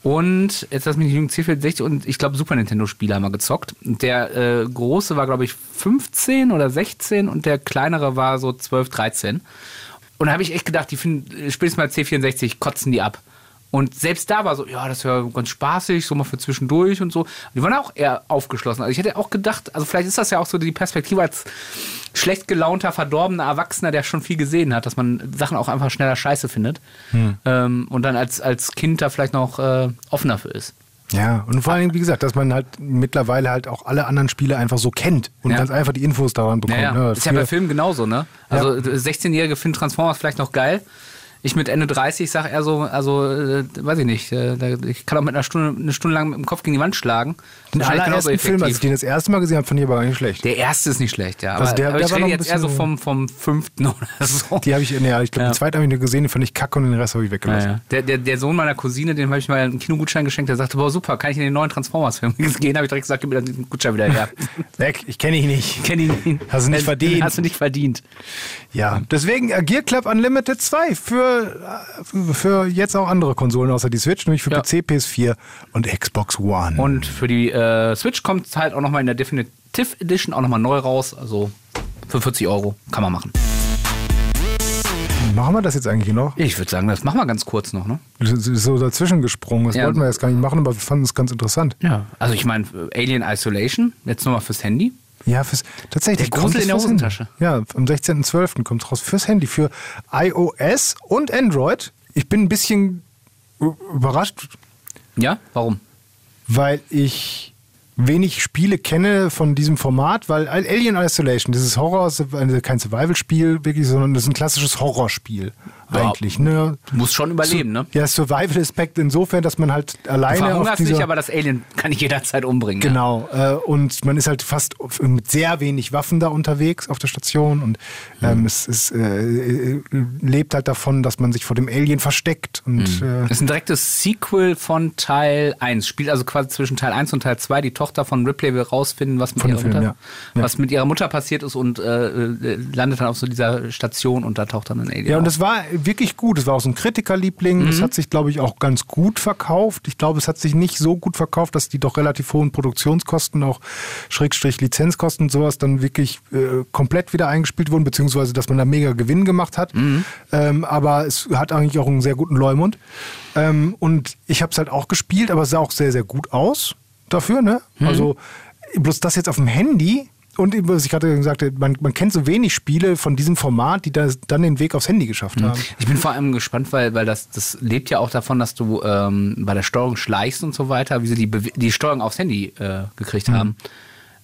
und, 0.03 0.67
jetzt 0.69 0.85
lass 0.85 0.97
mich 0.97 1.07
nicht 1.07 1.15
lügen, 1.15 1.29
C64 1.29 1.81
und 1.81 2.05
ich 2.05 2.17
glaube 2.17 2.35
Super 2.35 2.55
Nintendo-Spiele 2.55 3.15
haben 3.15 3.21
wir 3.21 3.31
gezockt. 3.31 3.73
Der 3.81 4.35
äh, 4.35 4.65
große 4.65 5.15
war, 5.15 5.25
glaube 5.25 5.45
ich, 5.45 5.53
15 5.53 6.51
oder 6.51 6.69
16 6.69 7.29
und 7.29 7.45
der 7.45 7.57
kleinere 7.57 8.17
war 8.17 8.37
so 8.37 8.51
12, 8.51 8.89
13. 8.89 9.41
Und 10.17 10.27
da 10.27 10.33
habe 10.33 10.43
ich 10.43 10.53
echt 10.53 10.65
gedacht, 10.65 10.91
die 10.91 10.97
finden, 10.97 11.49
spätestens 11.49 11.77
mal 11.77 11.87
C64 11.87 12.57
kotzen 12.59 12.91
die 12.91 13.01
ab. 13.01 13.19
Und 13.73 13.95
selbst 13.95 14.29
da 14.29 14.45
war 14.45 14.55
so, 14.55 14.67
ja, 14.67 14.88
das 14.88 14.99
ist 14.99 15.03
ja 15.03 15.21
ganz 15.33 15.49
spaßig, 15.49 16.05
so 16.05 16.13
mal 16.13 16.25
für 16.25 16.38
zwischendurch 16.38 17.01
und 17.01 17.12
so. 17.12 17.25
Die 17.55 17.63
waren 17.63 17.73
auch 17.73 17.91
eher 17.95 18.21
aufgeschlossen. 18.27 18.83
Also 18.83 18.91
ich 18.91 18.99
hätte 18.99 19.15
auch 19.15 19.31
gedacht, 19.31 19.73
also 19.73 19.83
vielleicht 19.83 20.07
ist 20.07 20.19
das 20.19 20.29
ja 20.29 20.38
auch 20.38 20.45
so 20.45 20.59
die 20.59 20.71
Perspektive 20.71 21.23
als 21.23 21.43
schlecht 22.13 22.47
gelaunter, 22.47 22.91
verdorbener 22.91 23.45
Erwachsener, 23.45 23.89
der 23.89 24.03
schon 24.03 24.21
viel 24.21 24.38
gesehen 24.38 24.75
hat, 24.75 24.86
dass 24.86 24.95
man 24.95 25.33
Sachen 25.36 25.57
auch 25.57 25.69
einfach 25.69 25.89
schneller 25.89 26.15
scheiße 26.15 26.49
findet. 26.49 26.81
Ähm, 27.45 27.88
und 27.89 28.03
dann 28.03 28.15
als, 28.15 28.39
als 28.41 28.73
Kind 28.73 29.01
da 29.01 29.09
vielleicht 29.09 29.33
noch 29.33 29.57
äh, 29.57 29.89
offener 30.12 30.38
für 30.38 30.49
ist. 30.49 30.75
Ja, 31.12 31.43
und 31.47 31.63
vor 31.63 31.73
allem, 31.73 31.95
wie 31.95 31.99
gesagt, 31.99 32.21
dass 32.21 32.36
man 32.36 32.53
halt 32.53 32.67
mittlerweile 32.79 33.49
halt 33.49 33.67
auch 33.67 33.88
alle 33.88 34.05
anderen 34.05 34.29
Spiele 34.29 34.55
einfach 34.55 34.77
so 34.77 34.91
kennt 34.91 35.31
und 35.41 35.49
Ja. 35.49 35.57
ganz 35.57 35.71
einfach 35.71 35.93
die 35.93 36.03
Infos 36.03 36.33
daran 36.33 36.62
bekommt. 36.62 36.79
Ja, 36.79 36.93
ja. 36.93 37.05
ne? 37.05 37.12
ist 37.13 37.25
ja 37.25 37.31
bei 37.31 37.47
Filmen 37.47 37.69
genauso, 37.69 38.05
ne? 38.05 38.27
Also 38.49 38.69
16-Jährige 38.69 39.55
finden 39.55 39.79
Transformers 39.79 40.19
vielleicht 40.19 40.38
noch 40.38 40.51
geil. 40.51 40.81
Ich 41.45 41.58
mit 41.58 41.67
Ende 41.67 41.88
30 41.88 42.32
sag 42.32 42.49
eher 42.49 42.63
so, 42.63 42.82
also, 42.82 43.25
äh, 43.29 43.65
weiß 43.77 43.99
ich 43.99 44.06
nicht, 44.06 44.32
äh, 44.32 44.56
ich 44.88 45.06
kann 45.06 45.17
auch 45.17 45.21
mit 45.23 45.36
einer 45.36 45.43
Stunde, 45.43 45.79
eine 45.79 45.91
Stunde 45.91 46.15
lang 46.15 46.29
mit 46.29 46.38
dem 46.38 46.45
Kopf 46.45 46.63
gegen 46.63 46.73
die 46.75 46.79
Wand 46.79 46.95
schlagen. 46.95 47.36
Den 47.73 47.82
allerersten 47.82 48.38
Film, 48.39 48.63
als 48.63 48.75
ich 48.75 48.79
den 48.79 48.91
das 48.91 49.03
erste 49.03 49.29
Mal 49.29 49.39
gesehen 49.39 49.58
habe, 49.58 49.67
fand 49.67 49.77
ich 49.79 49.86
aber 49.86 49.95
gar 49.97 50.06
nicht 50.06 50.15
schlecht. 50.17 50.45
Der 50.45 50.56
erste 50.56 50.89
ist 50.89 50.99
nicht 51.01 51.12
schlecht, 51.12 51.43
ja. 51.43 51.56
Aber, 51.56 51.62
Also 51.63 51.75
der- 51.75 51.89
aber 51.89 51.97
der 51.97 52.06
ich 52.08 52.12
war 52.13 52.19
noch 52.19 52.27
rede 52.27 52.38
jetzt 52.38 52.49
eher 52.49 52.60
so 52.60 52.69
vom, 52.69 52.97
vom 52.97 53.27
fünften 53.27 53.86
oder 53.88 54.08
so. 54.25 54.60
Die 54.60 54.73
habe 54.73 54.84
ich, 54.84 54.91
ja, 54.91 55.21
ich 55.21 55.32
glaube, 55.32 55.43
Ja. 55.45 55.51
den 55.51 55.53
zweiten 55.53 55.75
habe 55.75 55.84
ich 55.86 55.89
nur 55.91 55.99
gesehen, 55.99 56.23
den 56.23 56.29
fand 56.29 56.45
ich 56.45 56.53
kacke 56.53 56.79
und 56.79 56.86
den 56.89 56.93
Rest 56.99 57.13
habe 57.15 57.25
ich 57.25 57.29
Ja, 57.29 57.36
weggelassen. 57.36 57.69
ja. 57.71 57.79
Der, 57.91 58.01
der, 58.03 58.17
der 58.19 58.38
Sohn 58.38 58.56
meiner 58.56 58.73
Cousine, 58.75 59.13
dem 59.13 59.27
habe 59.29 59.39
ich 59.39 59.49
mal 59.49 59.60
einen 59.60 59.79
Kinogutschein 59.79 60.23
geschenkt, 60.23 60.47
der 60.47 60.56
sagte, 60.56 60.77
boah, 60.77 60.89
super, 60.89 61.17
kann 61.17 61.32
ich 61.32 61.38
in 61.38 61.43
den 61.43 61.51
neuen 61.53 61.69
Transformers-Film 61.69 62.36
gehen? 62.60 62.77
habe 62.77 62.86
ich 62.86 62.89
direkt 62.89 63.03
gesagt, 63.03 63.19
gib 63.19 63.29
mir 63.32 63.41
den 63.41 63.69
Gutschein 63.69 63.93
wieder 63.95 64.10
her. 64.10 64.29
Weg, 64.77 65.01
ich 65.08 65.17
kenne 65.17 65.36
ihn 65.36 65.47
nicht. 65.47 65.84
Kenn 65.84 65.99
ihn 65.99 66.13
nicht. 66.23 66.39
Hast 66.49 66.67
du 66.67 66.71
nicht 66.71 66.79
Den 66.82 66.86
verdient. 66.86 67.23
Hast 67.23 67.38
du 67.38 67.41
nicht 67.41 67.56
verdient. 67.58 68.01
Ja, 68.71 69.01
deswegen 69.12 69.49
äh, 69.49 69.62
Gear 69.62 69.82
Club 69.84 70.06
Unlimited 70.06 70.62
2 70.62 70.95
für, 70.95 71.32
für 72.33 72.65
jetzt 72.67 72.95
auch 72.95 73.07
andere 73.07 73.35
Konsolen 73.35 73.71
außer 73.71 73.89
die 73.89 73.97
Switch, 73.97 74.25
nämlich 74.25 74.43
für 74.43 74.51
Ja. 74.51 74.61
PC, 74.61 74.84
PS4 74.86 75.36
und 75.73 75.88
Xbox 75.88 76.39
One. 76.39 76.81
Und 76.81 77.05
für 77.05 77.27
die 77.27 77.51
äh, 77.51 77.95
Switch 77.95 78.23
kommt 78.23 78.47
es 78.47 78.55
halt 78.57 78.73
auch 78.73 78.81
nochmal 78.81 79.01
in 79.01 79.05
der 79.07 79.15
Definitive 79.15 79.95
Edition 79.99 80.34
auch 80.34 80.41
nochmal 80.41 80.59
neu 80.59 80.77
raus. 80.77 81.13
Also 81.13 81.51
für 82.07 82.21
40 82.21 82.47
Euro 82.47 82.75
kann 82.91 83.03
man 83.03 83.11
machen. 83.13 83.31
Machen 85.36 85.55
wir 85.55 85.61
das 85.63 85.73
jetzt 85.73 85.88
eigentlich 85.88 86.13
noch? 86.13 86.38
Ich 86.38 86.59
würde 86.59 86.69
sagen, 86.69 86.88
das 86.88 87.03
machen 87.03 87.17
wir 87.17 87.25
ganz 87.25 87.43
kurz 87.43 87.73
noch, 87.73 87.88
ne? 87.88 87.97
Das 88.19 88.31
ist 88.31 88.43
So 88.63 88.77
dazwischen 88.77 89.21
gesprungen. 89.23 89.65
Das 89.65 89.75
Ja. 89.75 89.86
wollten 89.86 89.99
wir 89.99 90.05
jetzt 90.05 90.19
gar 90.19 90.27
nicht 90.29 90.39
machen, 90.39 90.59
aber 90.59 90.73
wir 90.73 90.79
fanden 90.79 91.05
es 91.05 91.15
ganz 91.15 91.31
interessant. 91.31 91.75
Ja. 91.81 92.05
Also 92.19 92.36
ich 92.36 92.45
meine, 92.45 92.65
Alien 92.93 93.23
Isolation, 93.23 93.93
jetzt 94.05 94.25
nochmal 94.25 94.41
fürs 94.41 94.63
Handy. 94.63 94.93
Ja, 95.26 95.43
fürs, 95.43 95.63
tatsächlich. 95.89 96.30
Der 96.30 96.39
Grusel 96.39 96.61
in 96.61 96.67
der 96.67 96.76
Handy. 96.76 96.84
Hosentasche. 96.86 97.28
Ja, 97.39 97.55
am 97.76 97.86
16.12. 97.86 98.63
kommt 98.63 98.84
es 98.84 98.91
raus 98.91 99.01
fürs 99.01 99.28
Handy, 99.28 99.47
für 99.47 99.69
iOS 100.11 100.95
und 101.03 101.32
Android. 101.34 101.91
Ich 102.13 102.28
bin 102.30 102.41
ein 102.43 102.49
bisschen 102.49 103.01
überrascht, 103.59 104.49
Ja, 105.15 105.39
warum? 105.53 105.80
weil 106.47 106.82
ich 106.89 107.53
wenig 107.95 108.41
Spiele 108.43 108.78
kenne 108.78 109.30
von 109.30 109.55
diesem 109.55 109.78
Format, 109.78 110.28
weil 110.28 110.47
Alien 110.49 110.95
Isolation, 110.95 111.53
dieses 111.53 111.78
Horror, 111.78 112.07
ist 112.07 112.24
kein 112.63 112.80
Survival-Spiel 112.80 113.63
wirklich, 113.63 113.88
sondern 113.88 114.13
das 114.13 114.24
ist 114.24 114.30
ein 114.30 114.34
klassisches 114.34 114.80
Horrorspiel 114.80 115.53
Ja. 115.95 116.09
eigentlich. 116.09 116.39
Ne? 116.39 116.77
Du 116.89 116.95
musst 116.95 117.13
schon 117.13 117.31
überleben, 117.31 117.71
ne? 117.71 117.85
Ja, 117.93 118.07
Survival-Aspekt 118.07 118.97
insofern, 118.97 119.41
dass 119.41 119.57
man 119.57 119.71
halt 119.71 119.97
Du 120.03 120.11
alleine 120.11 120.41
auf 120.41 120.47
verhungerst 120.49 120.79
dieser... 120.79 120.91
nicht, 120.91 121.01
aber 121.03 121.15
das 121.15 121.29
Alien 121.29 121.63
kann 121.75 121.91
ich 121.91 122.01
jederzeit 122.01 122.45
umbringen. 122.45 122.81
Ja. 122.81 122.89
Genau, 122.89 123.29
äh, 123.31 123.53
und 123.65 124.03
man 124.05 124.17
ist 124.17 124.27
halt 124.27 124.41
fast 124.41 124.75
mit 125.01 125.29
sehr 125.29 125.59
wenig 125.59 125.93
Waffen 125.93 126.19
da 126.19 126.27
unterwegs 126.27 126.89
auf 126.89 126.99
der 126.99 127.07
Station 127.07 127.61
und 127.61 127.77
ähm, 128.21 128.45
es, 128.45 128.67
es 128.67 128.91
äh, 128.91 128.99
äh, 128.99 129.83
lebt 130.21 130.53
halt 130.53 130.67
davon, 130.67 131.03
dass 131.03 131.19
man 131.19 131.33
sich 131.33 131.45
vor 131.45 131.55
dem 131.55 131.67
Alien 131.67 131.99
versteckt 131.99 132.61
und 132.65 133.01
äh, 133.01 133.21
Das 133.23 133.31
ist 133.31 133.41
ein 133.41 133.47
direktes 133.47 134.01
Sequel 134.03 134.55
von 134.55 134.95
Teil 134.95 135.55
1. 135.59 135.87
Spielt 135.87 136.09
also 136.09 136.23
quasi 136.23 136.49
zwischen 136.49 136.77
Teil 136.77 136.93
1 136.93 137.13
und 137.13 137.23
Teil 137.23 137.37
2. 137.37 137.61
Die 137.61 137.71
Tochter 137.73 138.05
von 138.05 138.25
Ripley 138.25 138.53
will 138.53 138.61
rausfinden, 138.61 139.19
was 139.19 139.35
mit, 139.35 139.45
ihrer, 139.45 139.57
Film, 139.57 139.73
Mutter, 139.73 139.83
ja. 139.83 139.95
Ja. 140.35 140.41
was 140.41 140.57
mit 140.57 140.71
ihrer 140.71 140.85
Mutter 140.85 141.07
passiert 141.07 141.43
ist 141.43 141.55
und 141.55 141.79
äh, 141.79 142.07
äh, 142.07 142.57
landet 142.73 143.01
dann 143.01 143.07
auf 143.07 143.17
so 143.17 143.27
dieser 143.27 143.71
Station 143.71 144.23
und 144.23 144.37
da 144.37 144.45
taucht 144.45 144.69
dann 144.69 144.79
ein 144.79 144.89
Alien 144.89 145.05
Ja, 145.05 145.17
und 145.17 145.21
auf. 145.23 145.25
das 145.25 145.39
war 145.39 145.63
wirklich 145.86 146.17
gut. 146.17 146.38
Es 146.38 146.45
war 146.45 146.55
auch 146.55 146.61
so 146.61 146.69
ein 146.69 146.75
Kritikerliebling. 146.75 147.67
Es 147.67 147.81
hat 147.81 147.93
sich, 147.93 148.09
glaube 148.09 148.29
ich, 148.29 148.39
auch 148.39 148.59
ganz 148.59 148.88
gut 148.88 149.19
verkauft. 149.19 149.88
Ich 149.88 149.97
glaube, 149.97 150.19
es 150.19 150.27
hat 150.27 150.38
sich 150.38 150.55
nicht 150.55 150.77
so 150.77 150.95
gut 150.95 151.17
verkauft, 151.17 151.55
dass 151.55 151.69
die 151.69 151.79
doch 151.79 151.97
relativ 151.97 152.34
hohen 152.34 152.51
Produktionskosten, 152.51 153.43
auch 153.43 153.59
Schrägstrich 154.09 154.59
Lizenzkosten 154.61 155.25
und 155.25 155.29
sowas, 155.31 155.57
dann 155.57 155.81
wirklich 155.81 156.19
äh, 156.31 156.63
komplett 156.71 157.13
wieder 157.13 157.27
eingespielt 157.27 157.71
wurden, 157.71 157.84
beziehungsweise, 157.84 158.34
dass 158.34 158.49
man 158.49 158.57
da 158.57 158.65
mega 158.65 158.93
Gewinn 158.93 159.25
gemacht 159.25 159.57
hat. 159.57 159.73
Ähm, 160.31 160.65
aber 160.65 161.05
es 161.05 161.29
hat 161.34 161.51
eigentlich 161.51 161.79
auch 161.79 161.88
einen 161.88 162.01
sehr 162.01 162.15
guten 162.15 162.36
Leumund. 162.36 162.77
Ähm, 163.36 163.75
und 163.79 164.17
ich 164.27 164.41
habe 164.41 164.51
es 164.51 164.57
halt 164.57 164.69
auch 164.69 164.88
gespielt, 164.88 165.31
aber 165.31 165.43
es 165.43 165.51
sah 165.51 165.59
auch 165.59 165.71
sehr, 165.71 165.91
sehr 165.91 166.03
gut 166.03 166.31
aus 166.31 166.75
dafür. 167.09 167.41
Ne? 167.41 167.61
Also 167.79 168.15
bloß 168.75 168.99
das 168.99 169.15
jetzt 169.15 169.29
auf 169.29 169.36
dem 169.36 169.47
Handy 169.47 170.09
und 170.38 170.55
eben, 170.55 170.67
was 170.67 170.84
ich 170.86 170.89
gerade 170.91 171.15
gesagt 171.15 171.41
habe, 171.43 171.51
man, 171.57 171.77
man 171.79 171.93
kennt 171.93 172.11
so 172.13 172.25
wenig 172.25 172.53
Spiele 172.53 172.97
von 172.97 173.15
diesem 173.15 173.36
Format, 173.36 173.86
die 173.86 173.91
das, 173.91 174.19
dann 174.27 174.41
den 174.41 174.59
Weg 174.59 174.73
aufs 174.75 174.88
Handy 174.88 175.05
geschafft 175.05 175.41
haben. 175.41 175.59
Ich 175.79 175.86
bin 175.88 175.97
vor 175.97 176.11
allem 176.11 176.31
gespannt, 176.31 176.71
weil, 176.73 176.93
weil 176.93 177.05
das, 177.05 177.29
das 177.29 177.57
lebt 177.61 177.89
ja 177.89 177.99
auch 177.99 178.09
davon, 178.09 178.39
dass 178.39 178.55
du 178.55 178.81
ähm, 178.84 179.36
bei 179.39 179.53
der 179.53 179.63
Steuerung 179.63 179.95
schleichst 179.95 180.43
und 180.43 180.55
so 180.55 180.69
weiter, 180.69 181.03
wie 181.03 181.07
sie 181.07 181.15
die, 181.15 181.27
Bewe- 181.27 181.53
die 181.55 181.71
Steuerung 181.71 182.01
aufs 182.01 182.17
Handy 182.19 182.53
äh, 182.59 182.84
gekriegt 182.95 183.27
Mhm. 183.29 183.34
haben. 183.34 183.55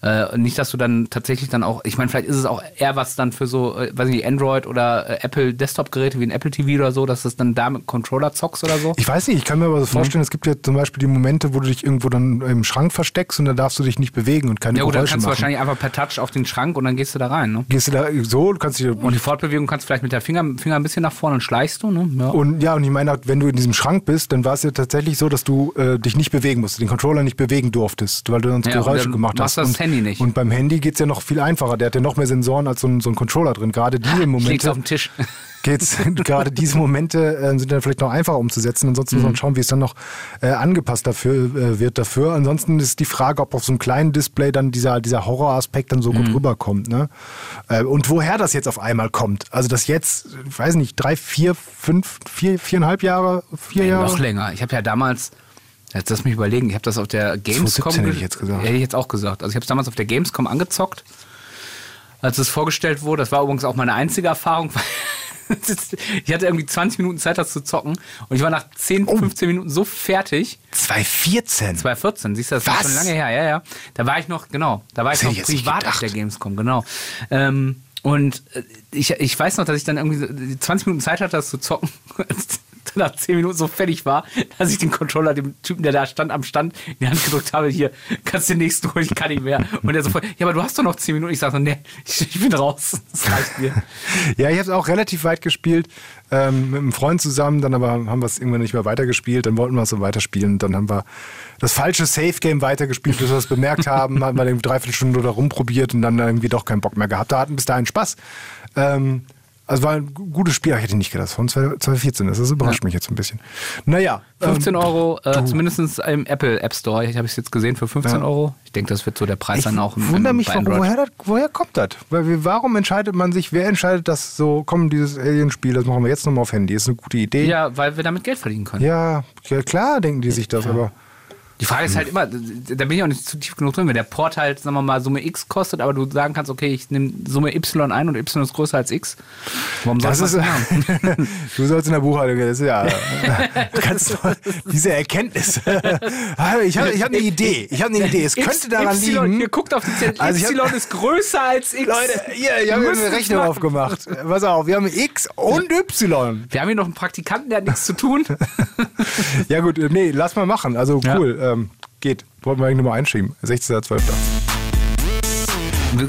Äh, 0.02 0.38
nicht, 0.38 0.58
dass 0.58 0.70
du 0.72 0.78
dann 0.78 1.08
tatsächlich 1.10 1.50
dann 1.50 1.62
auch, 1.62 1.82
ich 1.84 1.98
meine, 1.98 2.10
vielleicht 2.10 2.28
ist 2.30 2.38
es 2.38 2.46
auch 2.46 2.64
eher 2.78 2.96
was 2.96 3.16
dann 3.18 3.34
für 3.34 3.48
so, 3.48 3.78
äh, 3.78 3.92
weiß 3.94 4.08
nicht, 4.08 4.26
Android 4.26 4.66
oder 4.66 5.10
äh, 5.10 5.18
Apple 5.26 5.54
Desktop-Geräte 5.54 6.20
wie 6.20 6.24
ein 6.24 6.32
Apple 6.32 6.52
TV 6.52 6.82
oder 6.82 6.94
so, 6.94 7.06
dass 7.06 7.24
du 7.24 7.28
es 7.28 7.36
dann 7.36 7.54
da 7.54 7.70
mit 7.70 7.86
Controller 7.86 8.32
zockst 8.32 8.64
oder 8.64 8.78
so. 8.78 8.94
Ich 8.96 9.06
weiß 9.08 9.28
nicht, 9.28 9.38
ich 9.40 9.44
kann 9.46 9.60
mir 9.60 9.66
aber 9.66 9.82
so 9.82 9.86
vorstellen, 9.88 10.22
es 10.22 10.30
gibt 10.30 10.48
ja 10.48 10.54
zum 10.62 10.76
Beispiel 10.76 11.02
die 11.02 11.08
Momente, 11.08 11.54
wo 11.54 11.60
du 11.60 11.68
dich 11.68 11.84
irgendwo 11.84 12.08
dann 12.08 12.40
im 12.42 12.64
Schrank 12.64 12.94
versteckst 12.94 13.40
und 13.40 13.46
dann 13.46 13.58
darfst 13.58 13.78
du 13.78 13.84
dich 13.84 14.00
nicht 14.00 14.14
bewegen 14.14 14.48
und 14.48 14.62
keine 14.62 14.78
ja 14.78 14.86
gut, 14.86 14.96
dann 14.96 15.00
Geräusche 15.02 15.12
kannst 15.16 15.26
du 15.26 15.30
machen. 15.30 15.38
wahrscheinlich 15.38 15.60
einfach 15.60 15.78
per 15.78 15.92
Touch 15.92 16.20
auf 16.20 16.32
den 16.32 16.46
Schrank 16.46 16.78
und 16.78 16.86
dann 16.86 16.96
gehst 16.96 17.14
du 17.16 17.20
da 17.20 17.28
rein, 17.28 17.52
ne? 17.52 17.66
Gehst 17.68 17.88
du 17.90 17.92
da 17.92 18.08
so, 18.24 18.54
du 18.54 18.60
kannst 18.60 18.80
dich 18.80 18.88
Und 18.88 19.12
die 19.14 19.20
Fortbewegung 19.20 19.68
kannst 19.68 19.84
du 19.84 19.88
vielleicht 19.88 20.04
mit 20.04 20.14
der 20.14 20.22
Finger, 20.22 20.46
Finger 20.58 20.78
ein 20.78 20.84
bisschen 20.84 21.04
nach 21.04 21.12
vorne 21.12 21.36
und 21.36 21.42
schleichst 21.42 21.84
du, 21.84 21.92
ne? 21.92 22.10
Ja. 22.18 22.30
Und 22.30 22.64
ja, 22.64 22.74
und 22.74 22.86
ich 22.86 22.90
meine, 22.90 23.20
wenn 23.26 23.42
du 23.42 23.48
in 23.48 23.56
diesem 23.58 23.74
Schrank 23.74 24.06
bist, 24.06 24.32
dann 24.32 24.46
war 24.46 24.54
es 24.54 24.64
ja 24.64 24.72
tatsächlich 24.72 25.18
so, 25.18 25.28
dass 25.28 25.44
du 25.44 25.74
äh, 25.76 26.00
dich 26.00 26.16
nicht 26.16 26.32
bewegen 26.32 26.62
musst, 26.62 26.80
den 26.80 26.88
Controller 26.88 27.24
nicht 27.24 27.36
bewegen 27.36 27.74
durftest, 27.74 28.32
weil 28.32 28.40
du 28.40 28.50
sonst 28.50 28.68
Ja, 28.68 28.74
Geräusche 28.76 29.04
dann 29.04 29.12
gemacht 29.12 29.40
hast. 29.42 29.58
du 29.58 29.62
das 29.62 29.70
und, 29.70 29.76
Handy 29.90 30.02
nicht. 30.02 30.22
Und 30.22 30.34
beim 30.34 30.52
Handy 30.52 30.80
geht 30.80 30.94
es 30.94 31.00
ja 31.00 31.06
noch 31.06 31.22
viel 31.22 31.40
einfacher. 31.40 31.78
Der 31.78 31.88
hat 31.88 31.96
ja 31.96 32.02
noch 32.02 32.18
mehr 32.18 32.28
Sensoren 32.28 32.68
als 32.68 32.82
so 32.82 32.88
ein, 32.88 33.02
so 33.02 33.10
ein 33.10 33.16
Controller 33.16 33.54
drin. 33.54 33.72
Gerade 33.72 34.00
diese 34.00 34.22
Ich 34.22 34.28
Momente 34.28 34.70
auf 34.72 34.78
den 34.78 34.84
Tisch. 34.84 35.10
geht's, 35.64 35.98
gerade 36.16 36.52
diese 36.52 36.78
Momente 36.78 37.38
äh, 37.38 37.58
sind 37.58 37.72
dann 37.72 37.82
vielleicht 37.82 38.02
noch 38.02 38.12
einfacher 38.12 38.38
umzusetzen. 38.38 38.90
Ansonsten 38.90 39.18
muss 39.18 39.24
man 39.24 39.36
schauen, 39.36 39.56
wie 39.56 39.60
es 39.62 39.68
dann 39.68 39.80
noch 39.80 39.96
äh, 40.42 40.50
angepasst 40.50 41.06
dafür, 41.08 41.34
äh, 41.56 41.80
wird 41.80 41.98
dafür. 41.98 42.34
Ansonsten 42.34 42.80
ist 42.80 43.00
die 43.00 43.06
Frage, 43.06 43.42
ob 43.42 43.54
auf 43.54 43.64
so 43.64 43.72
einem 43.72 43.80
kleinen 43.80 44.12
Display 44.12 44.52
dann 44.52 44.72
dieser, 44.72 45.02
dieser 45.02 45.26
Horroraspekt 45.26 45.92
dann 45.92 46.02
so 46.02 46.12
gut 46.12 46.34
rüberkommt. 46.34 46.88
Ne? 46.88 47.10
Äh, 47.68 47.84
und 47.84 48.10
woher 48.10 48.38
das 48.38 48.54
jetzt 48.54 48.68
auf 48.68 48.80
einmal 48.80 49.10
kommt. 49.10 49.46
Also 49.52 49.68
das 49.68 49.88
jetzt, 49.88 50.28
ich 50.48 50.58
weiß 50.58 50.76
nicht, 50.76 50.96
drei, 50.96 51.16
vier, 51.16 51.56
fünf, 51.56 52.20
vier, 52.30 52.60
viereinhalb 52.60 53.04
Jahre, 53.04 53.44
vier 53.56 53.84
Nee, 53.84 53.90
Jahre. 53.90 54.06
Noch 54.06 54.20
länger. 54.20 54.54
Ich 54.54 54.62
habe 54.62 54.76
ja 54.76 54.82
damals, 54.82 55.32
jetzt 55.94 56.10
lass 56.10 56.24
mich 56.24 56.34
überlegen, 56.34 56.70
ich 56.70 56.76
habe 56.76 56.84
das 56.84 56.98
auf 56.98 57.08
der 57.08 57.38
Gamescom. 57.38 57.92
2017 57.94 58.04
hätte 58.06 58.16
ich 58.16 58.22
jetzt 58.22 58.40
gesagt. 58.40 58.64
Hätte 58.64 58.76
ich 58.76 58.82
jetzt 58.82 58.96
auch 58.96 59.08
gesagt. 59.08 59.44
Also 59.44 59.52
ich 59.52 59.56
habe 59.56 59.64
es 59.64 59.68
damals 59.68 59.88
auf 59.88 59.96
der 59.96 60.06
Gamescom 60.06 60.48
angezockt, 60.48 61.04
als 62.22 62.38
es 62.38 62.50
vorgestellt 62.50 63.02
wurde. 63.02 63.22
Das 63.24 63.32
war 63.32 63.42
übrigens 63.44 63.64
auch 63.64 63.76
meine 63.76 63.94
einzige 63.94 64.28
Erfahrung. 64.28 64.72
ich 66.26 66.34
hatte 66.34 66.46
irgendwie 66.46 66.66
20 66.66 67.00
Minuten 67.00 67.18
Zeit, 67.18 67.38
das 67.38 67.52
zu 67.52 67.62
zocken. 67.62 67.98
Und 68.28 68.36
ich 68.36 68.42
war 68.44 68.50
nach 68.52 68.66
10, 68.76 69.08
Oh. 69.08 69.18
15 69.18 69.48
Minuten 69.48 69.70
so 69.70 69.84
fertig. 69.84 70.60
2014. 70.72 71.78
2014, 71.78 72.36
siehst 72.36 72.52
du, 72.52 72.56
das 72.56 72.68
ist 72.68 72.70
Was? 72.72 72.82
schon 72.84 72.94
lange 72.94 73.12
her, 73.12 73.30
ja, 73.32 73.44
ja. 73.46 73.64
Da 73.96 74.06
war 74.06 74.20
ich 74.20 74.28
noch, 74.28 74.50
genau, 74.50 74.84
da 74.94 75.06
war 75.06 75.14
ich 75.14 75.24
noch 75.24 75.32
ich 75.32 75.48
nicht 75.48 75.66
privat 75.66 75.88
auf 75.88 76.00
der 76.00 76.10
Gamescom, 76.10 76.56
genau. 76.56 76.86
Ähm, 77.32 77.82
und 78.02 78.44
äh, 78.54 78.64
ich, 78.92 79.12
ich 79.12 79.38
weiß 79.38 79.58
noch, 79.58 79.66
dass 79.66 79.76
ich 79.78 79.84
dann 79.84 79.98
irgendwie 79.98 80.18
so 80.18 80.28
die 80.28 80.60
20 80.60 80.88
Minuten 80.88 81.04
Zeit 81.04 81.20
hatte, 81.22 81.36
das 81.38 81.50
zu 81.50 81.58
zocken. 81.58 81.90
nach 82.96 83.16
10 83.16 83.36
Minuten 83.36 83.58
so 83.58 83.68
fertig 83.68 84.06
war, 84.06 84.26
dass 84.58 84.72
ich 84.72 84.78
den 84.78 84.92
Controller 84.92 85.34
dem 85.34 85.62
Typen, 85.62 85.84
der 85.84 85.92
da 85.92 86.06
stand, 86.06 86.32
am 86.32 86.44
Stand 86.44 86.74
in 86.88 86.96
die 87.02 87.08
Hand 87.08 87.24
gedrückt 87.24 87.54
habe, 87.54 87.70
hier, 87.70 87.92
kannst 88.26 88.50
du 88.50 88.54
den 88.54 88.60
nächsten 88.60 88.94
holen, 88.94 89.06
ich 89.06 89.16
kann 89.16 89.30
nicht 89.30 89.44
mehr. 89.44 89.64
Und 89.82 89.94
der 89.94 90.04
sofort, 90.04 90.26
ja, 90.38 90.46
aber 90.46 90.54
du 90.54 90.64
hast 90.64 90.78
doch 90.78 90.84
noch 90.84 90.96
10 90.96 91.16
Minuten. 91.16 91.34
Ich 91.34 91.40
sage 91.40 91.54
so, 91.54 91.60
nee, 91.60 91.78
ich, 92.06 92.22
ich 92.22 92.40
bin 92.40 92.54
raus. 92.54 93.02
Das 93.12 93.32
reicht 93.32 93.60
mir. 93.60 93.74
Ja, 94.38 94.50
ich 94.50 94.60
habe 94.60 94.62
es 94.62 94.70
auch 94.70 94.88
relativ 94.88 95.24
weit 95.24 95.42
gespielt, 95.42 95.88
ähm, 96.32 96.72
mit 96.72 96.80
einem 96.80 96.92
Freund 96.92 97.22
zusammen, 97.22 97.62
dann 97.62 97.74
aber 97.74 97.90
haben 97.90 98.22
wir 98.22 98.26
es 98.26 98.38
irgendwann 98.38 98.62
nicht 98.62 98.74
mehr 98.74 98.86
weitergespielt, 98.86 99.46
dann 99.46 99.58
wollten 99.58 99.76
wir 99.76 99.82
es 99.82 99.90
so 99.90 100.00
weiterspielen 100.00 100.54
und 100.54 100.64
dann 100.64 100.76
haben 100.76 100.90
wir 100.90 101.06
das 101.60 101.74
falsche 101.74 102.06
Safe-Game 102.06 102.62
weitergespielt, 102.62 103.18
bis 103.18 103.30
wir 103.30 103.38
es 103.38 103.48
bemerkt 103.48 103.88
haben, 103.88 104.24
haben 104.24 104.38
wir 104.38 104.44
eine 104.44 104.56
Dreiviertelstunde 104.56 105.22
da 105.22 105.30
rumprobiert 105.30 105.94
und 105.94 106.02
dann 106.02 106.20
irgendwie 106.20 106.50
doch 106.50 106.66
keinen 106.66 106.82
Bock 106.82 106.98
mehr 106.98 107.08
gehabt. 107.08 107.32
Da 107.32 107.40
hatten 107.40 107.56
bis 107.56 107.66
dahin 107.66 107.86
Spaß. 107.86 108.16
Ähm, 108.76 109.26
also 109.70 109.84
war 109.84 109.94
ein 109.94 110.14
gu- 110.14 110.26
gutes 110.26 110.56
Spiel, 110.56 110.74
aber 110.74 110.80
ich 110.80 110.86
hätte 110.86 110.98
nicht 110.98 111.12
gedacht, 111.12 111.30
von 111.30 111.48
2014 111.48 112.28
ist. 112.28 112.40
Das 112.42 112.52
überrascht 112.52 112.84
mich 112.84 112.94
jetzt 112.94 113.10
ein 113.12 113.16
bisschen. 113.16 113.40
Naja. 113.86 114.22
15 114.42 114.74
ähm, 114.74 114.80
Euro, 114.80 115.20
äh, 115.26 115.44
zumindest 115.46 116.00
im 116.00 116.26
Apple 116.26 116.62
App 116.62 116.74
Store. 116.74 117.06
Ich 117.06 117.16
habe 117.18 117.26
es 117.26 117.36
jetzt 117.36 117.52
gesehen 117.52 117.76
für 117.76 117.88
15 117.88 118.20
Ja. 118.22 118.26
Euro. 118.26 118.56
Ich 118.66 118.72
denke, 118.72 118.90
das 118.94 119.06
wird 119.06 119.18
so 119.18 119.26
der 119.26 119.36
Preis 119.36 119.60
Ich 119.60 119.64
dann 119.66 119.78
auch 119.80 119.96
im, 119.98 120.10
wundere 120.12 120.34
mich, 120.34 120.48
warum, 120.48 120.66
woher, 120.66 120.96
das, 120.96 121.10
woher 121.24 121.50
kommt 121.50 121.76
das? 121.78 121.90
Weil 122.10 122.44
warum 122.44 122.76
entscheidet 122.76 123.16
man 123.16 123.32
sich, 123.32 123.54
wer 123.54 123.68
entscheidet, 123.68 124.08
dass 124.08 124.36
so, 124.38 124.64
komm, 124.66 124.90
dieses 124.90 125.18
Alien-Spiel, 125.18 125.74
das 125.74 125.86
machen 125.86 126.04
wir 126.04 126.10
jetzt 126.10 126.26
nochmal 126.26 126.42
auf 126.44 126.52
Handy, 126.54 126.74
ist 126.74 126.88
eine 126.88 126.96
gute 126.96 127.18
Idee. 127.18 127.46
Ja, 127.46 127.76
weil 127.78 127.96
wir 127.98 128.04
damit 128.04 128.24
Geld 128.24 128.38
verdienen 128.38 128.66
können. 128.66 128.84
Ja, 128.84 129.24
ja 129.50 129.62
klar 129.62 130.02
denken 130.02 130.22
die 130.22 130.32
sich 130.32 130.48
das, 130.48 130.66
aber 130.66 130.92
Die 131.62 131.66
Frage 131.66 131.86
ist 131.88 131.96
halt 131.98 132.08
immer, 132.08 132.26
da 132.26 132.86
bin 132.86 132.92
ich 132.92 133.04
auch 133.04 133.08
nicht 133.08 133.28
zu 133.28 133.38
tief 133.38 133.56
genug 133.58 133.74
drin, 133.74 133.86
wenn 133.88 133.94
der 133.94 134.04
Port 134.04 134.38
halt, 134.38 134.60
sagen 134.62 134.76
wir 134.76 134.82
mal, 134.82 135.02
Summe 135.02 135.26
X 135.26 135.50
kostet, 135.50 135.82
aber 135.82 135.94
du 135.94 136.10
sagen 136.10 136.34
kannst, 136.34 136.50
okay, 136.50 136.68
ich 136.74 136.90
nehme 136.90 137.12
Summe 137.28 137.54
Y 137.54 137.92
ein 137.92 138.08
und 138.08 138.16
Y 138.16 138.44
ist 138.44 138.54
größer 138.54 138.78
als 138.78 138.92
X. 138.92 139.18
Warum 139.84 140.00
das 140.00 140.20
ich 140.20 140.26
ist, 140.26 140.36
das 140.36 140.46
machen? 140.46 141.28
du 141.58 141.66
sollst 141.66 141.88
in 141.88 141.94
der 141.94 142.00
Buchhaltung, 142.00 142.40
das 142.40 142.60
ist 142.60 142.66
ja, 142.66 142.86
du 143.74 143.82
kannst 143.82 144.12
doch, 144.14 144.34
diese 144.72 144.94
Erkenntnis. 144.94 145.58
ich 146.66 146.78
habe 146.78 146.92
ich 146.92 147.02
hab 147.02 147.10
eine 147.10 147.18
Idee, 147.18 147.68
ich 147.70 147.84
habe 147.84 147.94
eine 147.94 148.06
Idee, 148.08 148.24
es 148.24 148.36
könnte 148.36 148.70
daran 148.70 148.96
y, 148.96 149.26
liegen. 149.26 149.42
Ihr 149.42 149.50
guckt 149.50 149.74
auf 149.74 149.84
die 149.84 149.96
Zettel, 149.98 150.22
Also 150.22 150.40
ich 150.40 150.46
hab- 150.46 150.52
Y 150.54 150.74
ist 150.78 150.90
größer 150.92 151.42
als 151.42 151.74
X. 151.74 151.86
Leute, 151.88 152.22
hier, 152.32 152.52
ich 152.64 152.72
habe 152.72 152.88
eine 152.90 153.12
Rechnung 153.12 153.40
machen. 153.40 153.50
aufgemacht. 153.50 154.08
Pass 154.24 154.44
auf, 154.44 154.66
wir 154.66 154.76
haben 154.78 154.88
X 154.88 155.28
und 155.36 155.70
Y. 155.72 156.46
Wir 156.50 156.62
haben 156.62 156.68
hier 156.70 156.76
noch 156.76 156.86
einen 156.86 156.94
Praktikanten, 156.94 157.50
der 157.50 157.58
hat 157.58 157.66
nichts 157.66 157.86
zu 157.86 157.94
tun. 157.94 158.26
Ja 159.50 159.60
gut, 159.60 159.78
äh, 159.78 159.90
nee, 159.92 160.12
lass 160.12 160.36
mal 160.36 160.46
machen. 160.46 160.78
Also 160.78 161.02
Ja. 161.04 161.18
Ähm, 161.54 161.70
geht. 162.00 162.26
Wollten 162.42 162.62
wir 162.62 162.68
eigentlich 162.68 162.78
nochmal 162.78 163.00
einschieben. 163.00 163.36
16.12. 163.44 164.02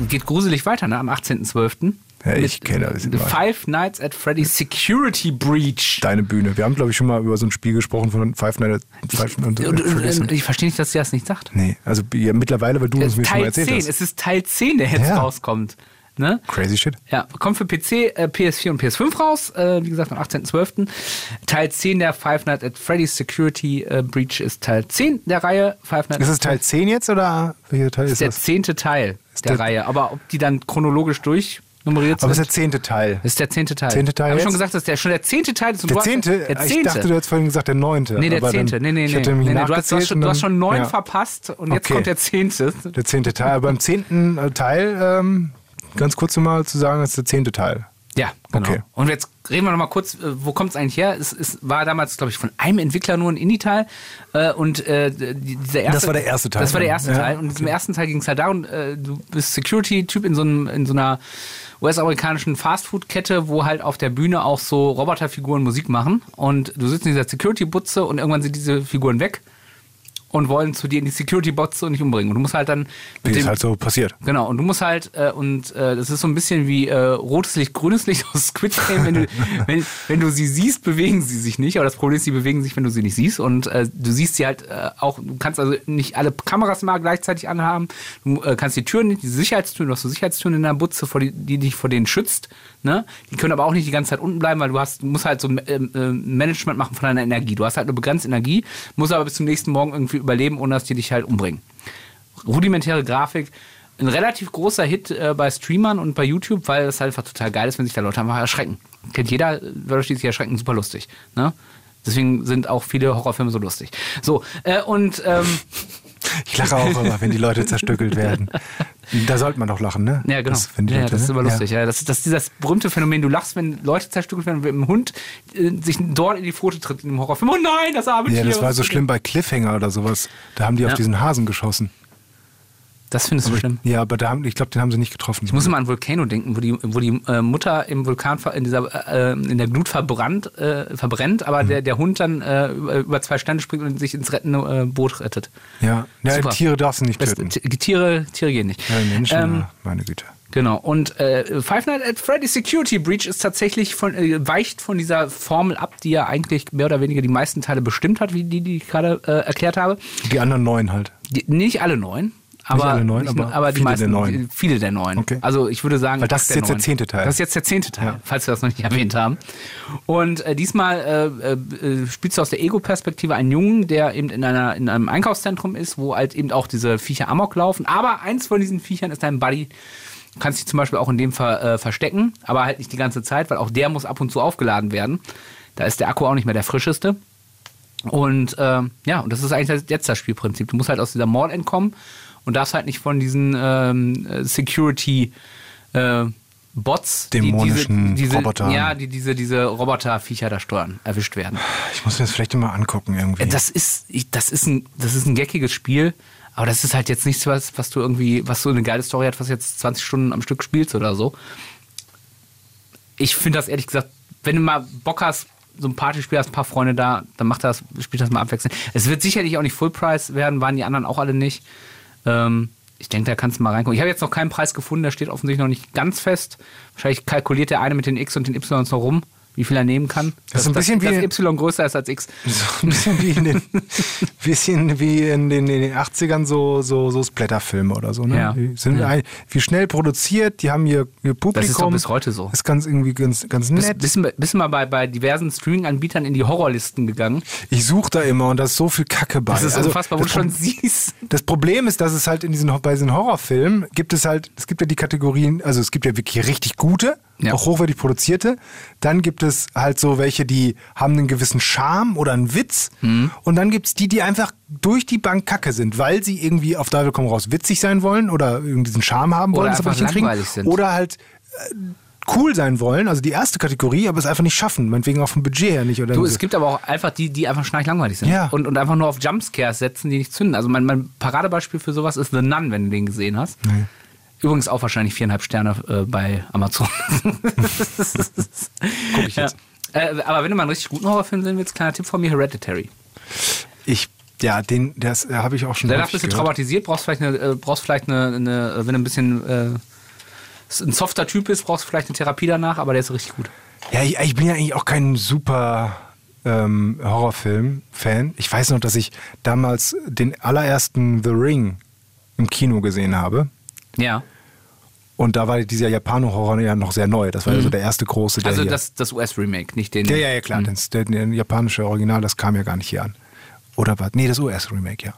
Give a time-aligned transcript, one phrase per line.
[0.09, 0.99] Geht gruselig weiter, ne?
[0.99, 1.95] Am 18.12.
[2.24, 3.09] Ja, ich kenne das.
[3.30, 6.01] Five Nights at Freddy's Security Breach.
[6.03, 6.55] Deine Bühne.
[6.57, 9.38] Wir haben, glaube ich, schon mal über so ein Spiel gesprochen von Five Nights Five
[9.38, 11.51] Und, und, und, ich verstehe nicht, dass sie das nicht sagt.
[11.55, 13.76] Nee, also ja, mittlerweile, weil du uns mir schon mal erzählt 10.
[13.78, 13.88] hast.
[13.88, 15.18] Es ist Teil 10, der jetzt Ja.
[15.18, 15.76] rauskommt.
[16.16, 16.40] Ne?
[16.48, 16.94] Crazy shit.
[17.11, 19.50] Ja, kommt für PC, äh, PS4 und PS5 raus.
[19.50, 20.86] Äh, wie gesagt, am 18.12.
[21.46, 25.76] Teil 10 der Five Nights at Freddy's Security äh, Breach ist Teil 10 der Reihe.
[25.82, 28.42] Five Nights Ist es Teil 10 jetzt oder welcher Teil ist ist der das?
[28.42, 29.86] zehnte Teil der, der- Reihe.
[29.86, 33.14] Aber ob die dann chronologisch durch nummeriert Aber es ist der zehnte Teil.
[33.22, 33.90] Das ist der zehnte Teil.
[33.90, 34.58] Zehnte Teil Hab ich schon jetzt?
[34.58, 35.82] gesagt, dass der schon der zehnte Teil ist.
[35.84, 36.38] und Der zehnte?
[36.40, 36.84] Der Ich zehnte.
[36.84, 38.18] dachte, du hättest vorhin gesagt der neunte.
[38.18, 38.80] nee, der aber dann- zehnte.
[38.80, 39.20] Nee, nee, ich nee.
[39.22, 40.84] nee, nee du, hast, du, hast nachgezählt schon, du hast schon neun ja.
[40.84, 41.94] verpasst und jetzt Okay.
[41.94, 42.74] kommt der zehnte.
[42.84, 43.52] Der zehnte Teil.
[43.52, 45.52] Aber beim zehnten äh, Teil, ähm,
[45.97, 47.86] ganz kurz nochmal zu sagen, das ist der zehnte Teil.
[48.16, 48.68] Ja, genau.
[48.68, 48.82] Okay.
[48.95, 51.16] Und jetzt reden wir noch mal kurz, äh, wo kommt es eigentlich her?
[51.18, 53.86] Es, es war damals, glaube ich, von einem Entwickler nur ein Indie-Teil.
[54.32, 56.95] Äh, und äh, die- dieser erste, Das war der erste Teil, Das war der ja.
[56.95, 57.38] erste Ja, Teil.
[57.38, 60.66] Und diesem ersten Teil ging es halt darum, äh, du bist Security-Typ in so, einem,
[60.66, 61.20] in so einer
[61.80, 66.22] US-amerikanischen Fastfood-Kette, wo halt auf der Bühne auch so Roboterfiguren Musik machen.
[66.36, 69.41] Und du sitzt in dieser Security-Butze und irgendwann sind diese Figuren weg
[70.33, 72.31] und wollen zu dir in die Security-Butze und dich umbringen.
[72.31, 72.87] Und du musst halt dann
[73.24, 74.14] Wie es halt so passiert.
[74.24, 76.97] Genau, und du musst halt, äh, und äh, das ist so ein bisschen wie äh,
[76.97, 79.05] rotes Licht, grünes Licht aus Squid Game.
[79.05, 79.26] Wenn du,
[79.66, 81.76] wenn, wenn du sie siehst, bewegen sie sich nicht.
[81.76, 83.41] Aber das Problem ist, sie bewegen sich, wenn du sie nicht siehst.
[83.41, 86.99] Und äh, du siehst sie halt äh, auch, du kannst also nicht alle Kameras mal
[86.99, 87.89] gleichzeitig anhaben.
[88.24, 91.07] Du äh, kannst die Türen nicht, die Sicherheitstüren, du hast so Sicherheitstüren in der Butze,
[91.07, 92.49] vor die, die dich vor denen schützt.
[92.83, 93.05] Ne?
[93.31, 95.41] Die können aber auch nicht die ganze Zeit unten bleiben, weil du hast, musst halt
[95.41, 97.55] so ähm, äh, Management machen von deiner Energie.
[97.55, 98.64] Du hast halt eine begrenzte Energie,
[98.97, 101.61] musst aber bis zum nächsten Morgen irgendwie überleben, ohne dass die dich halt umbringen
[102.47, 103.51] rudimentäre Grafik.
[103.99, 107.51] Ein relativ großer Hit äh, bei Streamern und bei YouTube, weil das halt einfach total
[107.51, 108.78] geil ist, wenn sich da Leute einfach erschrecken.
[109.12, 111.09] Kennt jeder, Leute, die sich erschrecken, super lustig.
[111.37, 111.53] Ne?
[112.07, 113.91] Deswegen sind auch viele Horrorfilme so lustig.
[114.22, 115.45] So, äh, und ähm,
[116.47, 118.51] Ich lache auch immer, wenn die Leute zerstückelt werden.
[119.26, 120.22] Da sollte man doch lachen, ne?
[120.26, 120.51] ja, genau.
[120.51, 121.35] Das, ja, Leute, das ist ne?
[121.35, 121.49] immer Ja.
[121.51, 121.70] lustig.
[121.70, 121.87] Ja.
[121.87, 125.12] das, das ist dieses berühmte Phänomen, du lachst, wenn Leute zerstückelt werden, wenn ein Hund
[125.55, 127.51] äh, sich dort in die Pfote tritt in einem Horrorfilm.
[127.51, 128.51] Oh nein, das arme Ja, Tier.
[128.53, 130.28] das war so schlimm bei Cliffhanger oder sowas.
[130.55, 130.97] Da haben die auf Ja.
[130.97, 131.91] diesen Hasen geschossen.
[133.11, 133.78] Das findest du schlimm.
[133.82, 135.44] Ja, aber da haben, ich glaube, den haben sie nicht getroffen.
[135.44, 138.62] Ich muss immer an Volcano denken, wo die, wo die äh, Mutter im Vulkan in,
[138.64, 141.46] dieser, äh, in der Glut verbrannt, äh, verbrennt, Mhm.
[141.48, 144.86] aber der, der Hund dann äh, über, zwei Stände springt und sich ins rettende äh,
[144.86, 145.50] Boot rettet.
[145.80, 146.38] Ja, ja.
[146.40, 147.50] Tiere darfst du nicht Das, töten.
[147.50, 148.80] T- Tiere, Tiere gehen nicht.
[148.88, 150.24] Ja, Menschen, Ähm, meine Güte.
[150.52, 150.76] Genau.
[150.76, 155.30] Und äh, Five Nights at Freddy's Security Breach ist tatsächlich von, äh, weicht von dieser
[155.30, 158.61] Formel ab, die ja eigentlich mehr oder weniger die meisten Teile bestimmt hat, wie die,
[158.61, 159.96] die ich gerade äh, erklärt habe.
[160.32, 161.12] Die anderen neun halt.
[161.30, 162.32] Die, nicht alle neun.
[162.73, 164.33] Aber, alle neun, nicht, aber aber die viele meisten, der neun.
[164.33, 165.18] die- viele der neun.
[165.18, 165.39] Okay.
[165.41, 166.81] Also ich würde sagen, Weil das ist jetzt der neun.
[166.81, 167.25] zehnte Teil.
[167.25, 168.21] Das ist jetzt der zehnte Teil, Ja.
[168.25, 169.39] falls wir das noch nicht erwähnt haben.
[170.07, 174.45] Und äh, diesmal äh, äh, spielst du aus der Ego-Perspektive einen Jungen, der eben in,
[174.45, 177.87] einer, in einem Einkaufszentrum ist, wo halt eben auch diese Viecher Amok laufen.
[177.87, 179.68] Aber eins von diesen Viechern ist dein Buddy.
[180.35, 182.97] Du kannst dich zum Beispiel auch in dem Fall äh, verstecken, aber halt nicht die
[182.97, 185.18] ganze Zeit, weil auch der muss ab und zu aufgeladen werden.
[185.75, 187.16] Da ist der Akku auch nicht mehr der frischeste.
[188.05, 190.68] Und ähm, ja, und das ist eigentlich jetzt das Spielprinzip.
[190.71, 191.95] Du musst halt aus dieser Mall entkommen
[192.45, 195.32] und darfst halt nicht von diesen ähm, äh, Security
[195.93, 196.24] äh,
[196.72, 198.70] Bots, Dämonischen die diese, diese, Robotern.
[198.70, 201.59] Ja, die diese, diese Roboterviecher da steuern, erwischt werden.
[201.95, 203.47] Ich muss mir das vielleicht mal angucken irgendwie.
[203.47, 206.14] Das ist, das ist ein, das ist ein geckiges Spiel,
[206.55, 209.26] aber das ist halt jetzt nichts, was, was du irgendwie, was so eine geile Story
[209.26, 211.34] hat, was jetzt 20 Stunden am Stück spielst oder so.
[213.18, 214.09] Ich finde das ehrlich gesagt,
[214.45, 215.47] wenn du mal Bock hast,
[215.78, 218.74] so ein Partyspiel hast, ein paar Freunde da, dann mach das, spiel das mal abwechselnd.
[218.95, 221.64] Es wird sicherlich auch nicht Full Price werden, waren die anderen auch alle nicht.
[222.27, 223.95] Ähm, ich denke, da kannst du mal reingucken.
[223.95, 226.59] Ich habe jetzt noch keinen Preis gefunden, der steht offensichtlich noch nicht ganz fest.
[226.95, 229.23] Wahrscheinlich kalkuliert der eine mit den X und den Y noch rum,
[229.61, 230.32] wie viel er nehmen kann.
[230.52, 232.26] Das ist ein bisschen dass, wie- dass Y größer ist als X.
[232.46, 233.62] So ein bisschen wie in den,
[234.44, 238.24] bisschen wie in den, in den 80ern so, so, so Splatterfilme oder so.
[238.24, 238.36] Ne?
[238.36, 238.52] Ja.
[238.54, 239.06] Die sind Ja.
[239.08, 241.52] ein, wie schnell produziert, die haben ihr, ihr Publikum.
[241.62, 242.50] Das ist doch bis heute so.
[242.52, 243.98] Ist ganz irgendwie ganz, ganz Bist, nett.
[243.98, 247.42] bist, bist du mal bei, bei diversen Streaming-Anbietern in die Horrorlisten gegangen?
[247.68, 249.52] Ich suche da immer und da ist so viel Kacke bei.
[249.52, 251.14] Das ist Also, unfassbar, wo du das schon siehst.
[251.28, 254.66] Das Problem ist, dass es halt in diesen, bei diesen Horrorfilmen gibt es halt, es
[254.66, 257.55] gibt ja die Kategorien, also es gibt ja wirklich richtig gute, Ja.
[257.55, 258.57] auch hochwertig produzierte.
[259.01, 262.91] Dann gibt es halt so welche, die haben einen gewissen Charme oder einen Witz.
[263.01, 263.30] Mhm.
[263.45, 266.76] Und dann gibt es die, die einfach durch die Bank kacke sind, weil sie irgendwie
[266.76, 269.80] auf Teufel komm raus witzig sein wollen oder irgendwie diesen Charme haben wollen, Oder das
[269.80, 270.45] aber einfach nicht hinkriegen.
[270.45, 270.66] sind.
[270.66, 271.16] Oder halt
[271.70, 271.74] äh,
[272.36, 275.43] cool sein wollen, also die erste Kategorie, aber es einfach nicht schaffen, meinetwegen auch vom
[275.43, 276.01] Budget her nicht.
[276.03, 276.30] Oder Du, so.
[276.30, 278.28] es gibt aber auch einfach die, die einfach schnarchlangweilig sind.
[278.28, 278.49] Ja.
[278.53, 280.55] Und, und einfach nur auf Jumpscares setzen, die nicht zünden.
[280.55, 283.59] Also mein, mein Paradebeispiel für sowas ist The Nun, wenn du den gesehen hast.
[284.43, 286.88] Übrigens auch wahrscheinlich viereinhalb Sterne äh, bei Amazon.
[287.22, 287.36] Guck
[289.26, 289.57] ich jetzt.
[289.95, 290.01] Ja.
[290.01, 292.30] Äh, aber wenn du mal einen richtig guten Horrorfilm sehen willst, kleiner Tipp von mir,
[292.30, 292.88] Hereditary.
[293.84, 294.09] ich,
[294.41, 296.45] ja, den, das äh, habe ich auch schon Danach bist du gehört.
[296.45, 299.70] traumatisiert, brauchst vielleicht eine, äh, brauchst vielleicht eine, eine, wenn du ein bisschen äh,
[300.82, 303.51] ein softer Typ bist, brauchst du vielleicht eine Therapie danach, aber der ist richtig gut.
[303.93, 305.97] Ja, ich, ich bin ja eigentlich auch kein super
[306.45, 308.34] ähm, Horrorfilm-Fan.
[308.36, 309.11] Ich weiß noch, dass ich
[309.43, 311.78] damals den allerersten The Ring
[312.38, 313.49] im Kino gesehen habe.
[313.97, 314.22] Ja.
[315.21, 317.31] Und da war dieser Japano-Horror ja noch sehr neu.
[317.31, 318.71] Das war ja so der erste große, der Also hier...
[318.71, 320.07] das, das US-Remake, nicht den.
[320.07, 320.62] ja, ja, ja, klar.
[320.62, 323.14] Das, der, der japanische Original, das kam ja gar nicht hier an.
[323.77, 324.12] Oder was?
[324.14, 325.12] Nee, das US-Remake, ja.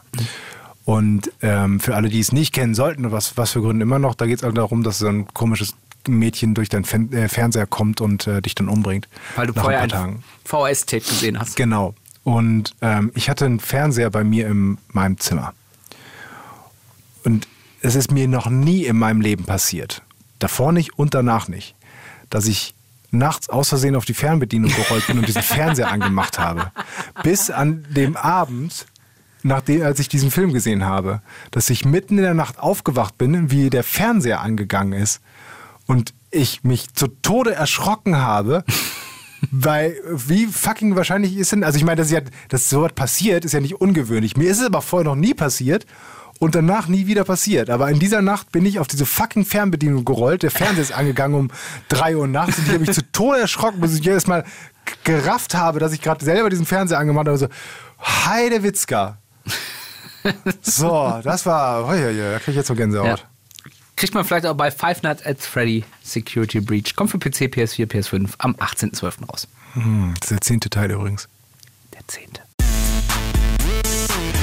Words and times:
Und 0.83 1.31
ähm, 1.41 1.79
für 1.79 1.95
alle, 1.95 2.09
die 2.09 2.19
es 2.19 2.33
nicht 2.33 2.51
kennen 2.53 2.75
sollten, 2.75 3.13
was, 3.13 3.37
was 3.37 3.51
für 3.53 3.61
Gründe 3.61 3.83
immer 3.83 3.97
noch, 3.97 4.13
da 4.15 4.25
geht 4.25 4.39
es 4.39 4.43
halt 4.43 4.57
darum, 4.57 4.83
dass 4.83 4.99
so 4.99 5.07
ein 5.07 5.25
komisches 5.33 5.73
Mädchen 6.05 6.53
durch 6.53 6.67
deinen 6.67 6.83
Fen 6.83 7.13
äh, 7.13 7.29
Fernseher 7.29 7.65
kommt 7.65 8.01
und 8.01 8.27
äh, 8.27 8.41
dich 8.41 8.55
dann 8.55 8.67
umbringt. 8.67 9.07
Weil 9.37 9.47
du 9.47 9.53
vorher 9.53 9.83
ein. 9.83 10.21
VS-Tape 10.43 11.05
gesehen 11.05 11.39
hast. 11.39 11.55
Genau. 11.55 11.95
Und 12.25 12.75
ähm, 12.81 13.13
ich 13.15 13.29
hatte 13.29 13.45
einen 13.45 13.61
Fernseher 13.61 14.09
bei 14.09 14.25
mir 14.25 14.47
in 14.47 14.79
meinem 14.91 15.17
Zimmer. 15.17 15.53
Und 17.23 17.47
es 17.83 17.95
ist 17.95 18.11
mir 18.11 18.27
noch 18.27 18.49
nie 18.49 18.85
in 18.85 18.97
meinem 18.97 19.21
Leben 19.21 19.43
passiert, 19.43 20.01
davor 20.39 20.71
nicht 20.71 20.97
und 20.97 21.13
danach 21.13 21.47
nicht, 21.49 21.75
dass 22.29 22.47
ich 22.47 22.73
nachts 23.11 23.49
aus 23.49 23.69
Versehen 23.69 23.95
auf 23.95 24.05
die 24.05 24.15
Fernbedienung 24.15 24.71
gerollt 24.71 25.05
bin 25.05 25.19
und 25.19 25.27
diesen 25.27 25.43
Fernseher 25.43 25.91
angemacht 25.91 26.39
habe. 26.39 26.71
Bis 27.21 27.51
an 27.51 27.85
dem 27.89 28.15
Abend, 28.15 28.87
nachdem, 29.43 29.83
als 29.83 29.99
ich 29.99 30.07
diesen 30.07 30.31
Film 30.31 30.53
gesehen 30.53 30.85
habe, 30.85 31.21
dass 31.51 31.69
ich 31.69 31.85
mitten 31.85 32.17
in 32.17 32.23
der 32.23 32.33
Nacht 32.33 32.57
aufgewacht 32.57 33.17
bin, 33.17 33.51
wie 33.51 33.69
der 33.69 33.83
Fernseher 33.83 34.41
angegangen 34.41 34.93
ist 34.93 35.21
und 35.85 36.13
ich 36.31 36.63
mich 36.63 36.93
zu 36.93 37.07
Tode 37.07 37.53
erschrocken 37.53 38.17
habe, 38.17 38.63
weil 39.51 39.95
wie 40.09 40.47
fucking 40.47 40.95
wahrscheinlich 40.95 41.35
ist 41.35 41.51
denn, 41.51 41.65
also 41.65 41.77
ich 41.77 41.83
meine, 41.83 41.97
dass, 41.97 42.09
ja, 42.09 42.21
dass 42.47 42.69
sowas 42.69 42.93
passiert, 42.93 43.43
ist 43.43 43.51
ja 43.51 43.59
nicht 43.59 43.75
ungewöhnlich. 43.75 44.37
Mir 44.37 44.49
ist 44.49 44.61
es 44.61 44.65
aber 44.65 44.81
vorher 44.81 45.07
noch 45.07 45.17
nie 45.17 45.33
passiert 45.33 45.85
und 46.43 46.55
danach 46.55 46.89
nie 46.89 47.07
wieder 47.07 47.23
passiert. 47.23 47.69
Aber 47.69 47.89
in 47.89 47.99
dieser 47.99 48.21
Nacht 48.21 48.51
bin 48.51 48.65
ich 48.65 48.79
auf 48.79 48.87
diese 48.87 49.05
fucking 49.05 49.45
Fernbedienung 49.45 50.03
gerollt. 50.03 50.43
Der 50.43 50.51
Fernseher 50.51 50.81
ist 50.81 50.91
angegangen 50.97 51.35
um 51.35 51.51
3 51.87 52.17
Uhr 52.17 52.27
nachts 52.27 52.57
und 52.57 52.65
ich 52.65 52.73
habe 52.73 52.79
mich 52.79 52.91
zu 52.91 53.11
Tode 53.13 53.39
erschrocken, 53.39 53.79
bis 53.79 53.97
ich 53.97 54.03
jedes 54.03 54.27
Mal 54.27 54.43
gerafft 55.05 55.55
habe, 55.55 55.79
dass 55.79 55.93
ich 55.93 56.01
gerade 56.01 56.23
selber 56.23 56.49
diesen 56.49 56.65
Fernseher 56.65 56.99
angemacht 56.99 57.27
habe. 57.27 57.37
So, 57.37 57.47
Heidewitzka. 57.99 59.17
So, 60.61 61.19
das 61.21 61.45
war, 61.45 61.85
oh 61.85 61.93
ja, 61.93 62.09
ja, 62.09 62.31
da 62.31 62.37
kriege 62.39 62.51
ich 62.51 62.55
jetzt 62.55 62.67
so 62.67 62.75
Gänsehaut. 62.75 63.19
Ja. 63.19 63.25
Kriegt 63.97 64.13
man 64.13 64.23
vielleicht 64.23 64.45
auch 64.45 64.53
bei 64.53 64.71
Five 64.71 65.01
Nights 65.01 65.25
at 65.25 65.41
Freddy 65.41 65.83
Security 66.01 66.61
Breach. 66.61 66.95
Kommt 66.95 67.11
für 67.11 67.19
PC, 67.19 67.51
PS4, 67.53 67.87
PS5 67.87 68.29
am 68.37 68.53
18.12. 68.53 69.25
raus. 69.25 69.49
Hm, 69.73 70.13
das 70.17 70.31
ist 70.31 70.31
der 70.31 70.39
zehnte 70.39 70.69
Teil 70.69 70.91
übrigens. 70.91 71.27
Der 71.93 72.07
zehnte. 72.07 72.42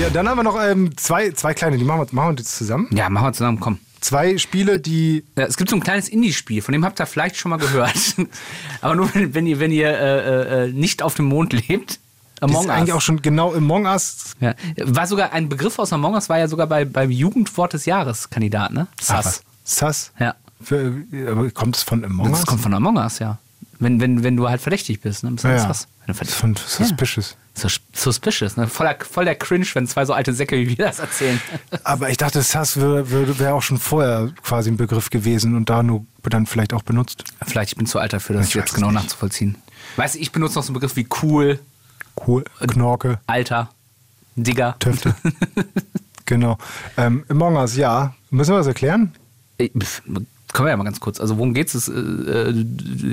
Ja, 0.00 0.08
dann 0.08 0.26
haben 0.26 0.38
wir 0.38 0.44
noch 0.44 0.58
ähm, 0.58 0.96
zwei, 0.96 1.30
zwei 1.32 1.52
kleine, 1.52 1.76
die 1.76 1.84
machen 1.84 2.00
wir, 2.00 2.06
machen 2.12 2.30
wir 2.30 2.38
jetzt 2.38 2.56
zusammen. 2.56 2.88
Ja, 2.90 3.10
machen 3.10 3.26
wir 3.26 3.32
zusammen, 3.34 3.60
komm. 3.60 3.78
Zwei 4.00 4.38
Spiele, 4.38 4.80
die 4.80 5.24
Ja, 5.36 5.44
es 5.44 5.58
gibt 5.58 5.68
so 5.68 5.76
ein 5.76 5.82
kleines 5.82 6.08
Indie-Spiel, 6.08 6.62
von 6.62 6.72
dem 6.72 6.86
habt 6.86 6.98
ihr 6.98 7.04
vielleicht 7.04 7.36
schon 7.36 7.50
mal 7.50 7.58
gehört. 7.58 8.16
Aber 8.80 8.94
nur 8.94 9.14
wenn, 9.14 9.34
wenn 9.34 9.46
ihr, 9.46 9.60
wenn 9.60 9.70
ihr 9.70 9.90
äh, 9.90 10.68
äh, 10.68 10.72
nicht 10.72 11.02
auf 11.02 11.16
dem 11.16 11.26
Mond 11.26 11.52
lebt. 11.52 12.00
Das 12.36 12.48
Among 12.48 12.64
ist 12.64 12.70
eigentlich 12.70 12.88
Us. 12.88 12.96
auch 12.96 13.00
schon 13.02 13.20
genau 13.20 13.52
Among 13.52 13.84
Us. 13.84 14.36
Ja. 14.40 14.54
War 14.78 15.06
sogar 15.06 15.34
ein 15.34 15.50
Begriff 15.50 15.78
aus 15.78 15.92
Among 15.92 16.14
Us, 16.14 16.30
war 16.30 16.38
ja 16.38 16.48
sogar 16.48 16.66
bei, 16.66 16.86
beim 16.86 17.10
Jugendwort 17.10 17.74
des 17.74 17.84
Jahres 17.84 18.30
Kandidat, 18.30 18.72
ne? 18.72 18.86
Sass. 18.98 19.42
Sass? 19.64 20.12
Ja. 20.18 20.34
Für, 20.62 20.94
aber 21.30 21.50
kommt 21.50 21.76
es 21.76 21.82
von 21.82 22.02
Among 22.06 22.30
Us? 22.30 22.38
Das 22.38 22.46
kommt 22.46 22.62
von 22.62 22.72
Among 22.72 22.96
Us, 22.96 23.18
ja. 23.18 23.36
Wenn, 23.78 24.00
wenn, 24.00 24.24
wenn 24.24 24.38
du 24.38 24.48
halt 24.48 24.62
verdächtig 24.62 25.02
bist, 25.02 25.24
ne? 25.24 25.32
Bist 25.32 25.44
ja, 25.44 25.50
ja. 25.50 25.56
ja. 25.56 25.66
Sass. 25.66 25.88
Das 26.06 26.22
ist 26.22 26.34
von 26.34 26.56
Suspicious. 26.56 27.36
Sus- 27.60 27.80
Suspicious, 27.92 28.56
ne? 28.56 28.66
Voller, 28.66 28.96
voll 29.00 29.24
der 29.24 29.34
Cringe, 29.36 29.66
wenn 29.74 29.86
zwei 29.86 30.04
so 30.04 30.12
alte 30.12 30.32
Säcke 30.32 30.56
wie 30.56 30.68
wir 30.76 30.86
das 30.86 30.98
erzählen. 30.98 31.40
Aber 31.84 32.10
ich 32.10 32.16
dachte, 32.16 32.42
Sass 32.42 32.76
wäre 32.78 33.38
wär, 33.38 33.54
auch 33.54 33.62
schon 33.62 33.78
vorher 33.78 34.30
quasi 34.42 34.70
ein 34.70 34.76
Begriff 34.76 35.10
gewesen 35.10 35.56
und 35.56 35.70
da 35.70 35.82
nur 35.82 36.04
dann 36.22 36.46
vielleicht 36.46 36.72
auch 36.74 36.82
benutzt. 36.82 37.24
Vielleicht, 37.46 37.72
ich 37.72 37.76
bin 37.76 37.86
zu 37.86 37.98
alt 37.98 38.12
dafür, 38.12 38.36
das 38.36 38.48
Ich 38.48 38.54
jetzt 38.54 38.74
genau 38.74 38.90
nicht. 38.90 39.02
nachzuvollziehen. 39.02 39.56
Weißt 39.96 40.14
du, 40.14 40.18
ich 40.18 40.32
benutze 40.32 40.56
noch 40.56 40.62
so 40.62 40.68
einen 40.68 40.74
Begriff 40.74 40.96
wie 40.96 41.06
cool, 41.22 41.58
Cool. 42.26 42.44
Knorke, 42.66 43.18
Alter, 43.26 43.70
Digger. 44.36 44.76
Töfte. 44.78 45.14
genau. 46.26 46.58
Ähm, 46.96 47.24
Among 47.28 47.56
Us, 47.56 47.76
ja. 47.76 48.14
Müssen 48.30 48.52
wir 48.52 48.58
das 48.58 48.66
erklären? 48.66 49.12
Können 50.52 50.66
wir 50.66 50.70
ja 50.70 50.76
mal 50.76 50.84
ganz 50.84 50.98
kurz. 51.00 51.20
Also 51.20 51.36
worum 51.38 51.54
geht's? 51.54 51.74
Es, 51.74 51.88
äh, 51.88 51.92
äh, 51.92 52.64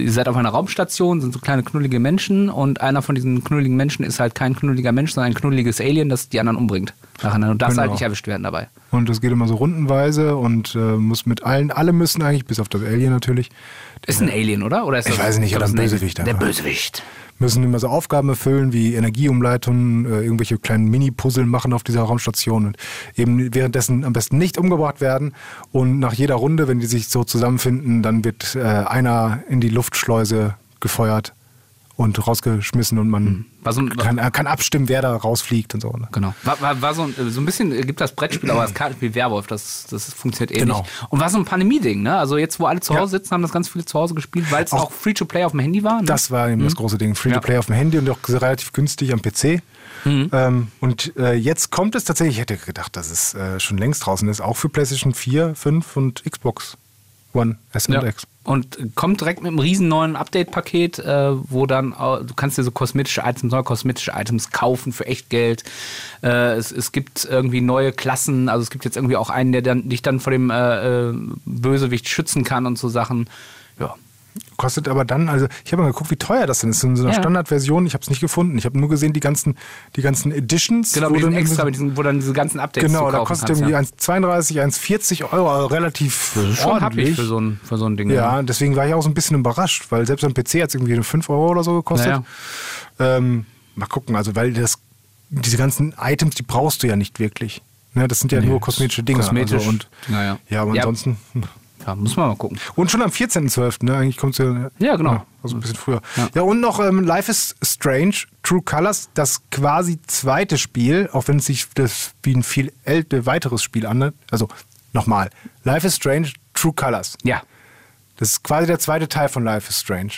ihr 0.03 0.11
seid 0.11 0.27
auf 0.27 0.35
einer 0.35 0.49
Raumstation, 0.49 1.21
sind 1.21 1.33
so 1.33 1.39
kleine 1.39 1.61
knullige 1.63 1.99
Menschen 1.99 2.49
und 2.49 2.81
einer 2.81 3.01
von 3.01 3.13
diesen 3.15 3.43
knulligen 3.43 3.75
Menschen 3.77 4.03
ist 4.03 4.19
halt 4.19 4.33
kein 4.33 4.55
knulliger 4.55 4.91
Mensch, 4.91 5.13
sondern 5.13 5.31
ein 5.31 5.35
knulliges 5.35 5.79
Alien, 5.79 6.09
das 6.09 6.29
die 6.29 6.39
anderen 6.39 6.57
umbringt. 6.57 6.93
Nacheinander. 7.21 7.51
Und 7.51 7.61
darfst 7.61 7.75
Genau. 7.75 7.81
halt 7.83 7.91
nicht 7.91 8.01
erwischt 8.01 8.27
werden 8.27 8.43
dabei. 8.43 8.69
Und 8.91 9.09
es 9.09 9.21
geht 9.21 9.31
immer 9.31 9.47
so 9.47 9.55
rundenweise 9.55 10.35
und 10.35 10.73
äh, 10.75 10.79
muss 10.79 11.25
mit 11.25 11.43
allen, 11.43 11.71
alle 11.71 11.93
müssen 11.93 12.21
eigentlich, 12.23 12.45
bis 12.45 12.59
auf 12.59 12.69
das 12.69 12.81
Alien 12.83 13.11
natürlich, 13.11 13.49
Ist 14.05 14.21
ein 14.21 14.29
Alien, 14.29 14.63
oder? 14.63 14.85
oder 14.85 14.97
ist 14.99 15.09
Ich 15.09 15.15
das, 15.17 15.25
weiß 15.25 15.39
nicht, 15.39 15.55
oder 15.55 15.65
ein 15.65 15.75
das 15.75 15.85
ist 15.85 15.91
Bösewicht 15.91 16.17
Der. 16.25 16.33
Bösewicht. 16.33 17.03
Müssen 17.39 17.63
immer 17.63 17.79
so 17.79 17.88
Aufgaben 17.88 18.29
erfüllen, 18.29 18.73
wie 18.73 18.95
Energieumleitungen, 18.95 20.05
äh, 20.05 20.21
irgendwelche 20.21 20.57
kleinen 20.57 20.89
Mini-Puzzle 20.89 21.45
machen 21.45 21.73
auf 21.73 21.83
dieser 21.83 22.01
Raumstation 22.01 22.67
und 22.67 22.77
eben 23.15 23.53
währenddessen 23.53 24.03
am 24.03 24.13
besten 24.13 24.38
nicht 24.38 24.57
umgebracht 24.57 25.01
werden. 25.01 25.33
Und 25.71 25.99
nach 25.99 26.13
jeder 26.13 26.35
Runde, 26.35 26.67
wenn 26.67 26.79
die 26.79 26.85
sich 26.85 27.09
so 27.09 27.23
zusammenfinden, 27.23 28.01
dann 28.01 28.23
wird 28.23 28.55
äh, 28.55 28.61
einer 28.61 29.39
in 29.49 29.61
die 29.61 29.69
Luftschleuse 29.69 30.55
gefeuert 30.79 31.33
und 31.98 32.26
rausgeschmissen 32.28 33.00
und 33.00 33.10
man 33.10 33.45
War 33.64 33.74
so 33.74 33.82
ein- 33.82 33.89
kann, 33.98 34.18
kann 34.32 34.48
abstimmen, 34.48 34.88
wer 34.88 35.02
da 35.02 35.16
rausfliegt 35.16 35.74
und 35.74 35.82
so. 35.82 35.89
Ne? 35.91 36.08
Genau. 36.12 36.34
War, 36.43 36.62
war, 36.62 36.82
war 36.82 36.93
so, 36.93 37.04
ein, 37.04 37.14
so 37.32 37.41
ein 37.41 37.45
bisschen, 37.45 37.72
äh, 37.74 37.82
gibt 37.82 38.00
das 38.00 38.14
Brettspiel, 38.16 38.50
aber 38.52 38.62
das 38.62 38.74
Kartenspiel 38.76 39.16
Werwolf, 39.16 39.48
das, 39.48 39.88
das 39.89 40.14
funktioniert 40.14 40.52
ähnlich. 40.52 40.76
Genau. 40.78 40.86
Und 41.10 41.20
war 41.20 41.30
so 41.30 41.38
ein 41.39 41.45
Pandemie-Ding, 41.45 42.04
ne? 42.04 42.16
Also 42.18 42.38
jetzt, 42.38 42.60
wo 42.60 42.68
alle 42.68 42.80
zu 42.82 42.93
Ja. 42.93 43.00
Hause 43.00 43.18
sitzen, 43.18 43.32
haben 43.32 43.41
das 43.41 43.52
ganz 43.52 43.68
viele 43.68 43.84
zu 43.84 43.98
Hause 44.00 44.14
gespielt, 44.14 44.45
weil 44.52 44.64
es 44.64 44.72
Auch- 44.74 44.84
auch, 44.86 44.91
Free-to-Play 44.91 45.43
auf 45.43 45.52
dem 45.52 45.60
Handy 45.60 45.84
war. 45.84 46.00
Ne? 46.02 46.06
Das 46.06 46.30
war 46.32 46.50
eben 46.50 46.64
das 46.64 46.76
große 46.76 46.98
Ding. 47.00 47.16
Free-to-play 47.16 47.54
Ja. 47.56 47.60
auf 47.60 47.66
dem 47.66 47.76
Handy 47.76 47.98
und 47.98 48.08
auch 48.10 48.20
relativ 48.30 48.72
günstig 48.74 49.12
am 49.12 49.22
PC. 49.22 49.62
Ähm, 50.06 50.68
und 50.80 51.14
äh, 51.18 51.34
jetzt 51.34 51.70
kommt 51.72 51.95
es 51.95 52.06
tatsächlich, 52.06 52.36
ich 52.38 52.41
hätte 52.41 52.58
gedacht, 52.58 52.95
dass 52.95 53.10
es 53.12 53.34
äh, 53.34 53.60
schon 53.60 53.78
längst 53.78 54.06
draußen 54.06 54.30
ist, 54.30 54.39
auch 54.39 54.56
für 54.56 54.70
PlayStation 54.70 55.14
4, 55.14 55.56
5 55.56 55.98
und 55.98 56.24
Xbox 56.24 56.78
One, 57.34 57.58
S 57.74 57.88
Ja. 57.88 58.00
und 58.00 58.08
X. 58.08 58.26
Und 58.48 58.95
kommt 58.95 59.20
direkt 59.20 59.41
mit 59.43 59.50
einem 59.50 59.60
riesen 59.60 59.89
neuen 59.89 60.16
Update-Paket, 60.16 61.00
äh, 61.00 61.32
wo 61.52 61.66
dann, 61.66 61.93
au- 61.93 62.24
du 62.24 62.34
kannst 62.34 62.58
dir 62.58 62.64
so 62.64 62.72
kosmetische 62.72 63.22
Items, 63.26 63.52
neue 63.52 63.64
kosmetische 63.64 64.14
Items 64.16 64.52
kaufen 64.52 64.93
für 64.93 65.06
echt 65.06 65.30
Geld. 65.30 65.64
Äh, 66.24 66.54
es, 66.54 66.72
es 66.72 66.93
gibt 66.93 67.26
irgendwie 67.30 67.60
neue 67.60 67.91
Klassen, 67.91 68.48
also 68.48 68.64
es 68.64 68.70
gibt 68.70 68.86
jetzt 68.86 68.95
irgendwie 68.95 69.18
auch 69.18 69.30
einen, 69.30 69.52
der 69.52 69.62
dann, 69.64 69.89
dich 69.89 70.02
dann 70.02 70.22
vor 70.22 70.32
dem 70.32 70.50
äh, 70.50 71.10
äh, 71.10 71.14
Bösewicht 71.45 72.08
schützen 72.08 72.45
kann 72.45 72.66
und 72.66 72.78
so 72.80 72.88
Sachen. 72.88 73.30
Ja. 73.82 73.95
Kostet 74.57 74.88
aber 74.88 75.05
dann, 75.05 75.29
also 75.29 75.47
ich 75.65 75.71
habe 75.71 75.83
mal 75.83 75.89
geguckt, 75.91 76.09
wie 76.11 76.15
teuer 76.15 76.47
das 76.47 76.59
denn 76.59 76.71
ist. 76.71 76.83
In 76.83 76.95
so 76.95 77.03
einer 77.03 77.13
Ja. 77.13 77.19
Standardversion, 77.19 77.85
ich 77.85 77.93
habe 77.93 78.01
es 78.01 78.09
nicht 78.09 78.21
gefunden. 78.21 78.57
Ich 78.57 78.65
habe 78.65 78.79
nur 78.79 78.89
gesehen, 78.89 79.13
die 79.13 79.19
ganzen, 79.19 79.55
die 79.95 80.01
ganzen 80.01 80.31
Editions. 80.31 80.93
Genau, 80.93 81.07
wo 81.09 81.11
mit 81.11 81.19
diesen 81.21 81.31
dann 81.33 81.41
extra, 81.41 81.65
mit 81.65 81.75
diesen, 81.75 81.95
wo 81.97 82.03
dann 82.03 82.19
diese 82.19 82.33
ganzen 82.33 82.59
Updates 82.59 82.91
Genau, 82.91 83.11
da 83.11 83.19
kostet 83.19 83.47
kannst, 83.49 83.61
irgendwie 83.61 83.73
ja. 83.73 83.79
1,32, 83.79 84.63
1,40 84.63 85.31
Euro, 85.33 85.51
also 85.51 85.67
relativ 85.67 86.31
Das 86.35 86.43
ist 86.45 86.57
schon 86.61 86.71
ordentlich. 86.71 87.15
für 87.15 87.25
so 87.25 87.39
ein, 87.39 87.59
für 87.63 87.77
so 87.77 87.85
ein 87.88 87.97
Ding. 87.97 88.09
Ja, 88.09 88.41
deswegen 88.41 88.75
war 88.75 88.88
ich 88.88 88.93
auch 88.93 89.01
so 89.03 89.09
ein 89.09 89.13
bisschen 89.13 89.38
überrascht, 89.39 89.85
weil 89.89 90.05
selbst 90.07 90.23
am 90.25 90.33
PC 90.33 90.61
hat 90.61 90.69
es 90.69 90.75
irgendwie 90.75 91.01
5 91.01 91.29
Euro 91.29 91.49
oder 91.49 91.63
so 91.63 91.73
gekostet. 91.75 92.07
Ja, 92.09 92.23
Ähm, 92.99 93.45
mal 93.75 93.85
gucken, 93.85 94.15
also 94.15 94.35
weil 94.35 94.53
das, 94.53 94.79
diese 95.29 95.57
ganzen 95.57 95.93
Items, 96.01 96.35
die 96.35 96.43
brauchst 96.43 96.81
du 96.83 96.88
ja 96.88 96.95
nicht 96.95 97.19
wirklich. 97.19 97.61
Ne, 97.93 98.07
das 98.07 98.19
sind 98.19 98.31
ja 98.31 98.39
Nee, 98.39 98.47
nur 98.47 98.59
kosmetische 98.59 99.03
Dinge. 99.03 99.19
kosmetisch. 99.19 99.53
Also 99.57 99.69
und, 99.69 99.88
Ja, 100.09 100.23
ja. 100.23 100.39
ja, 100.49 100.61
aber 100.61 100.73
Ja. 100.75 100.81
ansonsten. 100.83 101.17
Ja, 101.88 101.95
muss 101.95 102.17
man 102.17 102.27
mal 102.27 102.35
gucken. 102.35 102.59
Und 102.75 102.91
schon 102.91 103.01
am 103.01 103.11
14.12., 103.11 103.85
ne? 103.85 103.95
Eigentlich 103.95 104.17
kommt 104.17 104.38
es 104.38 104.39
ja. 104.39 104.69
Ja, 104.77 104.97
genau. 104.97 105.25
also 105.41 105.55
ein 105.55 105.61
bisschen 105.61 105.77
früher. 105.77 106.01
Ja. 106.17 106.27
Ja, 106.35 106.41
und 106.41 106.59
noch 106.59 106.81
ähm, 106.81 107.05
Life 107.05 107.31
is 107.31 107.55
Strange, 107.63 108.15
True 108.43 108.61
Colors, 108.61 109.09
das 109.13 109.41
quasi 109.51 109.97
zweite 110.05 110.57
Spiel, 110.57 111.09
auch 111.13 111.29
wenn 111.29 111.38
es 111.38 111.45
sich 111.45 111.65
das 111.75 112.11
wie 112.23 112.35
ein 112.35 112.43
viel 112.43 112.73
älter, 112.83 113.25
weiteres 113.25 113.63
Spiel 113.63 113.85
anhört. 113.85 114.15
Also 114.29 114.49
nochmal. 114.91 115.29
Life 115.63 115.88
is 115.88 115.95
Strange, 115.95 116.33
True 116.53 116.73
Colors. 116.73 117.17
Ja. 117.23 117.41
Das 118.17 118.31
ist 118.31 118.43
quasi 118.43 118.67
der 118.67 118.79
zweite 118.79 119.07
Teil 119.07 119.29
von 119.29 119.45
Life 119.45 119.69
is 119.69 119.79
Strange. 119.79 120.11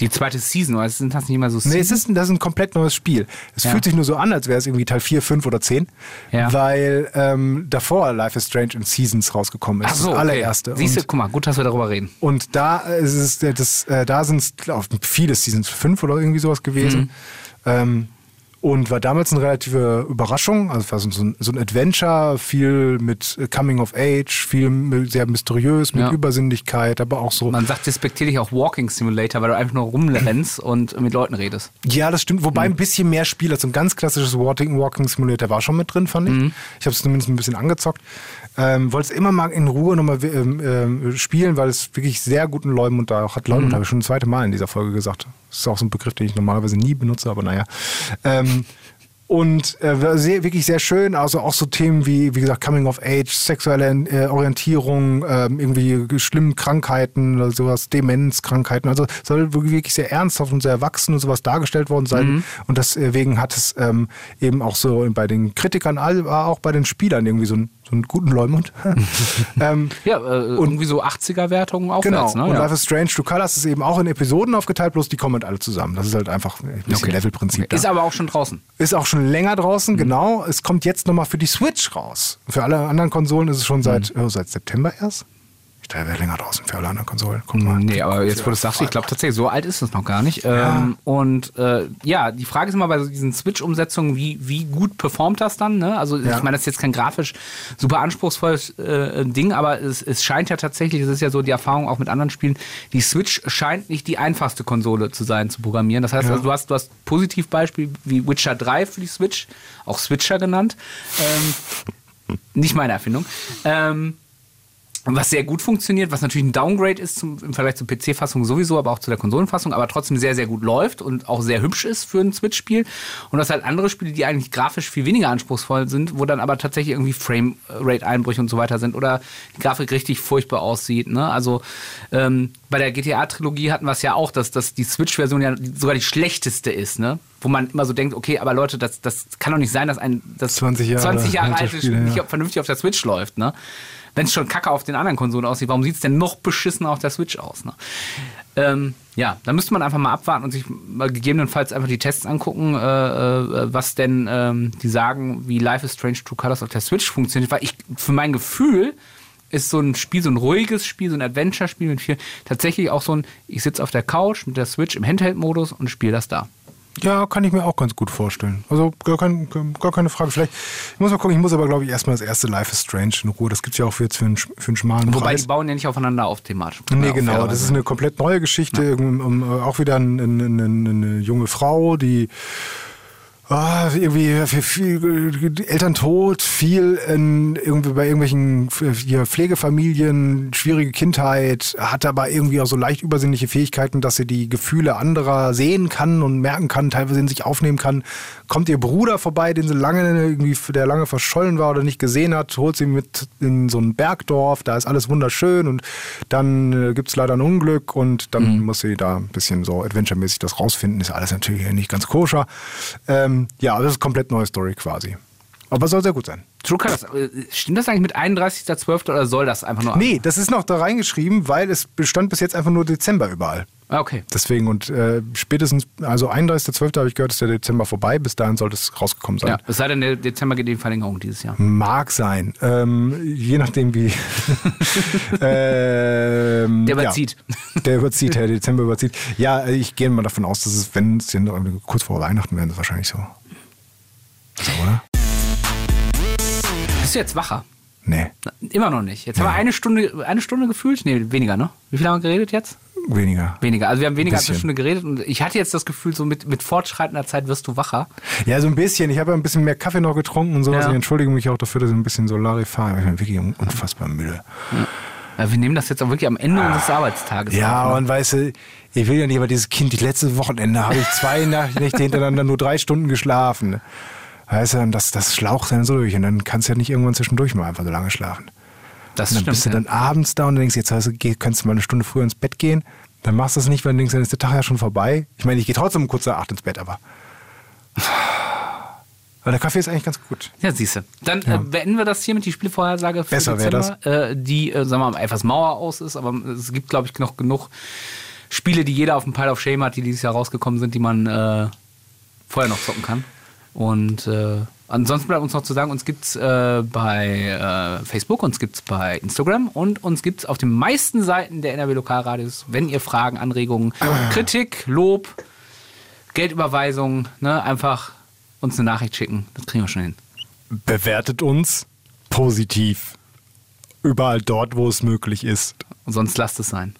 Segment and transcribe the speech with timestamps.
[0.00, 2.30] Die zweite Season, oder sind das nicht mal so Nee, es ist, ein- das ist
[2.32, 3.26] ein komplett neues Spiel.
[3.54, 3.70] Es Ja.
[3.70, 5.86] fühlt sich nur so an, als wäre es irgendwie Teil 4, 5 oder 10.
[6.32, 6.52] Ja.
[6.52, 9.92] Weil ähm, davor Life is Strange in Seasons rausgekommen ist.
[9.92, 10.20] Ach so, das okay.
[10.20, 10.76] allererste.
[10.76, 12.10] Siehst du, guck mal, gut, dass wir darüber reden.
[12.20, 14.52] Und da ist es, äh, das, äh, da sind es
[15.02, 17.00] viele Seasons, fünf oder irgendwie sowas gewesen.
[17.00, 17.08] Mhm.
[17.64, 18.08] Ähm,
[18.66, 20.70] und war damals eine relative Überraschung.
[20.72, 25.06] Also es war so ein, so ein Adventure, viel mit äh, Coming of Age, viel
[25.08, 26.10] sehr mysteriös, mit Ja.
[26.10, 27.50] Übersinnlichkeit, aber auch so.
[27.52, 31.70] Man sagt despektierlich auch Walking Simulator, weil du einfach nur rumrennst und mit Leuten redest.
[31.84, 32.42] Ja, das stimmt.
[32.44, 32.74] Wobei Mhm.
[32.74, 35.94] ein bisschen mehr Spiel als so ein ganz klassisches Walking, Walking Simulator war schon mit
[35.94, 36.34] drin, fand ich.
[36.34, 36.52] Mhm.
[36.80, 38.02] Ich habe es zumindest ein bisschen angezockt.
[38.58, 42.48] Ähm, Wollte es immer mal in Ruhe nochmal ähm, ähm, spielen, weil es wirklich sehr
[42.48, 43.48] guten Leumund da auch hat.
[43.48, 43.54] Mhm.
[43.54, 45.26] Leumund habe ich schon ein zweites Mal in dieser Folge gesagt.
[45.50, 47.64] Das ist auch so ein Begriff, den ich normalerweise nie benutze, aber naja.
[48.24, 48.64] Ähm,
[49.28, 53.00] Und äh, sehr, wirklich sehr schön, also auch so Themen wie, wie gesagt, Coming of
[53.02, 58.88] Age, sexuelle äh, Orientierung, äh, irgendwie schlimme Krankheiten oder sowas, Demenzkrankheiten.
[58.88, 62.26] Also soll wirklich sehr ernsthaft und sehr erwachsen und sowas dargestellt worden sein.
[62.28, 62.44] Mhm.
[62.68, 64.06] Und deswegen hat es ähm,
[64.40, 67.92] eben auch so bei den Kritikern, aber auch bei den Spielern irgendwie so ein so
[67.92, 68.72] einen guten Leumund.
[69.60, 72.32] ähm, ja, äh, und irgendwie so 80er-Wertungen aufwärts.
[72.32, 72.44] Genau.
[72.44, 72.50] Ne?
[72.50, 72.62] Und ja.
[72.62, 75.44] Life is Strange to Colors ist eben auch in Episoden aufgeteilt, bloß die kommen halt
[75.44, 75.94] alle zusammen.
[75.94, 77.12] Das ist halt einfach ein bisschen okay.
[77.12, 77.64] Levelprinzip.
[77.64, 77.76] Okay.
[77.76, 78.60] Ist aber auch schon draußen.
[78.78, 79.98] Ist auch schon länger draußen, mhm.
[79.98, 80.44] genau.
[80.44, 82.38] Es kommt jetzt nochmal für die Switch raus.
[82.48, 84.24] Für alle anderen Konsolen ist es schon seit, mhm.
[84.24, 85.26] oh, seit September erst.
[85.86, 87.44] Ich dachte, er wäre länger draußen für alle anderen Konsolen.
[87.46, 87.78] Guck mal.
[87.78, 90.04] Nee, aber jetzt, wo du es sagst, ich glaube tatsächlich, so alt ist es noch
[90.04, 90.42] gar nicht.
[90.42, 90.78] Ja.
[90.78, 94.98] Ähm, und äh, ja, die Frage ist immer bei so diesen Switch-Umsetzungen, wie, wie gut
[94.98, 95.78] performt das dann?
[95.78, 95.96] Ne?
[95.96, 96.38] Also ja.
[96.38, 97.34] ich meine, das ist jetzt kein grafisch
[97.76, 101.52] super anspruchsvolles äh, Ding, aber es, es scheint ja tatsächlich, es ist ja so die
[101.52, 102.58] Erfahrung auch mit anderen Spielen,
[102.92, 106.02] die Switch scheint nicht die einfachste Konsole zu sein, zu programmieren.
[106.02, 106.32] Das heißt, ja.
[106.32, 109.46] also, du hast, du hast Positivbeispiel wie Witcher 3 für die Switch,
[109.84, 110.76] auch Switcher genannt.
[111.20, 113.24] Ähm, nicht meine Erfindung.
[113.64, 114.16] Ähm,
[115.14, 118.76] was sehr gut funktioniert, was natürlich ein Downgrade ist zum, im Vergleich zur PC-Fassung sowieso,
[118.78, 121.84] aber auch zu der Konsolenfassung, aber trotzdem sehr, sehr gut läuft und auch sehr hübsch
[121.84, 122.84] ist für ein Switch-Spiel.
[123.30, 126.58] Und das halt andere Spiele, die eigentlich grafisch viel weniger anspruchsvoll sind, wo dann aber
[126.58, 129.20] tatsächlich irgendwie Framerate-Einbrüche und so weiter sind oder
[129.56, 131.06] die Grafik richtig furchtbar aussieht.
[131.06, 131.28] Ne?
[131.28, 131.62] Also
[132.10, 135.94] ähm, bei der GTA-Trilogie hatten wir es ja auch, dass, dass die Switch-Version ja sogar
[135.94, 137.18] die schlechteste ist, ne?
[137.40, 139.98] Wo man immer so denkt, okay, aber Leute, das, das kann doch nicht sein, dass
[139.98, 142.24] ein das 20 Jahre, 20 Jahre altes Spiel nicht ja.
[142.24, 143.52] vernünftig auf der Switch läuft, ne?
[144.16, 146.90] Wenn es schon kacke auf den anderen Konsolen aussieht, warum sieht es denn noch beschissener
[146.90, 147.64] auf der Switch aus?
[147.64, 147.74] Ne?
[148.56, 152.26] Ähm, ja, da müsste man einfach mal abwarten und sich mal gegebenenfalls einfach die Tests
[152.26, 156.70] angucken, äh, äh, was denn ähm, die sagen, wie Life is Strange True Colors auf
[156.70, 157.52] der Switch funktioniert.
[157.52, 158.94] Weil ich, für mein Gefühl,
[159.50, 163.02] ist so ein Spiel, so ein ruhiges Spiel, so ein Adventure-Spiel mit viel, tatsächlich auch
[163.02, 166.28] so ein, ich sitze auf der Couch mit der Switch im Handheld-Modus und spiele das
[166.28, 166.48] da.
[167.02, 168.64] Ja, kann ich mir auch ganz gut vorstellen.
[168.70, 169.48] Also gar, kein,
[169.80, 170.30] gar keine Frage.
[170.30, 170.52] Vielleicht,
[170.94, 173.14] ich muss mal gucken, ich muss aber, glaube ich, erstmal das erste Life is Strange
[173.22, 173.50] in Ruhe.
[173.50, 175.42] Das gibt es ja auch für, jetzt für, einen, für einen schmalen Wobei Preis.
[175.42, 176.82] die bauen ja nicht aufeinander auf thematisch.
[176.90, 177.46] Nee, genau.
[177.46, 178.82] Das ist eine komplett neue Geschichte.
[178.82, 178.94] Ja.
[178.94, 182.28] Um, um, auch wieder eine, eine, eine junge Frau, die
[183.48, 192.04] Ah, irgendwie viel, Eltern tot, viel in, irgendwie bei irgendwelchen hier, Pflegefamilien, schwierige Kindheit, hat
[192.06, 196.40] aber irgendwie auch so leicht übersinnliche Fähigkeiten, dass sie die Gefühle anderer sehen kann und
[196.40, 198.02] merken kann, teilweise in sich aufnehmen kann.
[198.48, 202.34] Kommt ihr Bruder vorbei, den sie lange irgendwie, der lange verschollen war oder nicht gesehen
[202.34, 205.82] hat, holt sie mit in so ein Bergdorf, da ist alles wunderschön und
[206.28, 208.64] dann äh, gibt es leider ein Unglück und dann mhm.
[208.64, 211.00] muss sie da ein bisschen so adventuremäßig das rausfinden.
[211.00, 212.46] Ist alles natürlich nicht ganz koscher.
[213.08, 215.16] Ähm, ja, das ist eine komplett neue Story quasi.
[215.68, 216.44] Aber soll sehr gut sein.
[216.62, 219.10] True Colors, äh, stimmt das eigentlich mit 31.12.
[219.10, 219.96] oder soll das einfach nur?
[219.96, 223.66] Nee, das ist noch da reingeschrieben, weil es bestand bis jetzt einfach nur Dezember überall.
[223.88, 224.24] Ah, okay.
[224.34, 226.98] Deswegen und äh, spätestens, also 31.12.
[226.98, 228.18] habe ich gehört, ist der Dezember vorbei.
[228.18, 229.50] Bis dahin sollte es rausgekommen sein.
[229.50, 231.54] Ja, es sei denn, der Dezember geht in Verlängerung dieses Jahr.
[231.58, 232.52] Mag sein.
[232.62, 234.06] Ähm, je nachdem, wie.
[235.40, 237.36] ähm, der überzieht.
[237.46, 239.16] Ja, der überzieht, der Dezember überzieht.
[239.38, 241.36] Ja, ich gehe mal davon aus, dass es, wenn es
[241.84, 243.18] kurz vor Weihnachten werden, es wahrscheinlich so.
[244.60, 245.04] So, oder?
[247.02, 247.64] Bist du jetzt wacher?
[248.06, 248.28] Nee.
[248.70, 249.26] Immer noch nicht.
[249.26, 249.44] Jetzt nee.
[249.44, 251.04] haben wir eine Stunde, eine Stunde gefühlt.
[251.04, 251.70] Nee, weniger, ne?
[251.90, 252.78] Wie viel haben wir geredet jetzt?
[253.08, 253.56] Weniger.
[253.60, 253.88] Weniger.
[253.88, 256.24] Also wir haben weniger als eine Stunde geredet und ich hatte jetzt das Gefühl, so
[256.24, 258.08] mit, mit fortschreitender Zeit wirst du wacher.
[258.46, 259.10] Ja, so ein bisschen.
[259.10, 260.84] Ich habe ja ein bisschen mehr Kaffee noch getrunken und sowas.
[260.84, 260.90] Ja.
[260.90, 262.98] Ich entschuldige mich auch dafür, dass ich ein bisschen so Larifar.
[262.98, 264.40] Ich bin wirklich unfassbar müde.
[264.72, 264.86] Ja.
[265.38, 266.66] Ja, wir nehmen das jetzt auch wirklich am Ende ah.
[266.66, 267.54] unseres Arbeitstages.
[267.54, 267.96] Ja, auf, ne?
[267.98, 268.52] und weißt du,
[268.94, 271.44] ich will ja nicht, aber dieses Kind, die letzte Wochenende habe ich zwei
[271.78, 273.80] Nächte hintereinander nur drei Stunden geschlafen.
[274.48, 277.14] Weißt du, das, das schlaucht dann so durch und dann kannst du ja nicht irgendwann
[277.14, 278.50] zwischendurch mal einfach so lange schlafen.
[279.16, 281.68] Das und dann stimmt, bist du dann abends da und denkst, jetzt also, könntest du
[281.68, 282.84] mal eine Stunde früher ins Bett gehen
[283.26, 285.26] dann machst du es nicht, weil du denkst, dann ist der Tag ja schon vorbei.
[285.36, 286.98] Ich meine, ich gehe trotzdem um kurz nach acht ins Bett, aber.
[289.42, 290.50] Aber der Kaffee ist eigentlich ganz gut.
[290.60, 291.04] Ja, siehst du.
[291.22, 291.54] Dann ja.
[291.54, 294.04] äh, beenden wir das hier mit die Spielvorhersage für Besser Dezember, das.
[294.04, 297.16] Äh, die, äh, sagen wir mal, etwas Mauer aus ist, aber es gibt, glaube ich,
[297.20, 297.68] noch genug
[298.50, 300.98] Spiele, die jeder auf dem Pile of Shame hat, die dieses Jahr rausgekommen sind, die
[300.98, 301.68] man äh,
[302.48, 303.22] vorher noch zocken kann.
[303.76, 308.42] Und äh, Ansonsten bleibt uns noch zu sagen, uns gibt es äh, bei äh, Facebook,
[308.44, 311.94] uns gibt es bei Instagram und uns gibt es auf den meisten Seiten der NRW
[311.94, 314.30] Lokalradios, wenn ihr Fragen, Anregungen, ah.
[314.30, 315.28] Kritik, Lob,
[316.34, 318.12] Geldüberweisungen, ne, einfach
[318.60, 319.46] uns eine Nachricht schicken.
[319.54, 320.14] Das kriegen wir schon hin.
[320.70, 321.86] Bewertet uns
[322.30, 323.14] positiv.
[324.04, 325.74] Überall dort, wo es möglich ist.
[326.04, 326.94] Und sonst lasst es sein.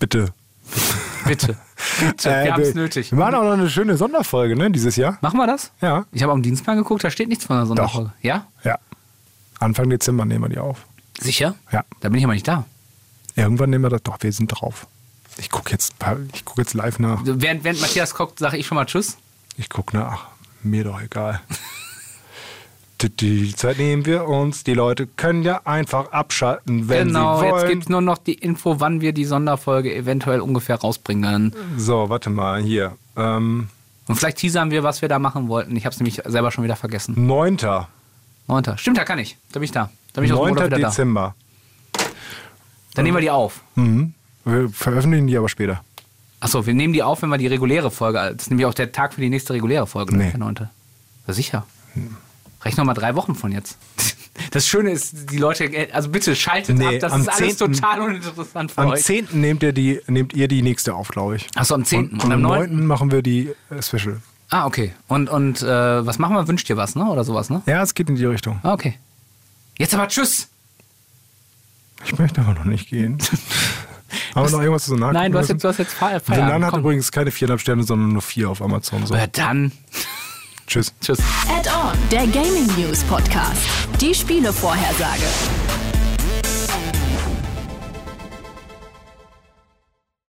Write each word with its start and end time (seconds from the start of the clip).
Bitte. 0.00 0.32
Bitte. 1.26 1.56
Bitte, 2.00 2.30
äh, 2.30 2.44
wir 2.44 2.52
haben 2.54 2.62
es 2.62 2.74
nötig. 2.74 3.12
Wir 3.12 3.18
machen 3.18 3.34
auch 3.34 3.42
noch 3.44 3.52
eine 3.52 3.70
schöne 3.70 3.96
Sonderfolge, 3.96 4.56
ne, 4.56 4.70
dieses 4.70 4.96
Jahr. 4.96 5.18
Machen 5.20 5.38
wir 5.38 5.46
das? 5.46 5.72
Ja. 5.80 6.06
Ich 6.12 6.22
habe 6.22 6.32
am 6.32 6.42
Dienstplan 6.42 6.76
geguckt, 6.76 7.04
da 7.04 7.10
steht 7.10 7.28
nichts 7.28 7.44
von 7.44 7.56
der 7.56 7.66
Sonderfolge. 7.66 8.10
Doch. 8.16 8.24
Ja? 8.24 8.46
Ja. 8.64 8.78
Anfang 9.60 9.90
Dezember 9.90 10.24
nehmen 10.24 10.44
wir 10.44 10.48
die 10.48 10.58
auf. 10.58 10.86
Sicher? 11.20 11.54
Ja. 11.72 11.84
Da 12.00 12.08
bin 12.08 12.18
ich 12.18 12.24
aber 12.24 12.34
nicht 12.34 12.46
da. 12.46 12.64
Irgendwann 13.34 13.70
nehmen 13.70 13.84
wir 13.84 13.90
das. 13.90 14.02
Doch, 14.02 14.18
wir 14.20 14.32
sind 14.32 14.48
drauf. 14.48 14.86
Ich 15.36 15.50
gucke 15.50 15.70
jetzt, 15.70 15.94
guck 16.44 16.58
jetzt 16.58 16.74
live 16.74 16.98
nach. 16.98 17.20
Während, 17.24 17.64
während 17.64 17.80
Matthias 17.80 18.14
guckt, 18.14 18.38
sage 18.38 18.56
ich 18.56 18.66
schon 18.66 18.76
mal 18.76 18.86
Tschüss. 18.86 19.16
Ich 19.56 19.68
gucke 19.68 19.96
nach. 19.96 20.26
Mir 20.62 20.84
doch 20.84 21.00
egal. 21.00 21.40
Die- 23.00 23.54
Zeit 23.54 23.78
nehmen 23.78 24.06
wir 24.06 24.26
uns. 24.26 24.64
Die 24.64 24.74
Leute 24.74 25.06
können 25.06 25.42
ja 25.44 25.60
einfach 25.64 26.10
abschalten, 26.10 26.88
wenn 26.88 27.08
genau, 27.08 27.38
sie 27.38 27.44
jetzt 27.46 27.52
wollen. 27.54 27.68
gibt 27.68 27.82
es 27.84 27.88
nur 27.88 28.00
noch 28.00 28.18
die 28.18 28.34
Info, 28.34 28.80
wann 28.80 29.00
wir 29.00 29.12
die 29.12 29.24
Sonderfolge 29.24 29.94
eventuell 29.94 30.40
ungefähr 30.40 30.76
rausbringen. 30.76 31.54
so, 31.76 32.08
warte 32.08 32.28
mal, 32.30 32.60
hier. 32.60 32.96
Ähm, 33.16 33.68
Und 34.08 34.16
vielleicht 34.16 34.38
teasern 34.38 34.70
wir, 34.72 34.82
was 34.82 35.00
wir 35.02 35.08
da 35.08 35.18
machen 35.20 35.48
wollten. 35.48 35.76
Ich 35.76 35.84
habe 35.84 35.92
es 35.94 36.00
nämlich 36.00 36.20
selber 36.24 36.50
schon 36.50 36.64
wieder 36.64 36.74
vergessen. 36.76 37.14
9. 37.26 37.56
9. 38.48 38.78
Stimmt, 38.78 38.96
da 38.98 39.04
kann 39.04 39.18
ich. 39.18 39.36
Da 39.52 39.60
bin 39.60 39.64
ich 39.64 39.72
da. 39.72 39.90
Da 40.14 40.20
bin 40.20 40.24
ich 40.28 40.32
aus 40.32 40.38
dem 40.40 40.44
9. 40.46 40.50
Urlaub 40.54 40.66
wieder 40.66 40.78
da. 40.80 40.88
Dezember. 40.88 41.34
Dann 42.94 43.04
nehmen 43.04 43.16
wir 43.16 43.20
die 43.22 43.30
auf. 43.30 43.60
Mhm. 43.76 44.14
Wir 44.44 44.68
veröffentlichen 44.70 45.26
die 45.28 45.36
aber 45.36 45.48
später. 45.48 45.84
Achso, 46.40 46.66
wir 46.66 46.74
nehmen 46.74 46.92
die 46.92 47.02
auf, 47.02 47.22
wenn 47.22 47.28
wir 47.28 47.38
die 47.38 47.46
reguläre 47.48 47.90
Folge. 47.90 48.18
Das 48.18 48.42
ist 48.44 48.50
nämlich 48.50 48.66
auch 48.66 48.74
der 48.74 48.90
Tag 48.92 49.12
für 49.14 49.20
die 49.20 49.28
nächste 49.28 49.52
reguläre 49.52 49.86
Folge, 49.86 50.16
Nee. 50.16 50.30
der 50.30 50.38
9. 50.38 50.68
Ja, 51.26 51.32
sicher. 51.34 51.66
Rechne 52.64 52.84
mal 52.84 52.94
drei 52.94 53.14
Wochen 53.14 53.34
von 53.34 53.52
jetzt. 53.52 53.78
Das 54.52 54.68
Schöne 54.68 54.92
ist, 54.92 55.32
die 55.32 55.36
Leute, 55.36 55.68
also 55.92 56.10
bitte 56.10 56.36
schaltet 56.36 56.78
Nee, 56.78 56.86
ab, 56.86 57.00
das 57.00 57.12
am 57.12 57.22
ist 57.22 57.28
alles 57.28 57.56
10. 57.56 57.72
total 57.72 58.00
uninteressant 58.02 58.70
für 58.70 58.78
Am 58.78 58.90
euch. 58.90 59.02
10. 59.02 59.28
Nehmt 59.32 59.64
ihr, 59.64 59.72
die, 59.72 60.00
nehmt 60.06 60.32
ihr 60.32 60.46
die 60.46 60.62
nächste 60.62 60.94
auf, 60.94 61.08
glaube 61.08 61.34
ich. 61.36 61.48
Achso, 61.56 61.74
am 61.74 61.84
10. 61.84 62.10
Und, 62.10 62.24
Und, 62.24 62.32
am 62.32 62.40
9. 62.42 62.70
9. 62.76 62.86
machen 62.86 63.10
wir 63.10 63.20
die 63.22 63.52
äh, 63.68 63.82
Special. 63.82 64.20
Ah, 64.50 64.64
okay. 64.66 64.94
Und, 65.08 65.28
und 65.28 65.60
äh, 65.62 66.06
was 66.06 66.20
machen 66.20 66.36
wir? 66.36 66.46
Wünscht 66.46 66.70
ihr 66.70 66.76
was, 66.76 66.94
ne? 66.94 67.04
Oder 67.10 67.24
sowas, 67.24 67.50
ne? 67.50 67.62
Ja, 67.66 67.82
es 67.82 67.94
geht 67.94 68.08
in 68.08 68.14
die 68.14 68.24
Richtung. 68.26 68.60
Ah, 68.62 68.74
okay. 68.74 68.94
Jetzt 69.76 69.92
aber 69.92 70.06
tschüss. 70.06 70.48
Ich 72.04 72.16
möchte 72.16 72.40
aber 72.40 72.54
noch 72.54 72.64
nicht 72.64 72.88
gehen. 72.88 73.18
Haben 74.36 74.46
wir 74.46 74.52
noch 74.52 74.60
irgendwas 74.60 74.84
zu 74.84 74.96
sagen? 74.96 75.12
Nein, 75.14 75.32
du 75.32 75.38
hast 75.38 75.48
jetzt, 75.48 75.64
du 75.64 75.68
hast 75.68 75.78
jetzt 75.78 75.92
Fe- 75.94 76.20
Feierabend. 76.20 76.28
Venan 76.28 76.64
hat 76.64 76.76
übrigens 76.76 77.10
keine 77.10 77.32
viereinhalb 77.32 77.60
Sterne, 77.60 77.82
sondern 77.82 78.12
nur 78.12 78.22
vier 78.22 78.48
auf 78.50 78.62
Amazon. 78.62 79.04
So. 79.04 79.16
Ja, 79.16 79.26
dann. 79.26 79.72
Tschüss. 80.68 80.92
Tschüss. 81.00 81.18
Add-on, 81.48 81.96
der 82.10 82.26
Gaming 82.26 82.66
News 82.76 83.02
Podcast. 83.04 83.62
Die 84.00 84.14
Spielevorhersage. 84.14 85.24